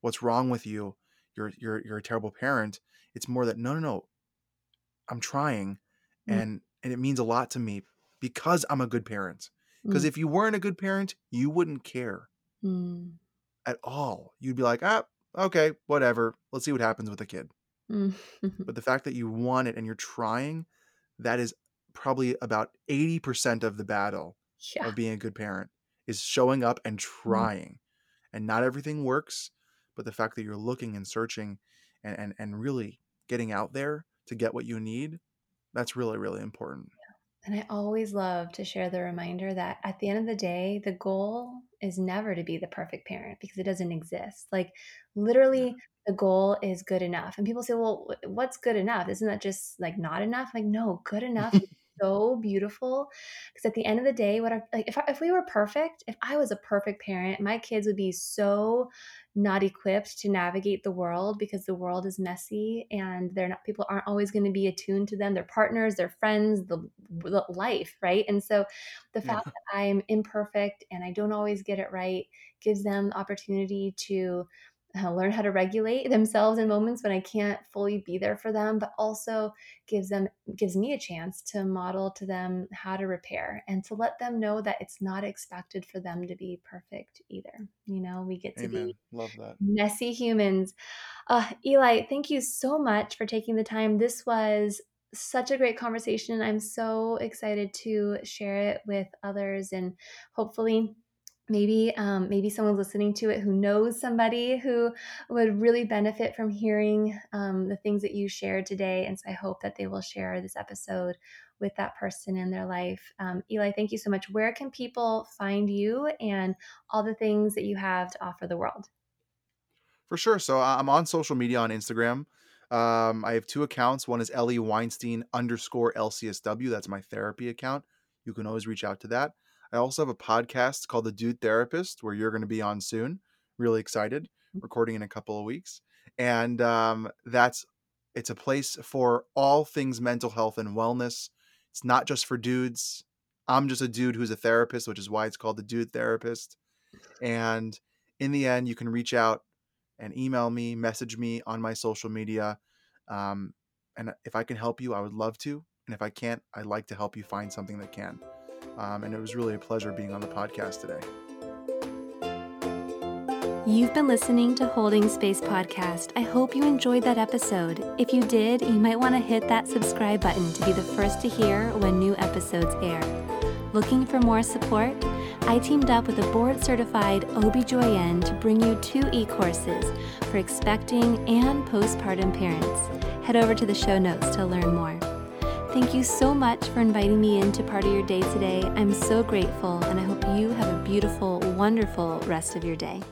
What's 0.00 0.22
wrong 0.22 0.50
with 0.50 0.66
you?" 0.66 0.96
You're 1.38 1.52
you're 1.58 1.82
you're 1.84 1.98
a 1.98 2.02
terrible 2.02 2.34
parent. 2.38 2.80
It's 3.14 3.28
more 3.28 3.46
that 3.46 3.56
no 3.56 3.72
no 3.72 3.80
no, 3.80 4.04
I'm 5.08 5.20
trying, 5.20 5.78
mm. 6.28 6.40
and 6.40 6.60
and 6.82 6.92
it 6.92 6.98
means 6.98 7.18
a 7.18 7.24
lot 7.24 7.50
to 7.52 7.58
me 7.58 7.82
because 8.20 8.66
I'm 8.68 8.80
a 8.80 8.86
good 8.86 9.06
parent. 9.06 9.50
Because 9.84 10.04
mm. 10.04 10.08
if 10.08 10.18
you 10.18 10.28
weren't 10.28 10.56
a 10.56 10.60
good 10.60 10.76
parent, 10.76 11.14
you 11.30 11.50
wouldn't 11.50 11.84
care 11.84 12.28
mm. 12.64 13.12
at 13.64 13.78
all. 13.84 14.34
You'd 14.40 14.56
be 14.56 14.62
like, 14.62 14.82
ah, 14.82 15.04
okay, 15.36 15.72
whatever. 15.86 16.34
Let's 16.52 16.64
see 16.64 16.72
what 16.72 16.80
happens 16.80 17.08
with 17.08 17.20
the 17.20 17.26
kid. 17.26 17.48
Mm. 17.90 18.12
but 18.58 18.74
the 18.74 18.82
fact 18.88 19.04
that 19.04 19.14
you 19.14 19.30
want 19.30 19.68
it 19.68 19.76
and 19.76 19.86
you're 19.86 19.94
trying, 19.94 20.66
that 21.20 21.38
is 21.40 21.54
probably 21.94 22.36
about 22.42 22.70
80% 22.90 23.62
of 23.62 23.78
the 23.78 23.84
battle 23.84 24.36
yeah. 24.76 24.88
of 24.88 24.94
being 24.94 25.12
a 25.12 25.16
good 25.16 25.34
parent 25.34 25.70
is 26.06 26.20
showing 26.20 26.64
up 26.64 26.80
and 26.84 26.98
mm. 26.98 27.02
trying. 27.22 27.78
And 28.32 28.46
not 28.46 28.64
everything 28.64 29.04
works 29.04 29.52
but 29.98 30.04
the 30.06 30.12
fact 30.12 30.36
that 30.36 30.44
you're 30.44 30.56
looking 30.56 30.94
and 30.94 31.04
searching 31.04 31.58
and, 32.04 32.16
and, 32.16 32.34
and 32.38 32.60
really 32.60 33.00
getting 33.28 33.50
out 33.50 33.72
there 33.72 34.06
to 34.28 34.36
get 34.36 34.54
what 34.54 34.64
you 34.64 34.78
need, 34.78 35.18
that's 35.74 35.96
really, 35.96 36.16
really 36.16 36.40
important. 36.40 36.86
And 37.44 37.56
I 37.56 37.66
always 37.68 38.14
love 38.14 38.52
to 38.52 38.64
share 38.64 38.90
the 38.90 39.02
reminder 39.02 39.52
that 39.52 39.78
at 39.82 39.98
the 39.98 40.08
end 40.08 40.20
of 40.20 40.26
the 40.26 40.36
day, 40.36 40.80
the 40.84 40.92
goal 40.92 41.50
is 41.82 41.98
never 41.98 42.36
to 42.36 42.44
be 42.44 42.58
the 42.58 42.68
perfect 42.68 43.08
parent 43.08 43.38
because 43.40 43.58
it 43.58 43.64
doesn't 43.64 43.90
exist. 43.90 44.46
Like, 44.52 44.70
literally, 45.16 45.74
the 46.06 46.12
goal 46.12 46.56
is 46.62 46.84
good 46.84 47.02
enough. 47.02 47.36
And 47.36 47.46
people 47.46 47.64
say, 47.64 47.74
well, 47.74 48.06
what's 48.24 48.56
good 48.56 48.76
enough? 48.76 49.08
Isn't 49.08 49.26
that 49.26 49.42
just 49.42 49.80
like 49.80 49.98
not 49.98 50.22
enough? 50.22 50.50
Like, 50.54 50.64
no, 50.64 51.02
good 51.04 51.24
enough 51.24 51.54
so 52.00 52.36
beautiful 52.36 53.08
because 53.52 53.66
at 53.66 53.74
the 53.74 53.84
end 53.84 53.98
of 53.98 54.04
the 54.04 54.12
day 54.12 54.40
what 54.40 54.52
I, 54.52 54.62
like 54.72 54.88
if, 54.88 54.98
I, 54.98 55.04
if 55.08 55.20
we 55.20 55.30
were 55.30 55.42
perfect 55.42 56.04
if 56.06 56.16
i 56.22 56.36
was 56.36 56.50
a 56.50 56.56
perfect 56.56 57.02
parent 57.02 57.40
my 57.40 57.58
kids 57.58 57.86
would 57.86 57.96
be 57.96 58.12
so 58.12 58.90
not 59.34 59.62
equipped 59.62 60.18
to 60.18 60.28
navigate 60.28 60.82
the 60.82 60.90
world 60.90 61.38
because 61.38 61.64
the 61.64 61.74
world 61.74 62.06
is 62.06 62.18
messy 62.18 62.86
and 62.90 63.30
they're 63.34 63.48
not 63.48 63.64
people 63.64 63.86
aren't 63.88 64.06
always 64.06 64.30
going 64.30 64.44
to 64.44 64.50
be 64.50 64.66
attuned 64.66 65.08
to 65.08 65.16
them 65.16 65.34
their 65.34 65.44
partners 65.44 65.94
their 65.94 66.14
friends 66.20 66.64
the, 66.66 66.88
the 67.10 67.44
life 67.50 67.96
right 68.02 68.24
and 68.28 68.42
so 68.42 68.64
the 69.14 69.20
fact 69.20 69.46
yeah. 69.46 69.52
that 69.72 69.78
i'm 69.78 70.02
imperfect 70.08 70.84
and 70.90 71.04
i 71.04 71.12
don't 71.12 71.32
always 71.32 71.62
get 71.62 71.78
it 71.78 71.92
right 71.92 72.26
gives 72.60 72.82
them 72.82 73.10
the 73.10 73.18
opportunity 73.18 73.94
to 73.96 74.46
uh, 75.02 75.12
learn 75.12 75.30
how 75.30 75.42
to 75.42 75.52
regulate 75.52 76.08
themselves 76.10 76.58
in 76.58 76.68
moments 76.68 77.02
when 77.02 77.12
I 77.12 77.20
can't 77.20 77.60
fully 77.72 77.98
be 77.98 78.18
there 78.18 78.36
for 78.36 78.52
them, 78.52 78.78
but 78.78 78.92
also 78.98 79.52
gives 79.86 80.08
them 80.08 80.28
gives 80.56 80.76
me 80.76 80.92
a 80.92 80.98
chance 80.98 81.42
to 81.42 81.64
model 81.64 82.10
to 82.12 82.26
them 82.26 82.68
how 82.72 82.96
to 82.96 83.06
repair 83.06 83.62
and 83.68 83.84
to 83.84 83.94
let 83.94 84.18
them 84.18 84.40
know 84.40 84.60
that 84.62 84.76
it's 84.80 85.00
not 85.00 85.24
expected 85.24 85.84
for 85.84 86.00
them 86.00 86.26
to 86.26 86.36
be 86.36 86.60
perfect 86.64 87.22
either. 87.28 87.68
You 87.86 88.00
know, 88.00 88.24
we 88.26 88.38
get 88.38 88.56
to 88.58 88.64
Amen. 88.64 88.86
be 88.86 88.96
love 89.12 89.30
that 89.38 89.56
messy 89.60 90.12
humans. 90.12 90.74
Uh, 91.28 91.48
Eli, 91.64 92.02
thank 92.08 92.30
you 92.30 92.40
so 92.40 92.78
much 92.78 93.16
for 93.16 93.26
taking 93.26 93.56
the 93.56 93.64
time. 93.64 93.98
This 93.98 94.24
was 94.26 94.80
such 95.14 95.50
a 95.50 95.56
great 95.56 95.78
conversation. 95.78 96.42
I'm 96.42 96.60
so 96.60 97.16
excited 97.16 97.72
to 97.82 98.18
share 98.24 98.58
it 98.58 98.80
with 98.86 99.08
others 99.22 99.72
and 99.72 99.94
hopefully 100.32 100.96
maybe 101.48 101.92
um, 101.96 102.28
maybe 102.28 102.50
someone's 102.50 102.78
listening 102.78 103.14
to 103.14 103.30
it 103.30 103.40
who 103.40 103.52
knows 103.52 104.00
somebody 104.00 104.58
who 104.58 104.90
would 105.28 105.60
really 105.60 105.84
benefit 105.84 106.34
from 106.36 106.48
hearing 106.48 107.18
um, 107.32 107.68
the 107.68 107.76
things 107.76 108.02
that 108.02 108.14
you 108.14 108.28
shared 108.28 108.66
today 108.66 109.06
and 109.06 109.18
so 109.18 109.28
i 109.28 109.32
hope 109.32 109.60
that 109.62 109.76
they 109.76 109.86
will 109.86 110.00
share 110.00 110.40
this 110.40 110.56
episode 110.56 111.16
with 111.60 111.74
that 111.76 111.96
person 111.96 112.36
in 112.36 112.50
their 112.50 112.66
life. 112.66 113.12
Um, 113.18 113.42
eli 113.50 113.72
thank 113.72 113.92
you 113.92 113.98
so 113.98 114.10
much. 114.10 114.30
Where 114.30 114.52
can 114.52 114.70
people 114.70 115.26
find 115.36 115.68
you 115.68 116.06
and 116.20 116.54
all 116.90 117.02
the 117.02 117.14
things 117.14 117.54
that 117.54 117.64
you 117.64 117.76
have 117.76 118.10
to 118.12 118.24
offer 118.24 118.46
the 118.46 118.56
world? 118.56 118.88
For 120.08 120.16
sure. 120.16 120.38
So 120.38 120.60
i'm 120.60 120.88
on 120.88 121.06
social 121.06 121.36
media 121.36 121.58
on 121.58 121.70
instagram. 121.70 122.26
Um, 122.70 123.24
i 123.24 123.32
have 123.32 123.46
two 123.46 123.62
accounts. 123.62 124.06
One 124.06 124.20
is 124.20 124.30
eli 124.36 124.58
weinstein 124.58 125.24
underscore 125.32 125.92
lcsw 125.94 126.70
that's 126.70 126.88
my 126.88 127.00
therapy 127.00 127.48
account. 127.48 127.84
You 128.24 128.34
can 128.34 128.46
always 128.46 128.66
reach 128.66 128.84
out 128.84 129.00
to 129.00 129.08
that 129.08 129.32
I 129.72 129.76
also 129.76 130.02
have 130.02 130.08
a 130.08 130.14
podcast 130.14 130.86
called 130.88 131.04
The 131.04 131.12
Dude 131.12 131.40
Therapist 131.40 132.02
where 132.02 132.14
you're 132.14 132.30
going 132.30 132.42
to 132.42 132.46
be 132.46 132.62
on 132.62 132.80
soon. 132.80 133.20
Really 133.58 133.80
excited, 133.80 134.28
mm. 134.56 134.62
recording 134.62 134.94
in 134.94 135.02
a 135.02 135.08
couple 135.08 135.38
of 135.38 135.44
weeks. 135.44 135.80
And 136.16 136.60
um, 136.60 137.10
that's 137.26 137.66
it's 138.14 138.30
a 138.30 138.34
place 138.34 138.76
for 138.82 139.24
all 139.34 139.64
things 139.64 140.00
mental 140.00 140.30
health 140.30 140.58
and 140.58 140.76
wellness. 140.76 141.28
It's 141.70 141.84
not 141.84 142.06
just 142.06 142.26
for 142.26 142.36
dudes. 142.36 143.04
I'm 143.46 143.68
just 143.68 143.82
a 143.82 143.88
dude 143.88 144.16
who's 144.16 144.30
a 144.30 144.36
therapist, 144.36 144.88
which 144.88 144.98
is 144.98 145.08
why 145.08 145.26
it's 145.26 145.36
called 145.36 145.56
The 145.56 145.62
Dude 145.62 145.92
Therapist. 145.92 146.56
And 147.22 147.78
in 148.18 148.32
the 148.32 148.46
end, 148.46 148.68
you 148.68 148.74
can 148.74 148.88
reach 148.88 149.14
out 149.14 149.42
and 149.98 150.16
email 150.16 150.50
me, 150.50 150.74
message 150.74 151.16
me 151.16 151.42
on 151.46 151.60
my 151.60 151.74
social 151.74 152.10
media. 152.10 152.58
Um, 153.08 153.54
and 153.96 154.12
if 154.24 154.34
I 154.34 154.44
can 154.44 154.56
help 154.56 154.80
you, 154.80 154.94
I 154.94 155.00
would 155.00 155.12
love 155.12 155.38
to. 155.38 155.64
And 155.86 155.94
if 155.94 156.02
I 156.02 156.10
can't, 156.10 156.42
I'd 156.54 156.66
like 156.66 156.86
to 156.88 156.94
help 156.94 157.16
you 157.16 157.22
find 157.22 157.52
something 157.52 157.78
that 157.78 157.92
can. 157.92 158.18
Um, 158.78 159.04
and 159.04 159.12
it 159.12 159.20
was 159.20 159.34
really 159.34 159.54
a 159.54 159.58
pleasure 159.58 159.92
being 159.92 160.14
on 160.14 160.20
the 160.20 160.28
podcast 160.28 160.80
today. 160.80 161.00
You've 163.66 163.92
been 163.92 164.08
listening 164.08 164.54
to 164.54 164.66
Holding 164.66 165.10
Space 165.10 165.42
Podcast. 165.42 166.12
I 166.16 166.20
hope 166.20 166.56
you 166.56 166.64
enjoyed 166.64 167.02
that 167.02 167.18
episode. 167.18 167.84
If 167.98 168.14
you 168.14 168.22
did, 168.22 168.62
you 168.62 168.80
might 168.80 168.98
want 168.98 169.14
to 169.14 169.18
hit 169.18 169.46
that 169.48 169.68
subscribe 169.68 170.22
button 170.22 170.52
to 170.54 170.64
be 170.64 170.72
the 170.72 170.82
first 170.82 171.20
to 171.20 171.28
hear 171.28 171.68
when 171.74 171.98
new 171.98 172.16
episodes 172.16 172.74
air. 172.82 173.02
Looking 173.74 174.06
for 174.06 174.20
more 174.20 174.42
support? 174.42 174.94
I 175.42 175.58
teamed 175.58 175.90
up 175.90 176.06
with 176.06 176.18
a 176.18 176.32
board 176.32 176.64
certified 176.64 177.22
OBGYN 177.28 178.24
to 178.24 178.32
bring 178.34 178.60
you 178.62 178.76
two 178.76 179.02
e 179.12 179.26
courses 179.26 179.84
for 180.30 180.38
expecting 180.38 181.18
and 181.28 181.66
postpartum 181.68 182.36
parents. 182.38 183.26
Head 183.26 183.36
over 183.36 183.54
to 183.54 183.66
the 183.66 183.74
show 183.74 183.98
notes 183.98 184.34
to 184.36 184.46
learn 184.46 184.74
more. 184.74 184.98
Thank 185.70 185.94
you 185.94 186.02
so 186.02 186.34
much 186.34 186.66
for 186.68 186.80
inviting 186.80 187.20
me 187.20 187.40
into 187.40 187.62
part 187.62 187.84
of 187.84 187.92
your 187.92 188.02
day 188.02 188.22
today. 188.32 188.62
I'm 188.74 188.92
so 188.92 189.22
grateful, 189.22 189.82
and 189.84 190.00
I 190.00 190.02
hope 190.02 190.24
you 190.38 190.50
have 190.50 190.74
a 190.74 190.82
beautiful, 190.82 191.40
wonderful 191.56 192.20
rest 192.20 192.56
of 192.56 192.64
your 192.64 192.74
day. 192.74 193.02